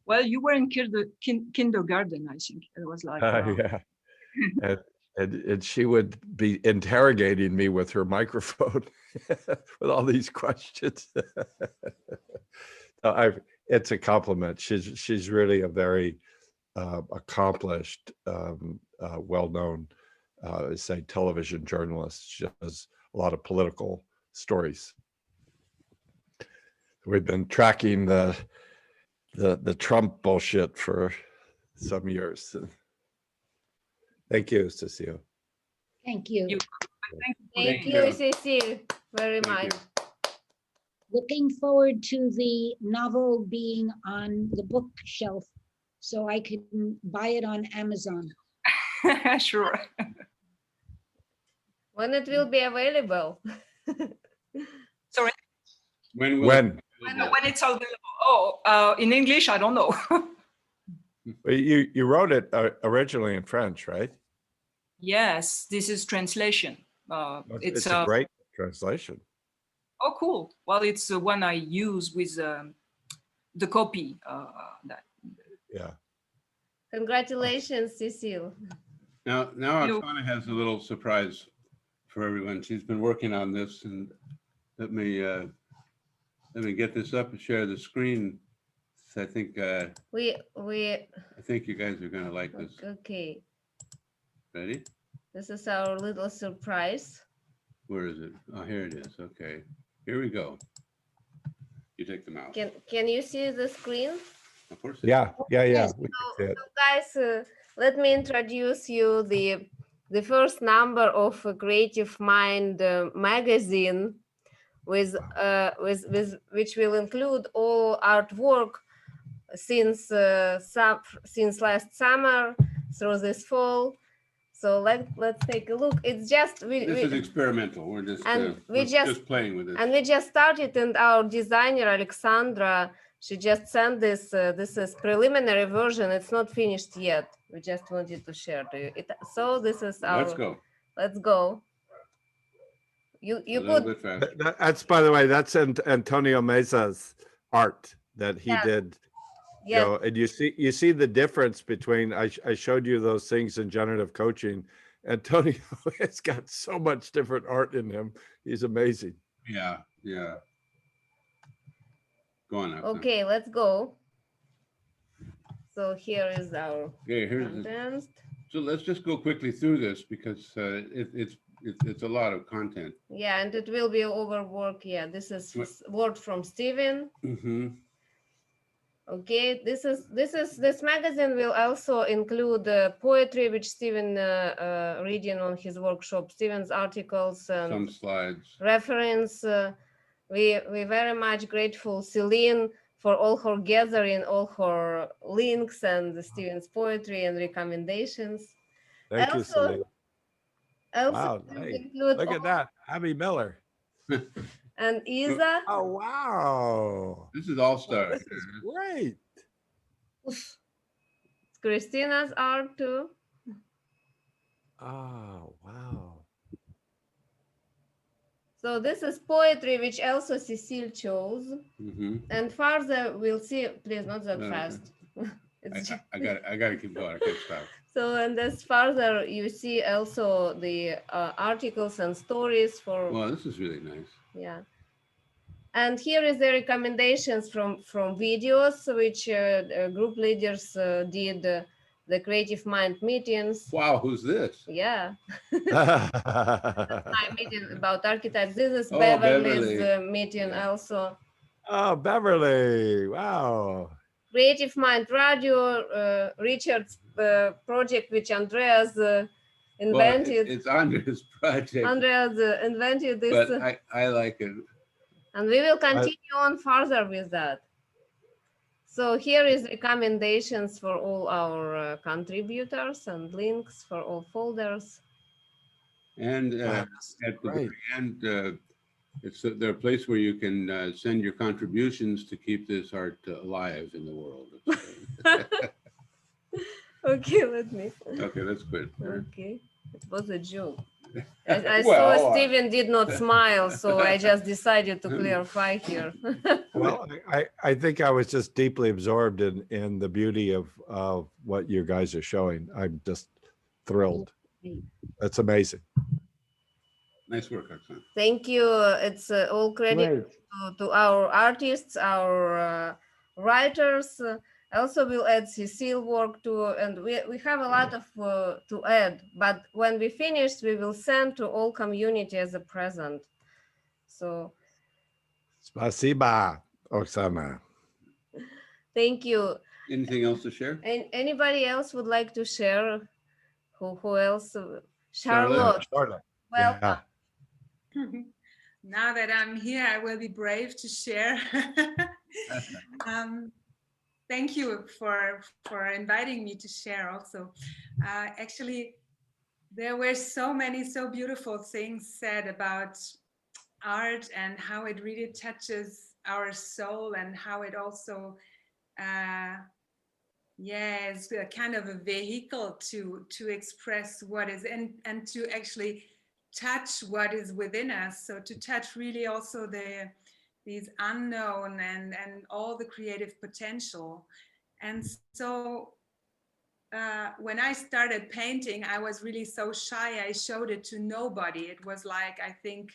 [0.06, 2.64] Well, you were in kinder, kin- kindergarten, I think.
[2.76, 3.22] It was like.
[3.32, 3.78] Uh, yeah,
[4.62, 4.78] and,
[5.16, 8.84] and and she would be interrogating me with her microphone
[9.28, 11.08] with all these questions.
[13.04, 13.32] I,
[13.66, 14.60] it's a compliment.
[14.60, 16.18] She's she's really a very
[16.76, 19.88] uh, accomplished, um, uh, well-known,
[20.42, 22.28] uh, say, television journalist.
[22.28, 24.94] She does a lot of political stories.
[27.06, 28.36] We've been tracking the
[29.34, 31.12] the the Trump bullshit for
[31.74, 32.54] some years.
[34.30, 35.20] Thank you, Cecile.
[36.04, 36.48] Thank you.
[36.48, 38.12] Thank Thank you, you.
[38.12, 38.78] Cecile,
[39.16, 39.72] very much.
[41.12, 45.44] Looking forward to the novel being on the bookshelf
[46.00, 48.32] so I can buy it on Amazon.
[49.38, 49.78] sure.
[51.94, 53.40] When it will be available?
[55.10, 55.30] Sorry.
[56.14, 56.40] When?
[56.40, 56.80] will- When?
[57.00, 57.86] When, when it's available.
[58.22, 59.94] Oh, uh, in English, I don't know.
[61.46, 64.10] You you wrote it uh, originally in French, right?
[64.98, 66.76] yes, this is translation.
[67.08, 69.20] Uh, It's, it's a uh, great translation.
[70.00, 70.50] Oh, cool.
[70.66, 72.74] Well, it's the one I use with um,
[73.54, 74.18] the copy.
[74.26, 74.46] Uh,
[74.86, 75.04] that
[75.72, 75.92] Yeah.
[76.92, 78.52] Congratulations, Cecile.
[79.24, 81.46] Now, now You- Oksana has a little surprise
[82.12, 82.62] for everyone.
[82.62, 84.12] She's been working on this and
[84.78, 85.44] let me, uh,
[86.54, 88.38] let me get this up and share the screen.
[89.08, 92.72] So I think, uh, We, we, I think you guys are gonna like this.
[92.82, 93.42] okay,
[94.54, 94.82] Ready?
[95.34, 97.22] this is our little surprise.
[97.86, 98.32] Where is it?
[98.54, 99.14] Oh, here it is.
[99.20, 99.62] Okay,
[100.06, 100.58] here we go.
[101.98, 102.54] You take them out.
[102.54, 104.12] Can, can you see the screen?
[104.70, 104.98] Of course.
[105.02, 105.90] Yeah, yeah, yeah.
[105.98, 106.58] we can see it.
[106.76, 107.44] Guys, uh,
[107.76, 109.68] let me introduce you the,
[110.12, 114.14] the first number of uh, Creative Mind uh, magazine
[114.84, 118.72] with, uh, with, with, which will include all artwork
[119.54, 122.54] since, uh, some, since last summer
[122.98, 123.94] through this fall.
[124.52, 125.96] So let, let's take a look.
[126.04, 127.84] It's just, we, This we- is experimental.
[127.90, 129.76] We're just, uh, And we we're just- just playing with it.
[129.78, 132.90] and we just started and our designer Alexandra,
[133.24, 136.10] she just sent this, uh, this is preliminary version.
[136.10, 137.28] It's not finished yet.
[137.52, 138.90] We just wanted to share to you.
[138.96, 140.22] It, so this is our.
[140.22, 140.56] Let's go.
[140.96, 141.62] Let's go.
[143.20, 144.26] You, you little put, bit faster.
[144.26, 147.14] Th- that- That's, by the way, that's Ant- Antonio Mesa's
[147.52, 148.64] art that he Yeah.
[148.64, 148.98] did.
[149.64, 149.80] You Yeah.
[149.84, 153.58] know, and you see, you see the difference between, I, I showed you those things
[153.58, 154.64] in generative coaching.
[155.06, 155.54] Antonio
[156.00, 158.12] has got so much different art in him.
[158.44, 159.14] He's amazing.
[159.48, 160.34] Yeah, yeah.
[162.52, 162.74] Go on.
[162.84, 163.94] Okay, let's go.
[165.74, 168.02] So here is our Okay, here's, the-
[168.50, 172.34] so let's just go quickly through this because uh, it, it's, it's, it's a lot
[172.34, 172.92] of content.
[173.08, 174.84] Yeah, and it will be overwork.
[174.84, 175.56] Yeah, this is
[175.88, 177.08] word from Stephen.
[177.22, 177.68] hmm
[179.08, 184.54] Okay, this is this is this magazine will also include uh, poetry, which Stephen uh,
[185.00, 186.30] uh, reading on his workshop.
[186.30, 188.56] Stephen's articles and Some slides.
[188.60, 189.42] reference.
[190.32, 192.70] We we very much grateful Celine
[193.02, 198.40] for all her gathering, all her links and the students' poetry and recommendations.
[199.10, 199.82] Thank you, Also- Celine.
[200.94, 202.68] Also Wow, will hey, look all- at that.
[202.88, 203.60] Abby Miller.
[204.78, 205.62] and Isa.
[205.68, 207.28] Oh, wow.
[207.34, 208.10] This is all star.
[208.12, 209.16] This is great.
[211.62, 213.08] Christina's art too.
[214.80, 216.11] Oh, wow.
[218.62, 221.52] So this is poetry, which also Cecile chose.
[221.78, 224.92] hmm And further, we'll see, please not that No, no, fast.
[225.22, 225.26] I,
[225.62, 227.16] It's I- I got, I gotta keep going.
[227.16, 227.68] I can't stop.
[227.94, 233.46] So, and as further, you see also the uh, articles and stories for, Well, this
[233.46, 234.10] is really nice.
[234.34, 234.62] yeah.
[235.74, 241.44] And here is the recommendations from, from videos, which uh, uh, group leaders uh, did
[241.46, 241.62] uh,
[242.12, 243.68] the Creative Mind meetings.
[243.72, 244.64] Wow, who's this?
[244.68, 245.14] Yeah.
[245.52, 248.54] My meeting about archetypes.
[248.54, 249.92] This is Oh, Beverly's Beverly.
[249.92, 251.16] uh, meeting also.
[251.68, 253.08] Oh, Beverly.
[253.08, 253.90] Wow.
[254.30, 255.56] Creative Mind Radio,
[256.00, 259.26] uh, Richard's uh, project, which Andreas uh,
[259.80, 263.32] Well, invented, It's Andrea's project, Andreas uh, invented this.
[263.48, 264.52] but I, I like it.
[265.34, 267.60] And we will continue on further with that.
[268.92, 275.00] So here is recommendations for all our uh, contributors and links for all folders.
[276.18, 277.70] And uh, That's at the great.
[277.70, 278.52] very end, uh,
[279.22, 282.92] it's, a- there a place where you can uh, send your contributions to keep this
[282.92, 284.50] art uh, alive in the world.
[287.04, 287.90] Okay, let me.
[288.20, 288.90] Okay, that's good.
[289.02, 289.58] Okay,
[289.94, 290.78] it was a joke.
[291.48, 295.78] I, I Well, saw uh, Stephen did not smile, so I just decided to clarify
[295.78, 296.12] here.
[296.74, 300.66] Well, I, I I think I was just deeply absorbed in, in the beauty of,
[300.88, 302.68] of what you guys are showing.
[302.74, 303.28] I'm just
[303.86, 304.32] thrilled.
[305.20, 305.80] That's amazing.
[307.28, 308.00] Nice work, Oksana.
[308.14, 308.66] Thank you.
[309.08, 312.94] It's uh, all credit to, to our artists, our uh,
[313.36, 314.20] writers.
[314.72, 318.54] I also will add Cecile work too, and we, we have a lot of uh,
[318.70, 319.20] to add.
[319.36, 323.22] But when we finish, we will send to all community as a present.
[324.06, 324.52] So
[325.62, 327.60] Spasiba, Oksana.
[328.94, 329.56] thank you.
[329.90, 330.80] Anything else to share?
[330.84, 333.00] And anybody else would like to share?
[333.78, 334.56] Who who else?
[335.12, 335.84] Charlotte.
[335.84, 335.86] Charlotte.
[335.92, 336.22] Charlotte.
[336.50, 336.98] Welcome.
[338.84, 341.38] now that I'm here, I will be brave to share.
[343.06, 343.52] um,
[344.32, 347.10] thank you for for inviting me to share.
[347.10, 347.52] Also,
[348.10, 348.94] uh, actually,
[349.80, 352.96] there were so many so beautiful things said about
[353.84, 358.16] art and how it really touches our soul and how it also
[358.98, 359.54] uh,
[360.58, 365.40] yeah it's a kind of a vehicle to to express what is and and to
[365.58, 366.04] actually
[366.54, 369.88] touch what is within us so to touch really also the
[370.64, 374.26] these unknown and and all the creative potential
[374.82, 375.94] and so
[376.92, 380.22] uh, when I started painting, I was really so shy.
[380.26, 381.60] I showed it to nobody.
[381.60, 382.90] It was like, I think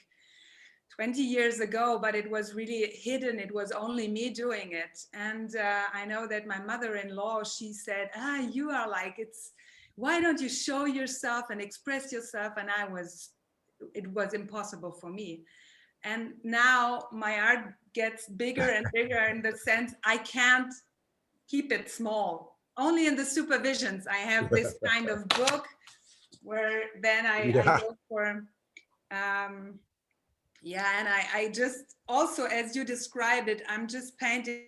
[0.96, 3.40] 20 years ago, but it was really hidden.
[3.40, 5.00] It was only me doing it.
[5.14, 9.52] And uh, I know that my mother-in-law, she said, ah, you are like, it's,
[9.96, 12.54] why don't you show yourself and express yourself?
[12.58, 13.30] And I was,
[13.96, 15.44] it was impossible for me.
[16.08, 20.74] And now my art gets bigger and bigger in the sense I can't
[21.50, 22.58] keep it small.
[22.78, 25.66] Only in the supervisions, I have this kind of book
[26.44, 27.60] where then I, Yeah.
[27.60, 28.46] I go for,
[29.12, 29.80] um,
[30.62, 34.62] yeah, and I, I just also, as you described it, I'm just painting.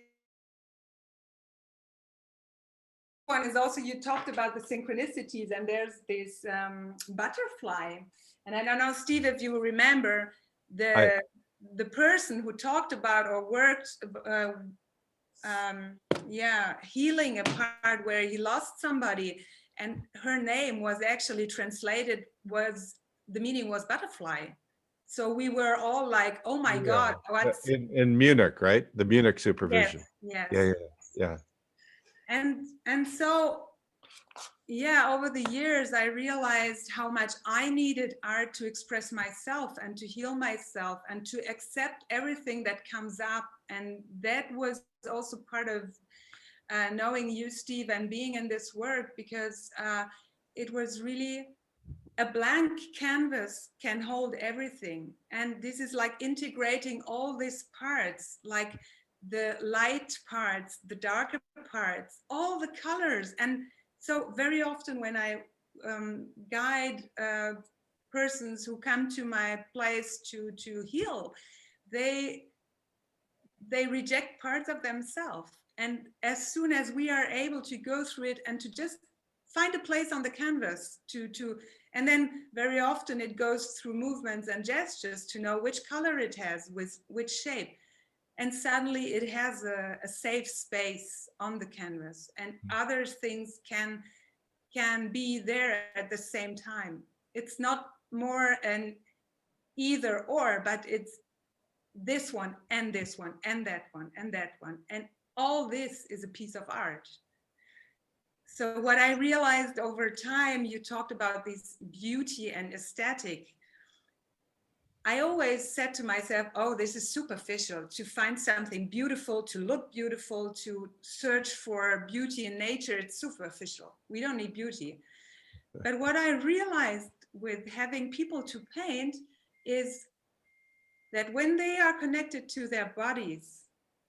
[3.26, 8.00] One is also you talked about the synchronicities, and there's this um, butterfly,
[8.44, 10.32] and I don't know, Steve, if you remember
[10.74, 11.20] the I-
[11.76, 13.88] the person who talked about or worked
[14.26, 14.52] uh,
[15.44, 19.44] um, yeah, healing a part where he lost somebody,
[19.78, 22.96] and her name was actually translated was
[23.28, 24.46] the meaning was butterfly.
[25.06, 26.82] So we were all like, "Oh my Yeah.
[26.92, 28.86] God, what's In, in Munich, right?
[28.96, 30.00] The Munich supervision.
[30.22, 30.48] yes.
[30.52, 30.72] Yeah, yeah,
[31.16, 31.36] yeah.
[32.28, 33.69] and and so
[34.68, 39.96] yeah over the years i realized how much i needed art to express myself and
[39.96, 43.44] to heal myself and to accept everything that comes up.
[43.68, 45.82] And that was also part of
[46.70, 50.04] uh, knowing you steve and being in this work because uh,
[50.54, 51.48] it was really
[52.18, 55.10] a blank canvas can hold everything.
[55.32, 58.78] And this is like integrating all these parts like
[59.28, 61.40] the light parts the darker
[61.70, 63.34] parts all the colors.
[63.38, 63.60] And
[64.00, 65.40] so very often when i
[65.86, 67.52] um, guide uh,
[68.10, 71.32] persons who come to my place to to heal
[71.92, 72.50] they
[73.68, 75.52] they reject parts of themselves.
[75.78, 78.98] And as soon as we are able to go through it and to just
[79.54, 81.58] find a place on the canvas to to
[81.92, 86.36] and then very often it goes through movements and gestures to know which color it
[86.36, 87.76] has with which shape
[88.40, 92.80] and suddenly it has a, a safe space on the canvas and hmm.
[92.80, 94.02] other things can
[94.74, 97.02] can be there at the same time.
[97.34, 98.96] It's not more an
[99.76, 101.18] either or but it's
[101.94, 105.04] this one and this one and that one and that one and
[105.36, 107.08] all this is a piece of art.
[108.46, 113.54] So what i realized over time you talked about this beauty and aesthetic
[115.06, 119.90] I always said to myself, oh, this is superficial to find something beautiful, to look
[119.92, 122.98] beautiful, to search for beauty in nature.
[122.98, 123.94] It's superficial.
[124.10, 125.00] We don't need beauty.
[125.82, 129.16] But what I realized with having people to paint
[129.64, 130.06] is
[131.12, 133.62] that when they are connected to their bodies,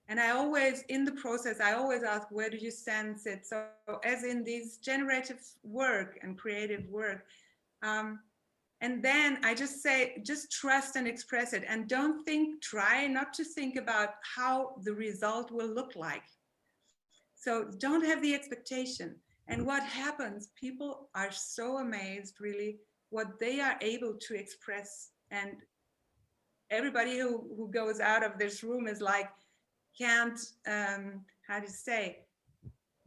[0.09, 3.45] and I always, in the process, I always ask, where do you sense it?
[3.45, 3.65] So,
[4.03, 7.25] as in this generative work and creative work,
[7.83, 8.19] Um,
[8.81, 11.63] and then I just say, just trust and express it.
[11.67, 16.23] And don't think, try not to think about how the result will look like.
[17.35, 19.15] So don't have the expectation.
[19.47, 22.79] And what happens, people are so amazed, really,
[23.11, 25.09] what they are able to express.
[25.29, 25.57] And
[26.71, 29.29] everybody who, who goes out of this room is like,
[29.95, 32.25] can't, um, how to say,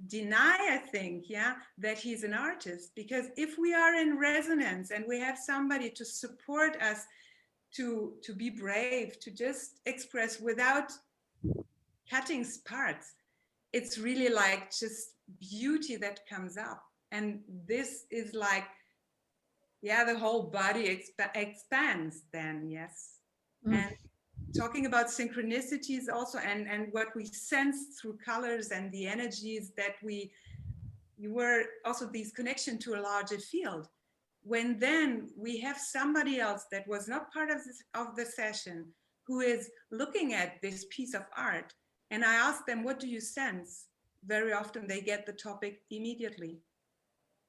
[0.07, 2.93] deny, I think, yeah, that he's an artist.
[2.95, 7.05] Because if we are in resonance and we have somebody to support us
[7.77, 10.93] to, to be brave, to just express without
[12.11, 13.15] cutting parts,
[13.73, 16.83] it's really like just beauty that comes up.
[17.11, 18.65] And this is like,
[19.83, 23.19] yeah, the whole body exp expands then, yes.
[23.67, 23.75] Mm.
[23.75, 23.97] And
[24.57, 29.97] talking about synchronicities also and and what we sense through colors and the energies that
[30.03, 30.31] we
[31.19, 33.89] you were also these connection to a larger field.
[34.43, 38.87] When then we have somebody else that was not part of this of the session
[39.27, 41.73] who is looking at this piece of art
[42.11, 43.87] and i ask them what do you sense?
[44.27, 46.59] Very often they get the topic immediately.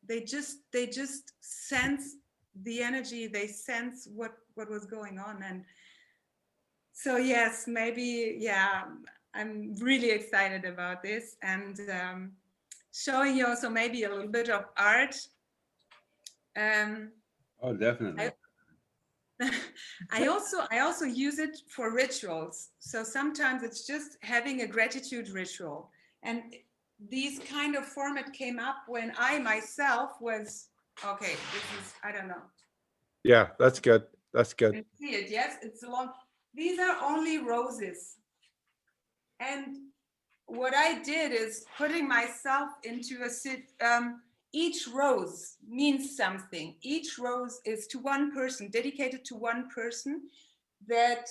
[0.07, 2.15] They just they just sense
[2.63, 5.65] the energy they sense what what was going on and
[6.95, 8.85] so yes maybe yeah
[9.35, 12.31] i'm really excited about this and um,
[12.91, 15.15] showing you also maybe a little bit of art
[16.57, 17.11] um,
[17.61, 18.29] Oh, definitely.
[20.11, 22.69] I also I also use it for rituals.
[22.79, 25.89] So sometimes it's just having a gratitude ritual.
[26.23, 26.55] And
[27.09, 30.69] these kind of format came up when I myself was
[31.03, 32.43] okay, this is I don't know.
[33.23, 34.03] Yeah, that's good.
[34.33, 34.85] That's good.
[34.99, 36.11] see it, yes, it's a long.
[36.55, 38.15] These are only roses.
[39.39, 39.77] And
[40.47, 43.71] what I did is putting myself into a sit.
[43.81, 44.21] Um,
[44.53, 46.75] each rose means something.
[46.81, 50.21] Each rose is to one person, dedicated to one person
[50.87, 51.27] that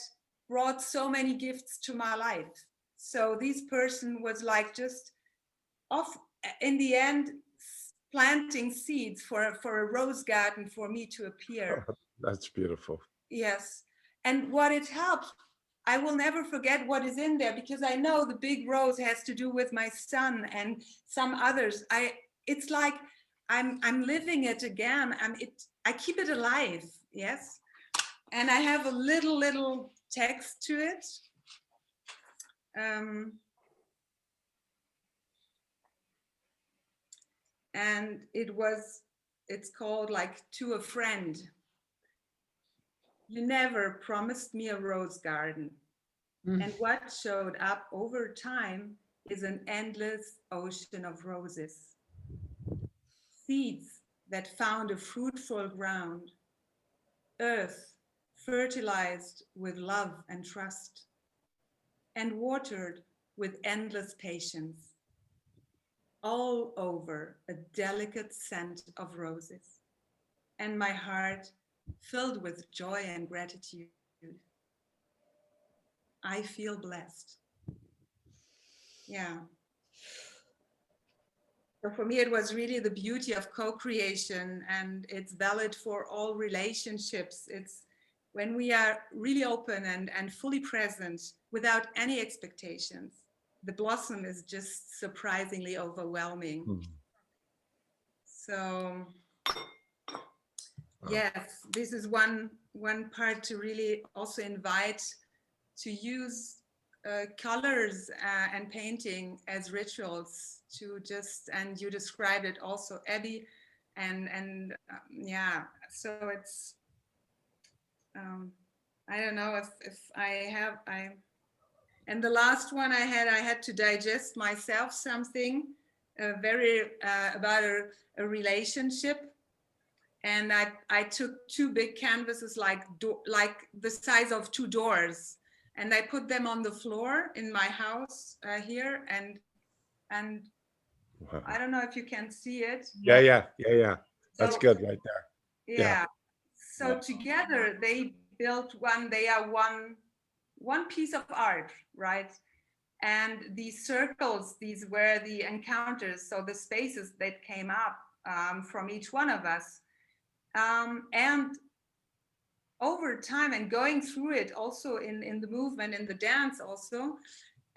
[0.48, 2.66] brought so many gifts to my life.
[2.96, 5.12] So this person was like just
[5.90, 6.18] off
[6.60, 7.30] in the end
[8.12, 11.86] planting seeds for for a rose garden for me to appear.
[12.20, 13.01] That's beautiful.
[13.30, 13.84] Yes.
[14.24, 15.32] And what it helps,
[15.86, 19.22] I will never forget what is in there because I know the big rose has
[19.24, 21.84] to do with my son and some others.
[21.90, 22.12] I
[22.46, 22.94] it's like
[23.48, 25.14] I'm I'm living it again.
[25.20, 26.84] I'm it I keep it alive.
[27.12, 27.60] Yes.
[28.32, 31.05] And I have a little little text to it.
[32.80, 33.34] Um,
[37.74, 39.02] and it was
[39.48, 41.36] it's called like to a friend
[43.35, 45.70] you never promised me a rose garden.
[46.47, 46.62] Mm.
[46.62, 48.93] And what showed up over time
[49.28, 51.97] is an endless ocean of roses.
[53.47, 56.31] Seeds that found a fruitful ground.
[57.40, 57.94] Earth
[58.36, 61.06] fertilized with love and trust.
[62.15, 63.02] And watered
[63.36, 64.93] with endless patience.
[66.23, 69.81] All over a delicate scent of roses.
[70.61, 71.51] And my heart
[72.01, 73.89] filled with joy and gratitude.
[76.23, 77.36] I feel blessed.
[79.06, 79.39] Yeah.
[81.82, 86.35] So for me, it was really the beauty of co-creation and it's valid for all
[86.35, 87.47] relationships.
[87.48, 87.82] It's
[88.32, 91.20] when we are really open and, and fully present
[91.52, 93.23] without any expectations,
[93.65, 96.65] the blossom is just surprisingly overwhelming.
[96.65, 96.78] Hmm.
[98.24, 99.06] So
[101.10, 105.02] yes, this is one one part to really also invite
[105.78, 106.56] to use
[107.09, 113.47] uh, colors uh, and painting as rituals to just and you described it also Abby
[113.97, 116.74] and and um, yeah so it's
[118.16, 118.52] um,
[119.09, 121.10] I don't know if if I have I
[122.06, 125.66] and the last one I had I had to digest myself something
[126.18, 127.82] uh, very uh, about a,
[128.18, 129.34] a relationship
[130.24, 135.36] and I, I took two big canvases like do, like the size of two doors
[135.76, 139.38] and I put them on the floor in my house uh, here and
[140.10, 140.48] and
[141.32, 141.42] Wow.
[141.46, 142.90] I don't know if you can see it.
[143.01, 143.96] Yeah, yeah, yeah, yeah.
[144.38, 145.24] That's So- good right there.
[145.66, 146.05] Yeah.
[146.56, 149.96] So together they built one, they are one
[150.59, 152.32] one piece of art, right?
[153.02, 157.96] And these circles, these were the encounters, so the spaces that came up
[158.26, 159.80] um, from each one of us.
[160.55, 161.56] Um, and
[162.81, 167.16] over time and going through it also in, in the movement, in the dance also,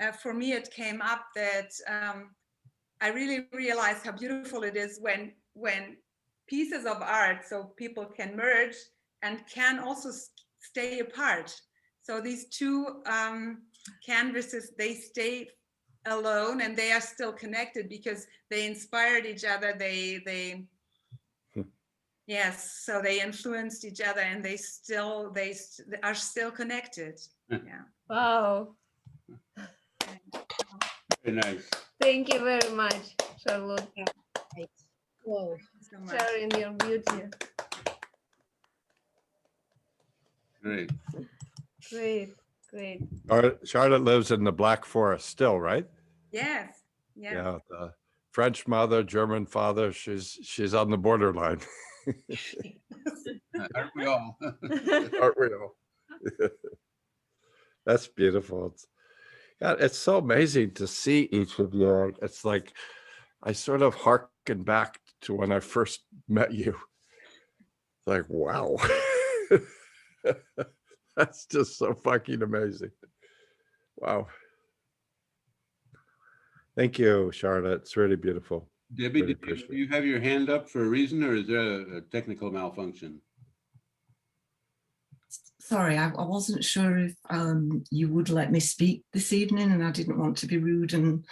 [0.01, 2.31] uh, for me it came up that um,
[3.01, 5.97] I really realized how beautiful it is when when
[6.47, 8.75] pieces of art so people can merge
[9.21, 10.09] and can also
[10.59, 11.53] stay apart.
[12.01, 13.63] So these two um,
[14.05, 15.49] canvases, they stay
[16.05, 19.75] alone and they are still connected because they inspired each other.
[19.77, 20.65] They, they,
[22.27, 27.19] yes, so they influenced each other and they still, they s- are still connected.
[27.49, 27.65] Hmm.
[27.65, 27.81] Yeah.
[28.09, 28.75] Wow.
[31.23, 31.69] Very nice.
[31.99, 33.15] Thank you very much,
[33.47, 33.87] Charlotte.
[35.23, 35.57] Whoa.
[36.09, 37.23] Sharing your beauty.
[40.61, 40.91] Great.
[41.89, 42.33] Great,
[42.69, 43.01] great.
[43.29, 45.87] Char- Charlotte lives in the Black Forest still, right?
[46.31, 46.81] Yes,
[47.15, 47.33] yes.
[47.35, 47.93] Yeah, the
[48.31, 49.91] French mother, German father.
[49.93, 51.59] She's she's on the borderline.
[53.75, 54.38] Aren't we all?
[55.21, 55.75] Aren't we all?
[57.85, 58.67] That's beautiful.
[58.67, 58.85] It's,
[59.61, 62.13] yeah, it's so amazing to see each of you.
[62.21, 62.73] It's like
[63.43, 66.71] I sort of harken back to when I first met you.
[66.71, 68.77] It's like, wow.
[71.15, 72.91] That's just so fucking amazing.
[73.97, 74.27] Wow.
[76.75, 77.81] Thank you, Charlotte.
[77.81, 78.69] It's really beautiful.
[78.95, 81.35] Debbie, Really did you, appreciate do you have your hand up for a reason or
[81.35, 83.22] is there a a technical malfunction?
[85.59, 89.84] Sorry, I, I wasn't sure if um, you would let me speak this evening, and
[89.84, 91.26] I didn't want to be rude and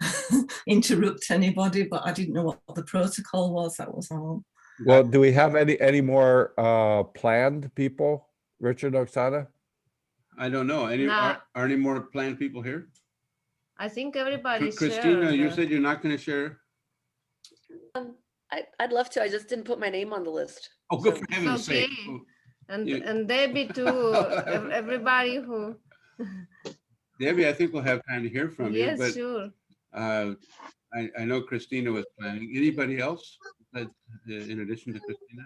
[0.66, 3.76] interrupt anybody, but I didn't know what the protocol was.
[3.76, 4.44] That was all.
[4.86, 8.26] Well, do we have any any more uh planned people,
[8.60, 9.48] Richard Oksana?
[10.38, 10.86] I don't know.
[10.86, 11.20] Any, Nah.
[11.32, 12.88] are, are any more planned people here?
[13.76, 15.34] I think everybody Christina, shared.
[15.34, 16.61] you uh, said you're not going to share?
[18.52, 19.22] I, I'd love to.
[19.22, 20.68] I just didn't put my name on the list.
[20.90, 21.86] Oh, good for heaven's Okay.
[21.86, 21.90] sake.
[22.08, 22.20] Oh,
[22.68, 23.86] And, You- and Debbie too,
[24.46, 25.76] ev- everybody who,
[27.20, 29.50] Debbie, I think we'll have time to hear from you, yes, but sure.
[29.94, 30.34] uh,
[30.94, 32.52] I, I know Christina was planning.
[32.54, 33.38] Anybody else
[33.72, 35.44] that, uh, in addition to Christina?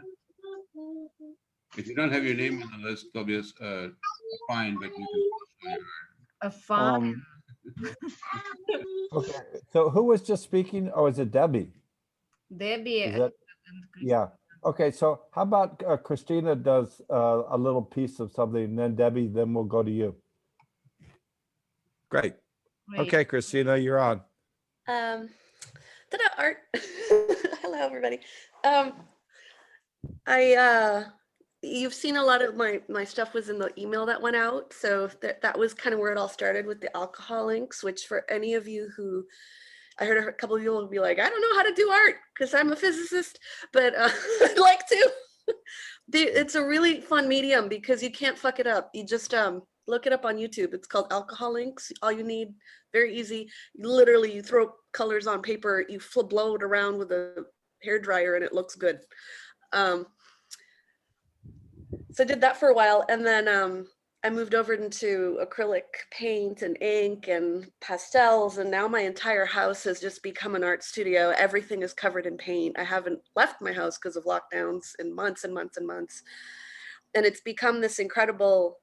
[1.77, 4.37] If you don't have your name on the list, there'll be a, s- uh, a
[4.49, 5.07] fine, but you
[5.63, 5.79] can.
[6.43, 6.95] A fun.
[6.95, 7.27] Um,
[9.13, 9.33] Okay,
[9.73, 10.91] so who was just speaking?
[10.95, 11.71] Oh, is it Debbie?
[12.55, 13.03] Debbie.
[13.03, 13.33] Is that,
[14.01, 14.29] yeah.
[14.65, 18.97] Okay, so how about uh, Christina does uh, a little piece of something, and then
[18.97, 20.15] Debbie, then we'll go to you.
[22.09, 22.35] Great.
[22.89, 23.01] Great.
[23.01, 24.21] Okay, Christina, you're on.
[24.89, 25.29] Um,
[26.11, 26.59] ta-da, art.
[27.63, 28.21] Hello, everybody.
[28.65, 28.93] Um,
[30.27, 31.05] I uh,
[31.63, 34.73] you've seen a lot of my my stuff was in the email that went out,
[34.73, 37.83] so that that was kind of where it all started with the alcohol inks.
[37.83, 39.25] Which for any of you who,
[39.99, 42.17] I heard a couple of people be like, I don't know how to do art
[42.35, 43.39] because I'm a physicist,
[43.73, 44.11] but uh,
[44.43, 45.11] I'd like to.
[46.13, 48.91] it's a really fun medium because you can't fuck it up.
[48.95, 50.75] You just um look it up on YouTube.
[50.75, 51.93] It's called Alcohol Inks.
[52.03, 52.49] All you need,
[52.93, 53.49] very easy.
[53.77, 57.45] Literally you throw colors on paper, you blow it around with a
[57.83, 59.01] hair dryer, and it looks good.
[59.73, 60.07] Um,
[62.13, 63.87] so I did that for a while, and then um,
[64.27, 69.85] I moved over into acrylic paint and ink and pastels, and now my entire house
[69.85, 71.33] has just become an art studio.
[71.39, 72.77] Everything is covered in paint.
[72.77, 76.25] I haven't left my house because of lockdowns in months and months and months,
[77.15, 78.81] and it's become this incredible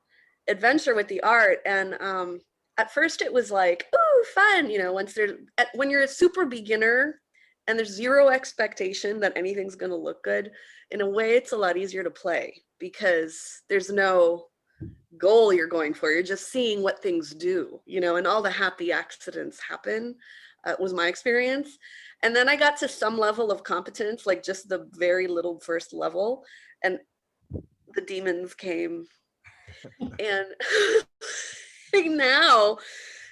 [0.48, 1.58] adventure with the art.
[1.66, 2.40] And um,
[2.78, 6.08] at first, it was like, "ooh, fun!" You know, once there's at, when you're a
[6.08, 7.20] super beginner
[7.68, 10.52] and there's zero expectation that anything's going to look good
[10.92, 14.46] in a way it's a lot easier to play because there's no
[15.18, 18.50] goal you're going for you're just seeing what things do you know and all the
[18.50, 20.16] happy accidents happen
[20.66, 21.78] uh, was my experience.
[22.22, 25.94] And then i got to some level of competence like just the very little first
[25.94, 26.44] level
[26.84, 27.00] and
[27.96, 29.06] the demons came.
[30.02, 30.48] And
[32.18, 32.78] now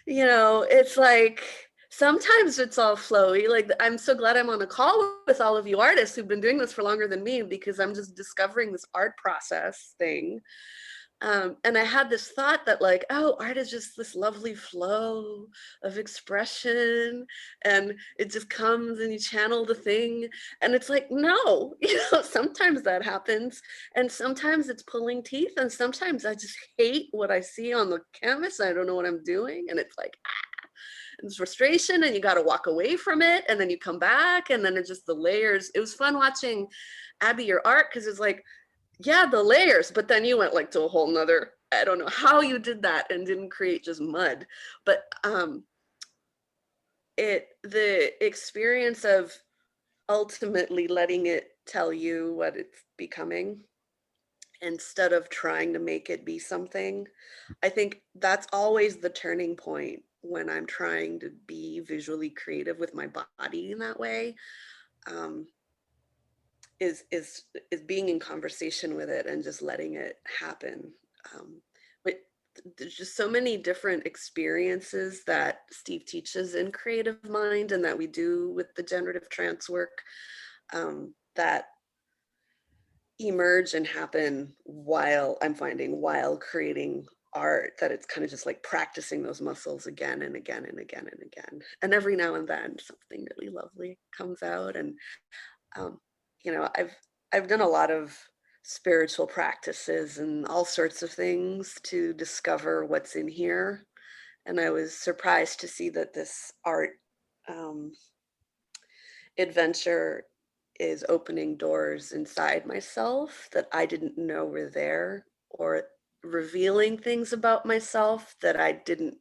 [0.06, 1.44] you know it's like
[1.90, 5.68] sometimes it's all flowy like i'm so glad i'm on a call with all of
[5.68, 8.86] you artists who've been doing this for longer than me because i'm just discovering this
[8.94, 10.40] art process thing
[11.22, 15.48] um, and i had this thought that like oh art is just this lovely flow
[15.84, 17.26] of expression
[17.64, 20.28] and it just comes and you channel the thing
[20.62, 23.62] and it's like no you know sometimes that happens
[23.96, 28.00] and sometimes it's pulling teeth and sometimes i just hate what i see on the
[28.14, 30.52] canvas i don't know what i'm doing and it's like ah,
[31.24, 34.50] it's frustration and you got to walk away from it and then you come back
[34.50, 36.68] and then it's just the layers it was fun watching
[37.22, 38.44] abby your art because it's like
[39.06, 42.08] yeah the layers but then you went like to a whole nother i don't know
[42.08, 44.46] how you did that and didn't create just mud
[44.86, 45.64] but um
[47.18, 49.32] it the experience of
[50.10, 53.64] ultimately letting it tell you what it's becoming
[54.62, 57.08] instead of trying to make it be something
[57.64, 62.94] i think that's always the turning point when i'm trying to be visually creative with
[62.94, 63.08] my
[63.40, 64.36] body in that way
[65.08, 65.48] um
[66.82, 70.92] is is is being in conversation with it and just letting it happen.
[71.34, 71.62] Um,
[72.78, 78.08] there's just so many different experiences that Steve teaches in Creative Mind and that we
[78.08, 80.02] do with the generative trance work
[80.74, 81.66] um, that
[83.20, 88.62] emerge and happen while I'm finding while creating art that it's kind of just like
[88.64, 91.62] practicing those muscles again and again and again and again.
[91.82, 94.76] And every now and then something really lovely comes out.
[94.76, 94.96] And
[95.78, 96.00] um,
[96.44, 96.96] you know, I've
[97.34, 98.18] I've done a lot of
[98.64, 103.86] spiritual practices and all sorts of things to discover what's in here.
[104.46, 106.92] And I was surprised to see that this art
[107.48, 107.92] um,
[109.38, 110.26] adventure
[110.80, 115.84] is opening doors inside myself that I didn't know were there or
[116.24, 119.18] revealing things about myself that I didn't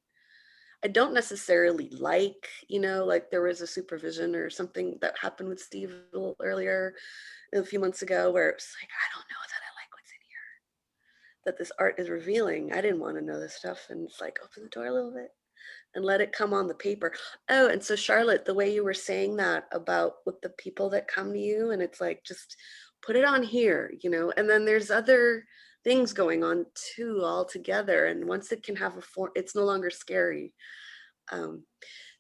[0.85, 5.48] I don't necessarily like, you know, like there was a supervision or something that happened
[5.48, 5.94] with Steve
[6.40, 6.94] earlier
[7.55, 10.27] a few months ago where it's like, I don't know that I like what's in
[10.27, 11.44] here.
[11.44, 12.73] That this art is revealing.
[12.73, 13.86] I didn't want to know this stuff.
[13.90, 15.31] And it's like, open the door a little bit
[15.94, 17.12] and let it come on the paper.
[17.48, 21.09] Oh, and so Charlotte, the way you were saying that about with the people that
[21.09, 22.57] come to you, and it's like just
[23.02, 25.44] put it on here, you know, and then there's other
[25.85, 28.07] things going on too all together.
[28.07, 30.52] And once it can have a form, it's no longer scary.
[31.32, 31.65] Um,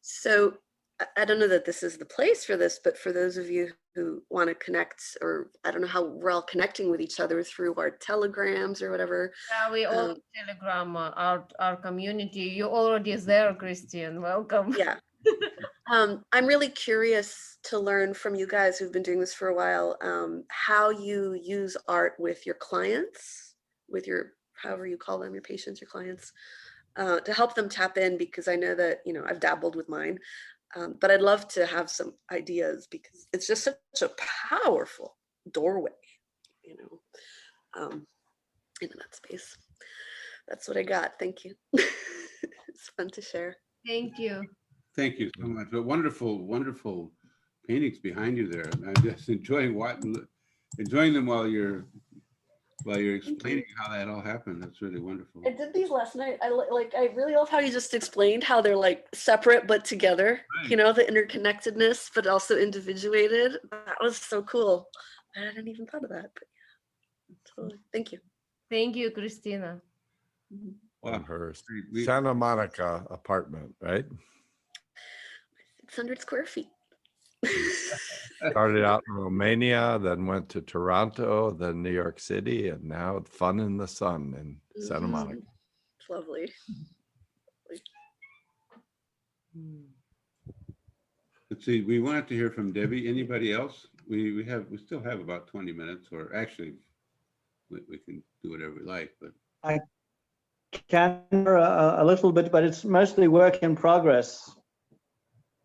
[0.00, 0.58] so
[1.00, 3.50] I- I don't know that this is the place for this, but for those of
[3.50, 7.20] you who want to connect, or I don't know how we're all connecting with each
[7.20, 9.32] other through our telegrams or whatever.
[9.50, 12.40] Yeah, we all um, Telegram uh, our our community.
[12.40, 14.22] You already there, Christian.
[14.22, 14.74] Welcome.
[14.78, 14.96] Yeah.
[15.92, 19.54] um, I'm really curious to learn from you guys who've been doing this for a
[19.54, 23.49] while um, how you use art with your clients,
[23.90, 26.32] with your however you call them, your patients, your clients,
[26.96, 29.88] uh, to help them tap in because I know that you know I've dabbled with
[29.88, 30.18] mine,
[30.76, 34.10] um, but I'd love to have some ideas because it's just such a
[34.48, 35.16] powerful
[35.52, 35.90] doorway,
[36.62, 38.06] you know, um,
[38.80, 39.56] into that space.
[40.48, 41.18] That's what I got.
[41.18, 41.54] Thank you.
[41.72, 43.56] it's fun to share.
[43.86, 44.42] Thank you.
[44.96, 45.68] Thank you so much.
[45.70, 47.12] But wonderful, wonderful
[47.66, 48.70] paintings behind you there.
[48.86, 50.02] I'm just enjoying what,
[50.78, 51.86] enjoying them while you're,
[52.84, 54.62] while you're explaining how that all happened.
[54.62, 55.42] That's really wonderful.
[55.46, 56.38] I did these last night.
[56.42, 56.94] I like.
[56.94, 60.40] I really love how you just explained how they're like separate but together.
[60.68, 63.58] You know the interconnectedness, but also individuated.
[63.70, 64.88] That was so cool.
[65.36, 66.30] I hadn't even thought of that.
[66.34, 66.44] But
[67.28, 67.78] yeah, totally.
[67.92, 68.18] Thank you.
[68.70, 69.80] Thank you, Christina.
[70.52, 71.08] Mm-hmm.
[71.14, 71.54] On her
[72.04, 74.04] Santa Monica apartment, right?
[75.80, 76.68] 600 square feet.
[78.50, 83.60] Started out in Romania, then went to Toronto, then New York City, and now fun
[83.60, 85.10] in the sun in Santa Mhm.
[85.10, 85.42] Monica.
[85.98, 86.50] It's lovely.
[91.50, 93.08] Let's see, we wanted to hear from Debbie.
[93.08, 93.88] Anybody else?
[94.08, 96.74] We, we have, we still have about 20 minutes or actually,
[97.70, 99.32] we, we can do whatever we like, but
[99.64, 99.80] I
[100.88, 104.54] can a, a little bit, but it's mostly work in progress.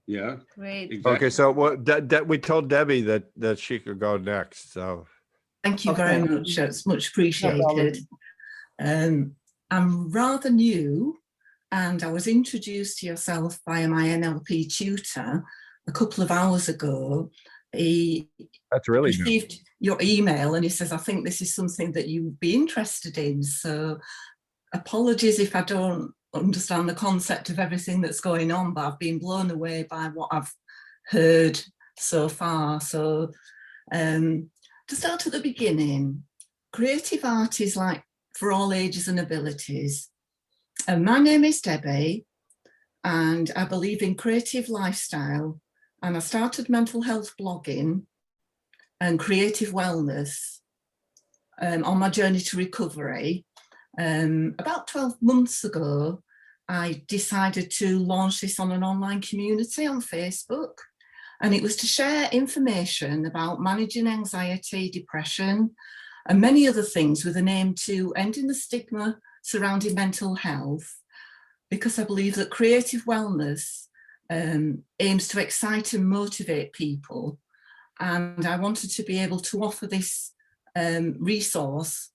[0.08, 0.38] Yeah.
[0.56, 1.06] Great.
[1.06, 5.06] Okay, so what, De- De- we told Debbie that, that she could go next, so.
[5.64, 6.58] Thank you very much.
[6.58, 7.62] It's much problem.
[7.62, 7.98] appreciated.
[8.80, 9.36] Um,
[9.72, 11.18] I'm rather new
[11.72, 15.44] and I was introduced to yourself by my NLP tutor
[15.88, 17.32] a couple of hours ago.
[17.74, 18.30] He
[18.72, 19.24] That's really new.
[19.24, 23.18] received your email and he says, I think this is something that you'd be interested
[23.18, 23.44] in.
[23.44, 23.98] So
[24.74, 29.20] apologies if I don't understand the concept of everything that's going on, but I've been
[29.20, 30.54] blown away by what I've
[31.08, 31.60] heard
[31.98, 32.82] so far.
[32.82, 33.32] So
[33.92, 34.50] um,
[34.88, 36.24] to start at the beginning,
[36.74, 38.04] creative art is like
[38.38, 40.10] for all ages and abilities.
[40.88, 42.26] And my name is Debbie,
[43.04, 45.60] and I believe in creative lifestyle.
[46.04, 48.04] And I started mental health blogging
[49.00, 50.60] and creative wellness
[51.62, 53.46] um, on my journey to recovery.
[53.98, 56.22] Um, about 12 months ago,
[56.68, 60.78] I decided to launch this on an online community on Facebook.
[61.42, 65.76] And it was to share information about managing anxiety, depression,
[66.28, 71.00] and many other things with an aim to ending the stigma surrounding mental health,
[71.70, 73.88] because I believe that creative wellness
[74.30, 77.38] um, aims to excite and motivate people.
[78.00, 80.32] And I wanted to be able to offer this
[80.76, 82.12] um, resource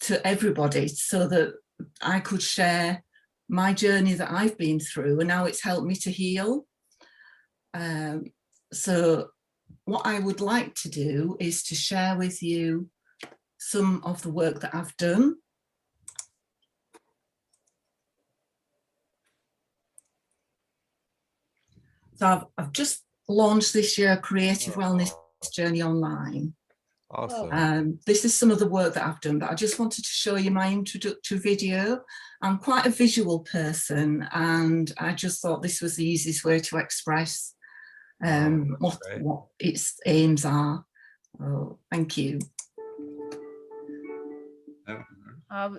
[0.00, 1.54] to everybody so that
[2.02, 3.04] I could share
[3.48, 6.66] my journey that I've been through and how it's helped me to heal.
[7.72, 8.26] Um,
[8.72, 9.28] so
[9.84, 12.88] what I would like to do is to share with you
[13.58, 15.36] some of the work that I've done.
[22.16, 25.10] So I've, I've just launched this year Creative Wellness
[25.52, 26.54] journey online.
[27.10, 27.50] Awesome.
[27.52, 30.10] Um, this is some of the work that I've done, but I just wanted to
[30.10, 32.00] show you my introductory video.
[32.44, 36.76] I'm quite a visual person, and I just thought this was the easiest way to
[36.76, 37.54] express
[38.22, 40.84] um, what, what its aims are.
[41.40, 42.38] Oh, thank you.
[45.50, 45.70] Uh,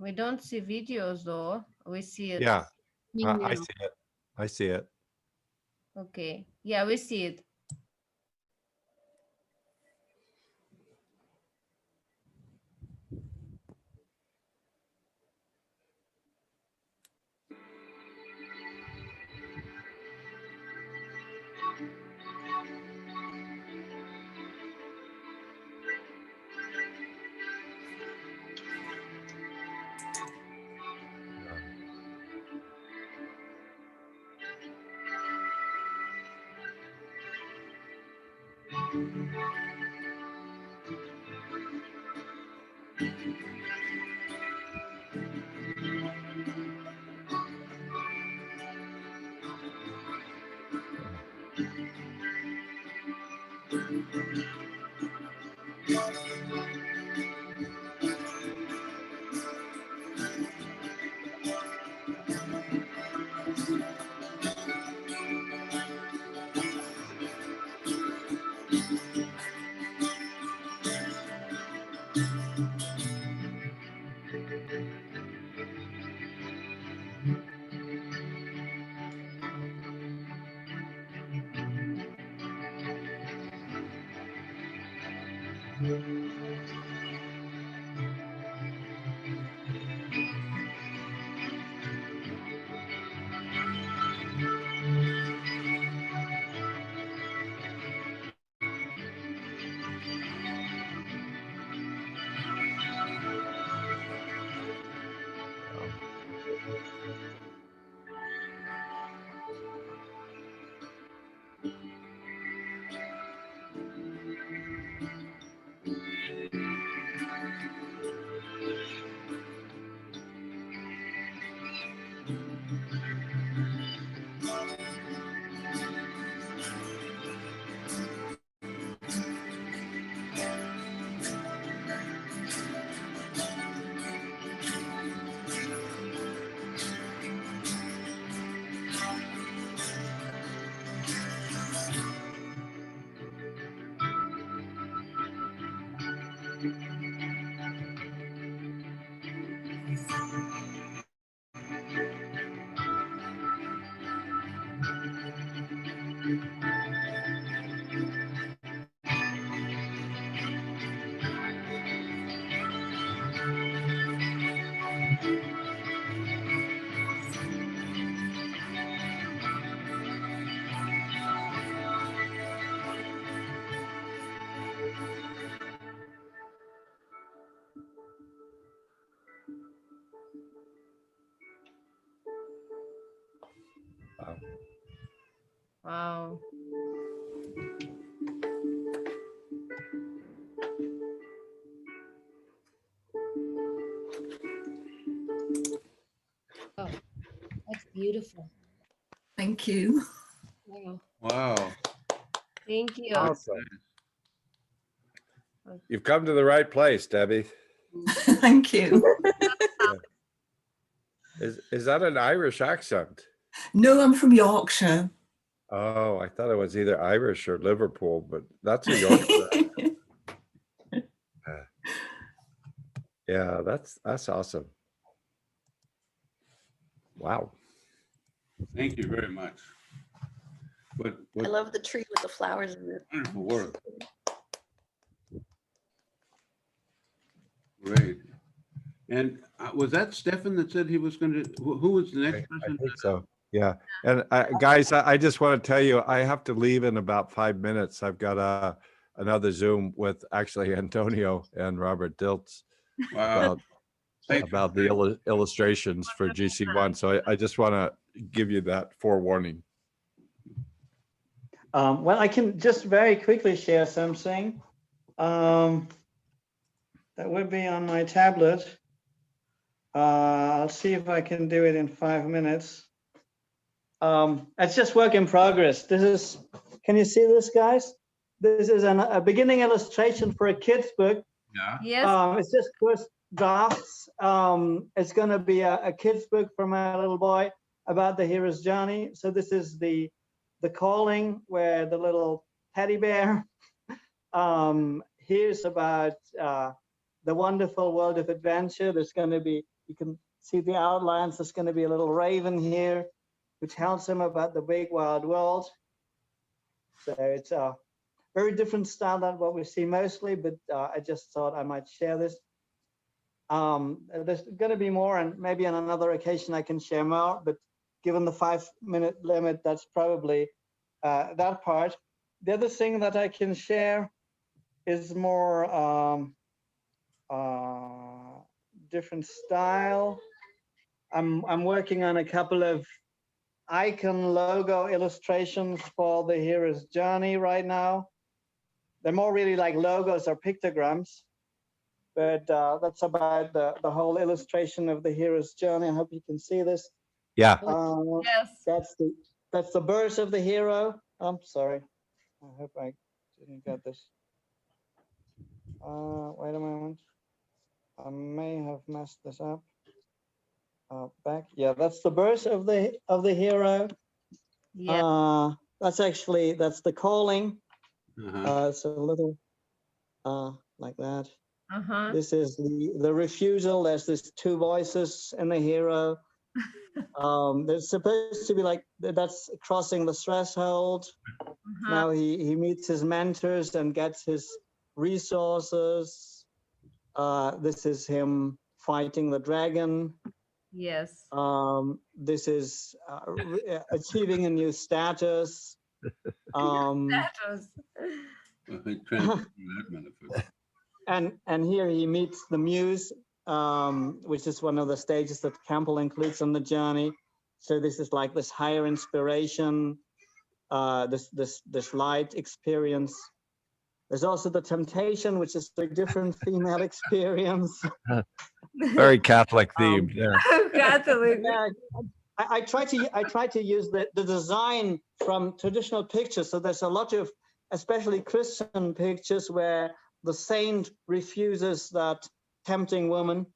[0.00, 1.64] we don't see videos though.
[1.86, 2.42] We see it.
[2.42, 2.64] Yeah,
[3.14, 3.90] Me I, I see it.
[4.36, 4.88] I see it.
[5.96, 6.46] Okay.
[6.64, 7.44] Yeah, we see it.
[185.94, 186.40] Wow.
[196.76, 196.90] Oh,
[197.68, 198.50] that's beautiful.
[199.38, 200.02] Thank you.
[200.66, 201.00] Wow.
[201.20, 201.72] Wow.
[202.66, 203.14] Thank you.
[203.14, 203.54] Awesome.
[205.88, 207.44] You've come to the right place, Debbie.
[208.08, 209.16] Thank you.
[211.40, 213.26] Is is that an Irish accent?
[213.74, 215.10] No, I'm from Yorkshire.
[216.34, 219.50] I thought it was either Irish or Liverpool, but that's a Yorkshire.
[221.46, 221.60] Uh,
[223.28, 224.64] yeah, that's that's awesome.
[227.18, 227.50] Wow.
[228.74, 229.58] Thank you very much.
[230.96, 233.04] What, I love the tree with the flowers in it.
[233.12, 233.78] wonderful work.
[237.84, 238.18] Great.
[239.10, 242.20] And uh, was that Stefan that said he was going to, who who was the
[242.20, 242.78] next I person?
[242.78, 243.26] think so.
[243.52, 243.74] Yeah.
[244.04, 246.98] And uh, guys, I, I just want to tell you, I have to leave in
[246.98, 248.02] about five minutes.
[248.02, 248.76] I've got a
[249.16, 252.64] another Zoom with actually Antonio and Robert Dilts
[253.12, 253.58] Wow.
[254.28, 256.96] about, about the illu- illustrations for GC1.
[256.96, 257.92] So I, I just want to
[258.32, 259.62] give you that forewarning.
[261.72, 264.60] Um, well, I can just very quickly share something.
[265.16, 265.88] Um,
[267.16, 268.78] that would be on my tablet.
[269.94, 272.84] Uh, I'll see if I can do it in five minutes.
[274.04, 275.84] Um, it's just work in progress.
[275.84, 276.38] This is,
[276.84, 277.94] can you see this, guys?
[278.44, 281.24] this is an, a beginning illustration for a kid's book.
[281.54, 281.78] Yeah.
[281.82, 282.06] Yes.
[282.06, 284.08] Um, it's just first drafts.
[284.20, 287.50] Um, it's going to be a, a kid's book for my little boy
[287.86, 289.10] about the hero's journey.
[289.14, 290.10] So this is the
[290.62, 292.44] the calling where the little
[292.74, 293.46] teddy bear
[294.32, 296.72] um, hears about uh,
[297.24, 298.92] the wonderful world of adventure.
[298.92, 301.38] There's going to be you can see the outlines.
[301.38, 303.06] There's going to be a little raven here
[303.60, 305.66] who tells him about the big wild world.
[307.04, 307.74] So it's a
[308.34, 311.88] very different style than what we see mostly, but uh, I just thought I might
[311.88, 312.36] share this.
[313.50, 317.40] Um, there's going to be more, and maybe on another occasion I can share more,
[317.44, 317.56] but
[318.02, 320.48] given the five minute limit, that's probably
[321.02, 321.96] uh, that part.
[322.42, 324.10] The other thing that I can share
[324.86, 326.34] is more um,
[327.30, 328.40] uh,
[328.90, 330.18] different style.
[331.12, 332.86] I'm, I'm working on a couple of
[333.68, 338.08] icon logo illustrations for the hero's journey right now.
[339.02, 341.22] They're more really like logos or pictograms,
[342.16, 345.88] but uh, that's about the, the whole illustration of the hero's journey.
[345.88, 346.88] I hope you can see this.
[347.36, 347.58] Yeah.
[347.66, 348.48] Uh, yes.
[348.66, 349.12] That's the
[349.52, 351.00] that's the birth of the hero.
[351.20, 351.80] I'm sorry.
[352.42, 352.92] I hope I
[353.38, 354.04] didn't get this.
[355.84, 356.98] Uh, wait a moment.
[358.04, 359.62] I may have messed this up.
[360.94, 361.46] Uh, back.
[361.56, 363.88] Yeah, that's the birth of the of the hero.
[364.74, 365.04] Yeah.
[365.04, 367.58] Uh, that's actually that's the calling.
[368.24, 368.38] Uh-huh.
[368.38, 369.36] Uh, it's a little
[370.24, 371.28] uh like that.
[371.74, 372.12] Uh-huh.
[372.12, 373.82] This is the the refusal.
[373.82, 376.16] There's this two voices in the hero.
[377.18, 381.06] um, there's supposed to be like that's crossing the threshold.
[381.44, 381.90] Uh-huh.
[381.90, 384.48] Now he he meets his mentors and gets his
[384.94, 386.44] resources.
[387.16, 390.14] Uh, this is him fighting the dragon.
[390.74, 391.24] Yes.
[391.32, 395.76] Um, this is uh, re- uh, achieving a new status.
[396.54, 397.68] Um, Status.
[397.98, 400.46] I think transform that benefit.
[401.08, 403.10] and and here he meets the muse
[403.46, 407.10] um which is one of the stages that campbell includes on the journey
[407.58, 409.98] so this is like this higher inspiration
[410.70, 413.14] uh this this this light experience
[414.08, 417.82] there's also the temptation which is a different female experience
[418.94, 420.14] Very Catholic Um, themed.
[420.14, 420.68] Yeah.
[420.74, 421.40] Catholic.
[421.42, 421.68] yeah,
[422.38, 426.50] I, I try to I try to use the, the design from traditional pictures.
[426.50, 427.30] So there's a lot of
[427.70, 429.92] especially Christian pictures where
[430.22, 432.26] the saint refuses that
[432.66, 433.46] tempting woman.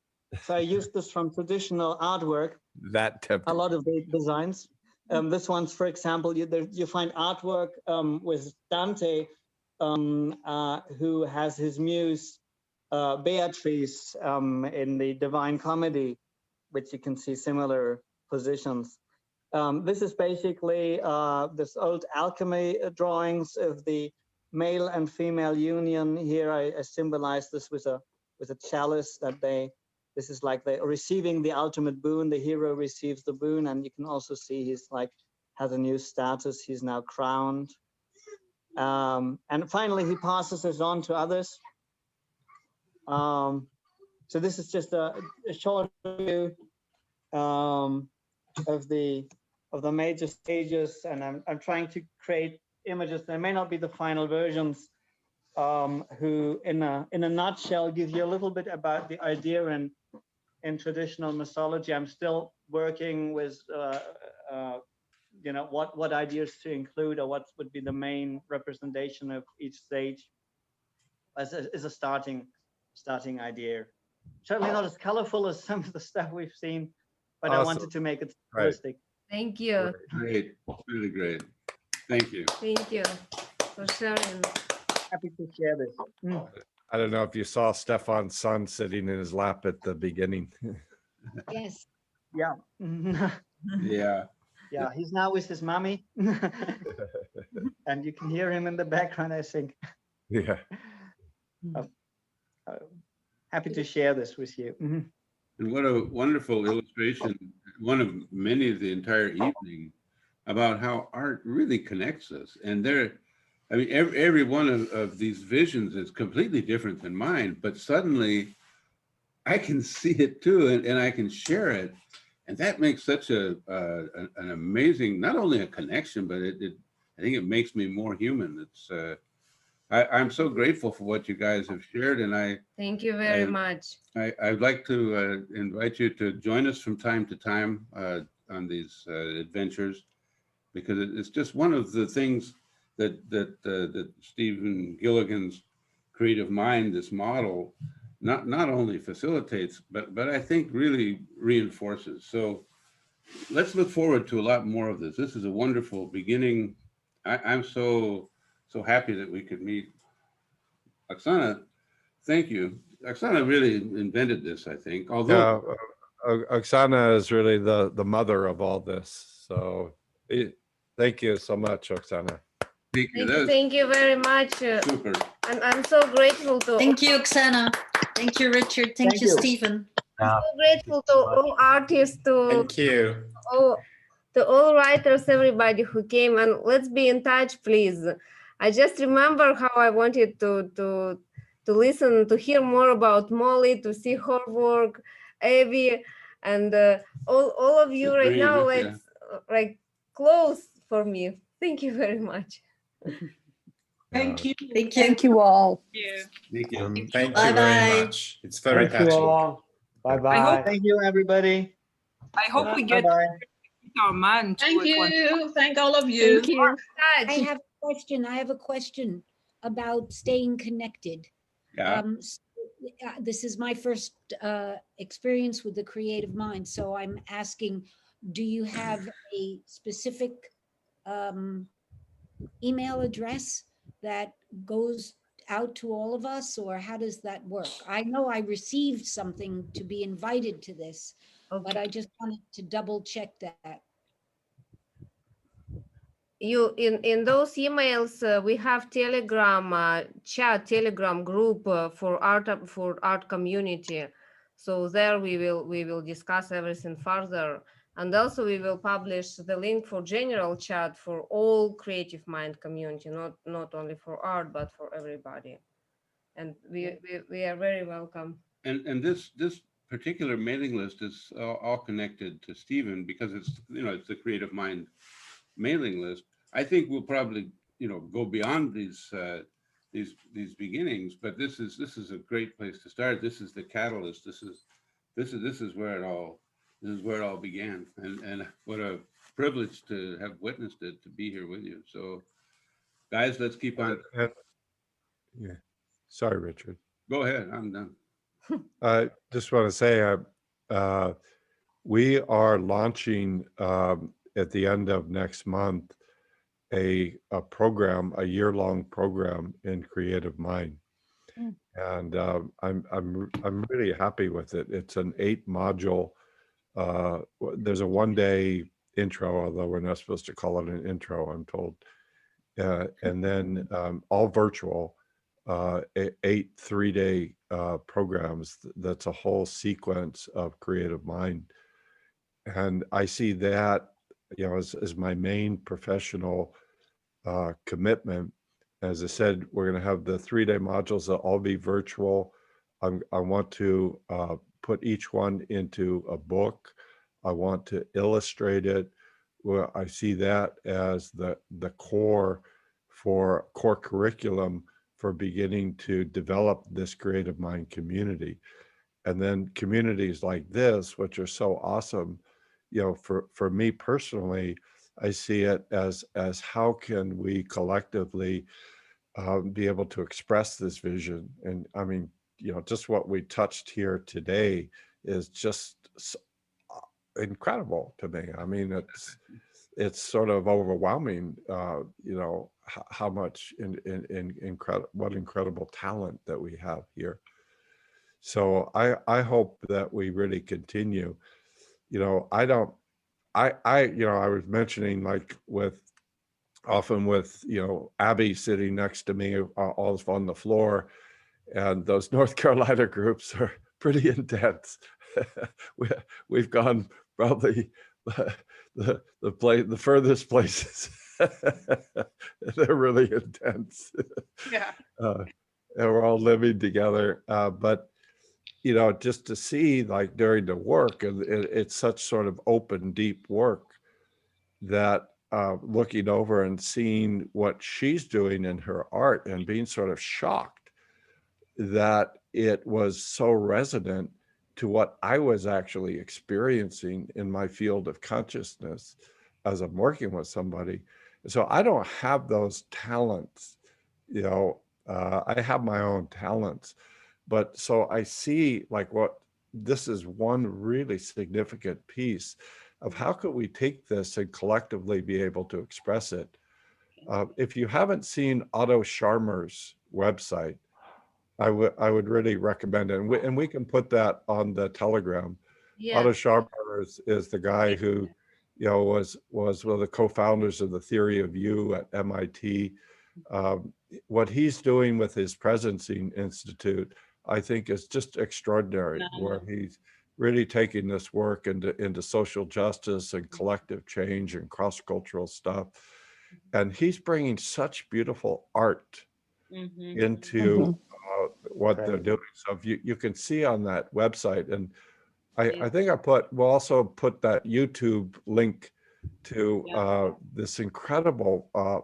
[0.42, 2.52] So I used this from traditional artwork.
[2.92, 4.68] That A lot of the designs.
[5.10, 9.26] Um, this one's, for example, you there, you find artwork um, with Dante,
[9.80, 12.38] um, uh, who has his muse
[12.90, 16.16] uh, Beatrice um, in the Divine Comedy,
[16.70, 18.00] which you can see similar
[18.30, 18.98] positions.
[19.52, 24.10] Um, this is basically uh, this old alchemy uh, drawings of the
[24.52, 26.16] male and female union.
[26.16, 28.00] Here I, I symbolize this with a
[28.40, 29.70] with a chalice that they.
[30.16, 32.28] This is like they receiving the ultimate boon.
[32.28, 35.10] The hero receives the boon, and you can also see he's like
[35.54, 36.60] has a new status.
[36.60, 37.70] He's now crowned.
[38.76, 41.58] Um, and finally, he passes this on to others.
[43.08, 43.66] Um,
[44.28, 45.14] so this is just a,
[45.48, 46.54] a short view
[47.32, 48.08] um,
[48.66, 49.26] of the
[49.72, 53.22] of the major stages, and I'm I'm trying to create images.
[53.24, 54.90] They may not be the final versions,
[55.56, 59.66] um, who in a in a nutshell give you a little bit about the idea
[59.68, 59.90] in
[60.62, 61.94] in traditional mythology.
[61.94, 63.98] I'm still working with uh,
[64.52, 64.78] uh,
[65.42, 69.44] you know what what ideas to include or what would be the main representation of
[69.58, 70.28] each stage
[71.38, 72.46] as a, as a starting
[73.02, 73.86] starting idea.
[74.42, 76.90] Certainly not as colorful as some of the stuff we've seen,
[77.40, 77.66] but I Awesome.
[77.66, 78.62] wanted to make it Right.
[78.62, 78.96] realistic.
[79.30, 79.92] Thank you.
[80.10, 80.56] Great,
[80.88, 81.42] really great.
[82.08, 82.44] Thank you.
[82.46, 83.04] Thank you
[83.74, 84.42] for sharing.
[85.12, 85.96] Happy to share this.
[86.24, 86.48] Mm.
[86.90, 90.52] I don't know if you saw Stefan's son sitting in his lap at the beginning.
[91.52, 91.86] Yes.
[92.34, 92.54] Yeah.
[93.82, 94.26] Yeah.
[94.70, 96.06] yeah, he's now with his mommy.
[97.86, 99.74] and you can hear him in the background, I think.
[100.30, 100.58] Yeah.
[103.52, 104.74] Happy to share this with you.
[104.80, 105.04] Mhm.
[105.58, 107.36] And what a wonderful illustration,
[107.80, 109.92] one of many of the entire evening,
[110.46, 112.56] about how art really connects us.
[112.64, 113.18] And there,
[113.70, 117.76] I mean, every, every one of, of these visions is completely different than mine, but
[117.76, 118.56] suddenly
[119.46, 121.94] I can see it too, and, and I can share it.
[122.46, 126.56] And that makes such a, uh, an- an amazing, not only a connection, but it,
[126.60, 126.74] it,
[127.18, 128.58] I think it makes me more human.
[128.66, 129.16] It's, uh,
[129.90, 133.42] I, I'm so grateful for what you guys have shared, and I, Thank you very
[133.44, 133.84] And- much.
[134.16, 138.20] I, I'd like to uh, invite you to join us from time to time uh,
[138.50, 140.04] on these uh, adventures
[140.74, 142.54] because it- it's just one of the things
[142.96, 145.62] that, that, uh, that Stephen Gilligan's
[146.12, 147.74] creative mind, this model,
[148.20, 152.24] not, not only facilitates, but, but I think really reinforces.
[152.24, 152.64] So
[153.50, 155.16] let's look forward to a lot more of this.
[155.16, 156.74] This is a wonderful beginning.
[157.24, 158.28] I, I'm so,
[158.68, 159.92] so happy that we could meet.
[161.10, 161.62] Oksana,
[162.26, 162.78] thank you.
[163.06, 165.76] Oksana really invented this, I think, although,
[166.26, 169.44] O- Oksana is really the, the mother of all this.
[169.46, 169.92] So
[170.30, 170.48] eh,
[170.96, 172.40] thank you so much, Oksana.
[172.92, 173.26] thank Thank you.
[173.26, 174.54] That you, thank you very much.
[174.54, 175.12] super.
[175.44, 176.76] I'm, I'm so grateful to.
[176.78, 177.72] Thank you, Oksana.
[178.14, 178.96] Thank you, Richard.
[178.96, 179.38] Thank Thank you, you.
[179.38, 179.86] Stephen.
[180.20, 183.14] so grateful to all artists, to Thank you.
[183.52, 183.76] all,
[184.34, 188.04] to all writers, everybody who came, and let's be in touch, please.
[188.60, 191.18] I just remember how I wanted to to
[191.66, 195.02] to listen, to hear more about Molly, to see her work,
[195.42, 196.02] Abby,
[196.42, 198.68] and uh, all all of you Just right now.
[198.68, 198.90] it, yeah.
[198.92, 199.78] It's uh, like
[200.14, 201.38] close for me.
[201.60, 202.62] Thank you very much.
[204.12, 204.54] Thank you.
[204.74, 205.02] Thank you.
[205.02, 205.82] Thank you all.
[206.50, 206.78] Thank you.
[206.84, 207.52] Um, thank you Bye-bye.
[207.52, 208.38] very much.
[208.42, 209.64] It's very Thank you all.
[210.02, 210.38] Bye-bye.
[210.38, 211.74] hope- Thank you, everybody.
[212.34, 213.26] I hope we get Bye-bye.
[214.06, 214.54] our man.
[214.54, 215.52] Thank it one- you.
[215.52, 216.40] Thank all of you.
[216.40, 216.76] Thank you.
[217.18, 217.40] I Touch.
[217.48, 218.24] have a question.
[218.26, 219.22] I have a question
[219.62, 221.26] about staying connected.
[221.76, 222.40] Yeah, Um, s-
[223.06, 227.84] uh, This is my first uh, experience with the creative mind, so I'm asking,
[228.32, 230.32] do you have a specific
[231.06, 231.66] um,
[232.62, 233.64] email address
[234.02, 234.32] that
[234.64, 235.14] goes
[235.48, 237.68] out to all of us, or how does that work?
[237.88, 241.14] I know I received something to be invited to this,
[241.50, 243.82] but I just wanted to double check that.
[246.40, 252.22] You in in those emails uh, we have telegram uh, chat telegram group uh, for
[252.22, 254.06] art for art community.
[254.56, 257.62] So there we will we will discuss everything further.
[257.96, 263.10] And also we will publish the link for general chat for all creative mind community
[263.10, 265.60] not not only for art but for everybody.
[266.36, 268.38] And we we, we are very welcome.
[268.64, 273.60] And, and this, this particular mailing list is all, all connected to Stephen because it's,
[273.68, 274.86] you know, it's the Creative Mind
[275.58, 276.24] mailing list.
[276.54, 279.40] I think we'll probably, you know, go beyond these, uh,
[279.92, 283.20] these, these beginnings, but this is, this is a great place to start.
[283.22, 284.24] This is the catalyst.
[284.24, 284.64] This is,
[285.16, 286.40] this is, this is where it all,
[286.82, 287.86] this is where it all began.
[287.98, 289.00] And, and what a
[289.36, 291.82] privilege to have witnessed it, to be here with you.
[291.86, 292.22] So
[293.12, 294.32] guys, let's keep on, And-
[295.40, 295.54] Yeah,
[296.08, 296.76] sorry, Richard.
[297.10, 297.90] go ahead, I'm done.
[298.82, 300.16] I just want to say, uh,
[300.70, 301.14] uh,
[301.84, 305.86] we are launching um, at the end of next month
[306.72, 310.76] a, a program, a year-long program in Creative Mind.
[311.38, 311.54] Mm.
[311.76, 314.66] And um, I'm, I'm, I'm really happy with it.
[314.70, 316.10] It's an eight module.
[316.76, 317.18] Uh,
[317.56, 318.64] there's a one-day
[318.96, 321.74] intro, although we're not supposed to call it an intro, I'm told.
[322.60, 324.96] Uh, and then um, all virtual
[325.46, 325.80] uh,
[326.24, 328.58] eight three-day uh, programs.
[328.76, 331.44] That's a whole sequence of creative mind,
[332.44, 333.88] and I see that
[334.36, 336.54] you know as, as my main professional
[337.26, 338.32] uh, commitment.
[338.80, 342.32] As I said, we're going to have the three-day modules that all be virtual.
[342.80, 346.72] I'm, I want to uh, put each one into a book.
[347.24, 348.88] I want to illustrate it.
[349.42, 352.42] Well, I see that as the the core
[352.88, 354.64] for core curriculum
[354.96, 358.38] for beginning to develop this creative mind community.
[359.04, 362.18] And then communities like this, which are so awesome,
[362.70, 364.56] you know, for, for me personally,
[365.00, 368.46] I see it as, as how can we collectively
[369.16, 371.28] um, be able to express this vision?
[371.44, 372.08] And I mean,
[372.38, 374.68] you know, just what we touched here today
[375.04, 375.76] is just
[376.70, 378.22] uh, incredible to me.
[378.36, 379.16] I mean, it's,
[379.76, 385.12] it's sort of overwhelming, uh, you know, h- how much in, in, in incredible, what
[385.12, 387.18] incredible talent that we have here.
[388.20, 391.14] So I, I hope that we really continue.
[391.90, 392.72] You know, I don't,
[393.34, 395.74] I, I, you know, I was mentioning like with,
[396.66, 400.88] often with, you know, Abby sitting next to me, all on the floor,
[401.54, 404.78] and those North Carolina groups are pretty intense.
[405.78, 405.88] we,
[406.28, 407.70] we've gone probably
[408.76, 410.90] the the place the furthest places.
[412.56, 413.92] They're really intense.
[414.52, 414.70] Yeah.
[415.02, 415.24] Uh,
[415.76, 417.24] and we're all living together.
[417.28, 417.90] Uh, but
[418.68, 422.38] you know, just to see like during the work, and it, it's such sort of
[422.46, 423.62] open, deep work
[424.60, 429.88] that uh, looking over and seeing what she's doing in her art and being sort
[429.88, 430.68] of shocked
[431.56, 434.10] that it was so resonant
[434.56, 438.96] to what I was actually experiencing in my field of consciousness
[439.46, 440.82] as I'm working with somebody.
[441.26, 443.56] So I don't have those talents,
[444.12, 446.74] you know, uh, I have my own talents.
[447.28, 449.14] But so I see like what
[449.54, 452.36] this is one really significant piece
[452.80, 456.28] of how could we take this and collectively be able to express it.
[457.08, 460.56] Uh, if you haven't seen Otto Scharmer's website,
[461.38, 464.54] I would I would really recommend it, and we, and we can put that on
[464.54, 465.36] the Telegram.
[465.78, 465.98] Yeah.
[465.98, 468.08] Otto Scharmer is, is the guy who,
[468.56, 472.74] you know, was was one of the co-founders of the theory of U at MIT.
[473.30, 473.72] Um,
[474.08, 476.92] what he's doing with his Presencing Institute,
[477.28, 479.08] I think, is just extraordinary.
[479.14, 479.78] Where he's
[480.18, 485.68] really taking this work into into social justice and collective change and cross-cultural stuff,
[486.52, 489.04] and he's bringing such beautiful art
[489.50, 490.00] Mhm.
[490.00, 490.78] into Mhm.
[491.10, 492.18] uh, what they're doing.
[492.34, 494.72] So if you, you can see on that website, and
[495.36, 498.72] I, I think I put, we'll also put that YouTube link
[499.24, 501.80] to uh, this incredible uh,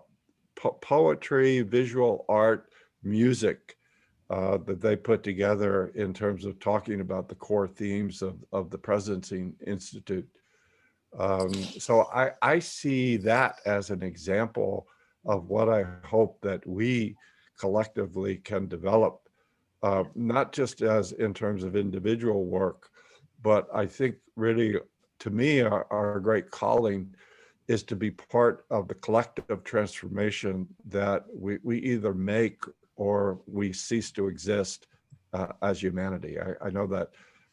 [0.56, 2.72] po- poetry, visual art,
[3.02, 3.76] music
[4.30, 8.70] uh, that they put together in terms of talking about the core themes of, of
[8.70, 10.28] the Presencing Institute.
[11.18, 14.86] Um, so I, I see that as an example
[15.26, 17.16] of what I hope that we
[17.58, 19.28] collectively can develop,
[19.82, 22.90] uh, not just as in terms of individual work,
[23.42, 24.76] but I think really,
[25.20, 27.14] to me, our, our great calling
[27.68, 32.60] is to be part of the collective transformation that we, we either make
[32.96, 34.86] or we cease to exist
[35.32, 36.38] uh, as humanity.
[36.40, 37.10] I, I know that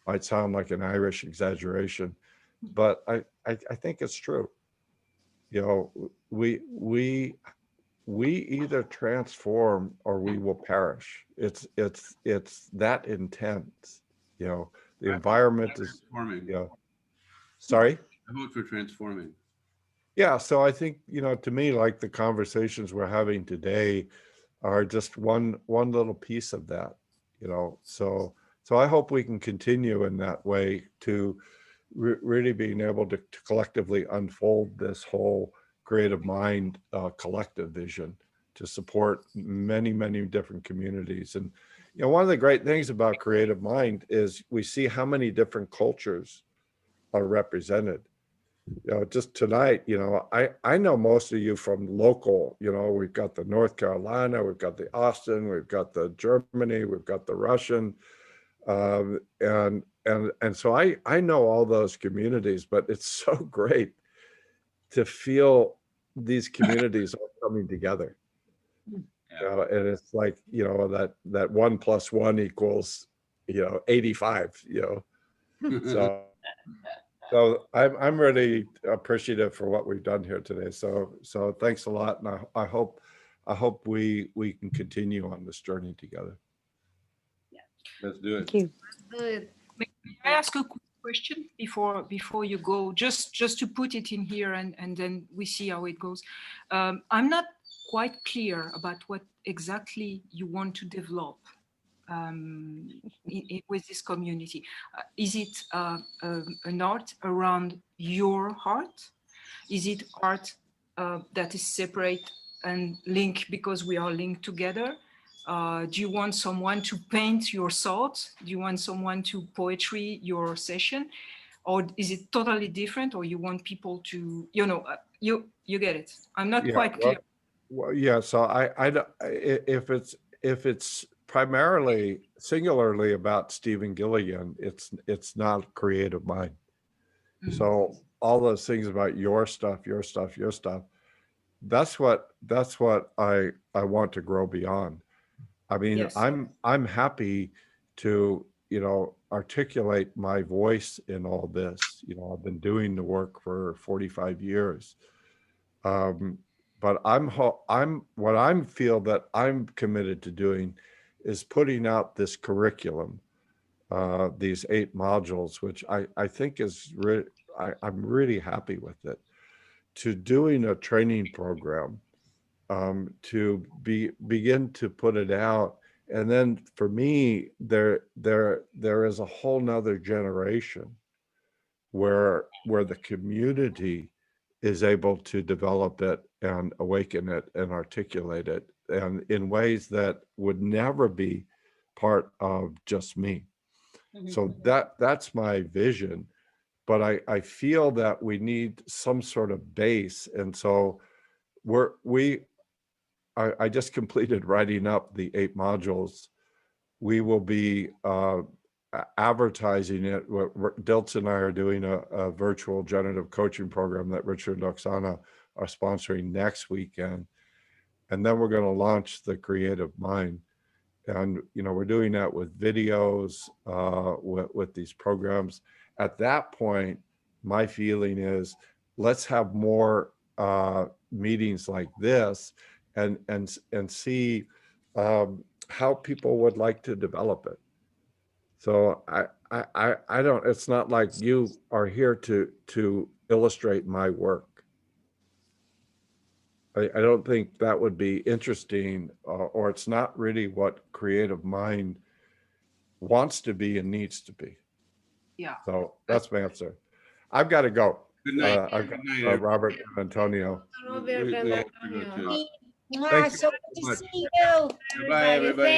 [0.08, 2.16] might sound like an Irish exaggeration,
[2.74, 4.50] but I, I, I think it's true.
[5.50, 7.36] You know, we we
[8.06, 11.26] we either transform or we will perish.
[11.38, 14.02] It's it's it's that intense.
[14.40, 16.48] You know, the environment is Transforming.
[16.48, 16.78] you know.
[17.60, 17.98] Sorry.
[18.30, 19.32] I vote for transforming.
[20.16, 24.08] Yeah, so I think, you know, to me, like the conversations we're having today
[24.62, 26.96] are just one one little piece of that,
[27.40, 27.80] you know.
[27.84, 28.34] So
[28.64, 31.38] so I hope we can continue in that way to
[31.96, 38.16] re- really being able to, to collectively unfold this whole creative mind uh, collective vision
[38.56, 41.52] to support many many different communities and
[41.96, 45.32] you know one of the great things about creative mind is we see how many
[45.32, 46.44] different cultures
[47.14, 48.02] are represented
[48.68, 52.72] you know just tonight you know i i know most of you from local you
[52.72, 57.06] know we've got the north carolina we've got the austin we've got the germany we've
[57.06, 57.94] got the russian
[58.68, 63.94] um, and and and so i i know all those communities but it's so great
[64.92, 65.78] to feel
[66.16, 68.16] these communities all coming together.
[68.92, 69.04] You
[69.42, 73.08] know, and it's like you know that that one plus one equals
[73.48, 75.04] you know 85 you know?
[75.92, 76.24] So
[77.32, 80.70] so I'm I'm really appreciative for what we've done here today.
[80.72, 83.00] So so thanks a lot, and I, I hope
[83.48, 86.38] I hope we we can continue on this journey together.
[87.52, 87.62] Yeah.
[88.04, 88.52] Let's do it.
[88.52, 88.70] Thank you.
[89.10, 89.50] Good.
[89.78, 89.88] May
[90.26, 92.92] I ask a quick question before before you go?
[92.92, 96.22] Just just to put it in here and and then we see how it goes.
[96.70, 97.46] Um, I'm not
[97.90, 101.38] quite clear about what exactly you want to develop
[102.16, 102.90] um,
[103.36, 104.60] i- i- with this community.
[104.98, 108.98] Uh, is it uh, um, an art around your heart?
[109.70, 110.54] Is it art
[110.98, 112.30] uh, that is separate
[112.64, 114.90] and linked because we are linked together?
[115.48, 118.20] Uh, do you want someone to paint your thoughts?
[118.44, 121.10] Do you want someone to poetry your session?
[121.64, 125.78] Or is it totally different or you want people to, you know, uh, you you
[125.80, 126.10] get it.
[126.36, 127.20] I'm not Yeah, quite well- clear.
[127.70, 128.20] Well, yeah.
[128.22, 134.92] So I I don't- i- if it's if it's primarily singularly about Stephen Gilligan, it's
[135.08, 136.52] it's not creative mind.
[137.52, 140.84] So all those things about your stuff, your stuff, your stuff,
[141.64, 145.00] that's what that's what I I want to grow beyond.
[145.70, 146.18] I mean, Yes.
[146.18, 147.54] I'm I'm happy
[148.04, 152.04] to, you know, articulate my voice in all this.
[152.06, 154.98] You know, I've been doing the work for 45 years.
[155.86, 156.40] Um,
[156.82, 160.76] but I'm ho- I'm what I'm feel that I'm committed to doing
[161.26, 163.20] is putting out this curriculum,
[163.90, 167.26] uh, these eight modules, which I I think is re-
[167.60, 169.20] I, I'm really happy with it,
[169.96, 172.00] to doing a training program,
[172.70, 175.78] um, to be begin to put it out,
[176.10, 180.96] and then for me there there there is a whole nother generation
[181.92, 184.10] where where the community
[184.62, 190.20] is able to develop it and awaken it and articulate it and in ways that
[190.38, 191.46] would never be
[191.96, 193.46] part of just me
[194.30, 196.26] so that that's my vision
[196.88, 201.00] but i i feel that we need some sort of base and so
[201.64, 202.42] we're, we,
[203.38, 206.28] I, I just completed writing up the eight modules.
[207.00, 208.42] We will be uh,
[209.18, 210.30] advertising it.
[210.30, 210.50] We're-
[211.16, 215.20] and I are doing a, a virtual generative coaching program that Richard and Oksana
[215.56, 217.26] are sponsoring next weekend.
[218.12, 220.40] And then we're going to launch the Creative Mind.
[221.08, 225.62] And, you know, we're doing that with videos, uh, with, with these programs.
[225.98, 227.00] At that point,
[227.44, 228.56] my feeling is,
[228.98, 232.54] let's have more uh, meetings like this
[232.96, 234.44] and, and, and see
[234.96, 237.60] um, how people would like to develop it.
[238.58, 239.26] So I,
[239.74, 244.51] I, I, don't, it's not like you are here to, to illustrate my work.
[246.76, 251.44] I, I don't think that would be interesting, uh, or it's not really what creative
[251.44, 251.98] mind
[253.00, 254.58] wants to be and needs to be.
[255.38, 255.56] Yeah.
[255.66, 256.76] So that's my answer.
[257.32, 258.00] I've got to go.
[258.26, 258.58] Good night.
[258.58, 259.38] Uh, I've got Good night, uh.
[259.38, 260.62] Robert and Antonio.
[260.88, 262.16] Robert and we have to Antonio.
[262.16, 262.46] go too.
[262.94, 263.98] Mwah, Thank you so so good to much.
[264.00, 264.70] see you.
[265.10, 265.72] Bye, everybody.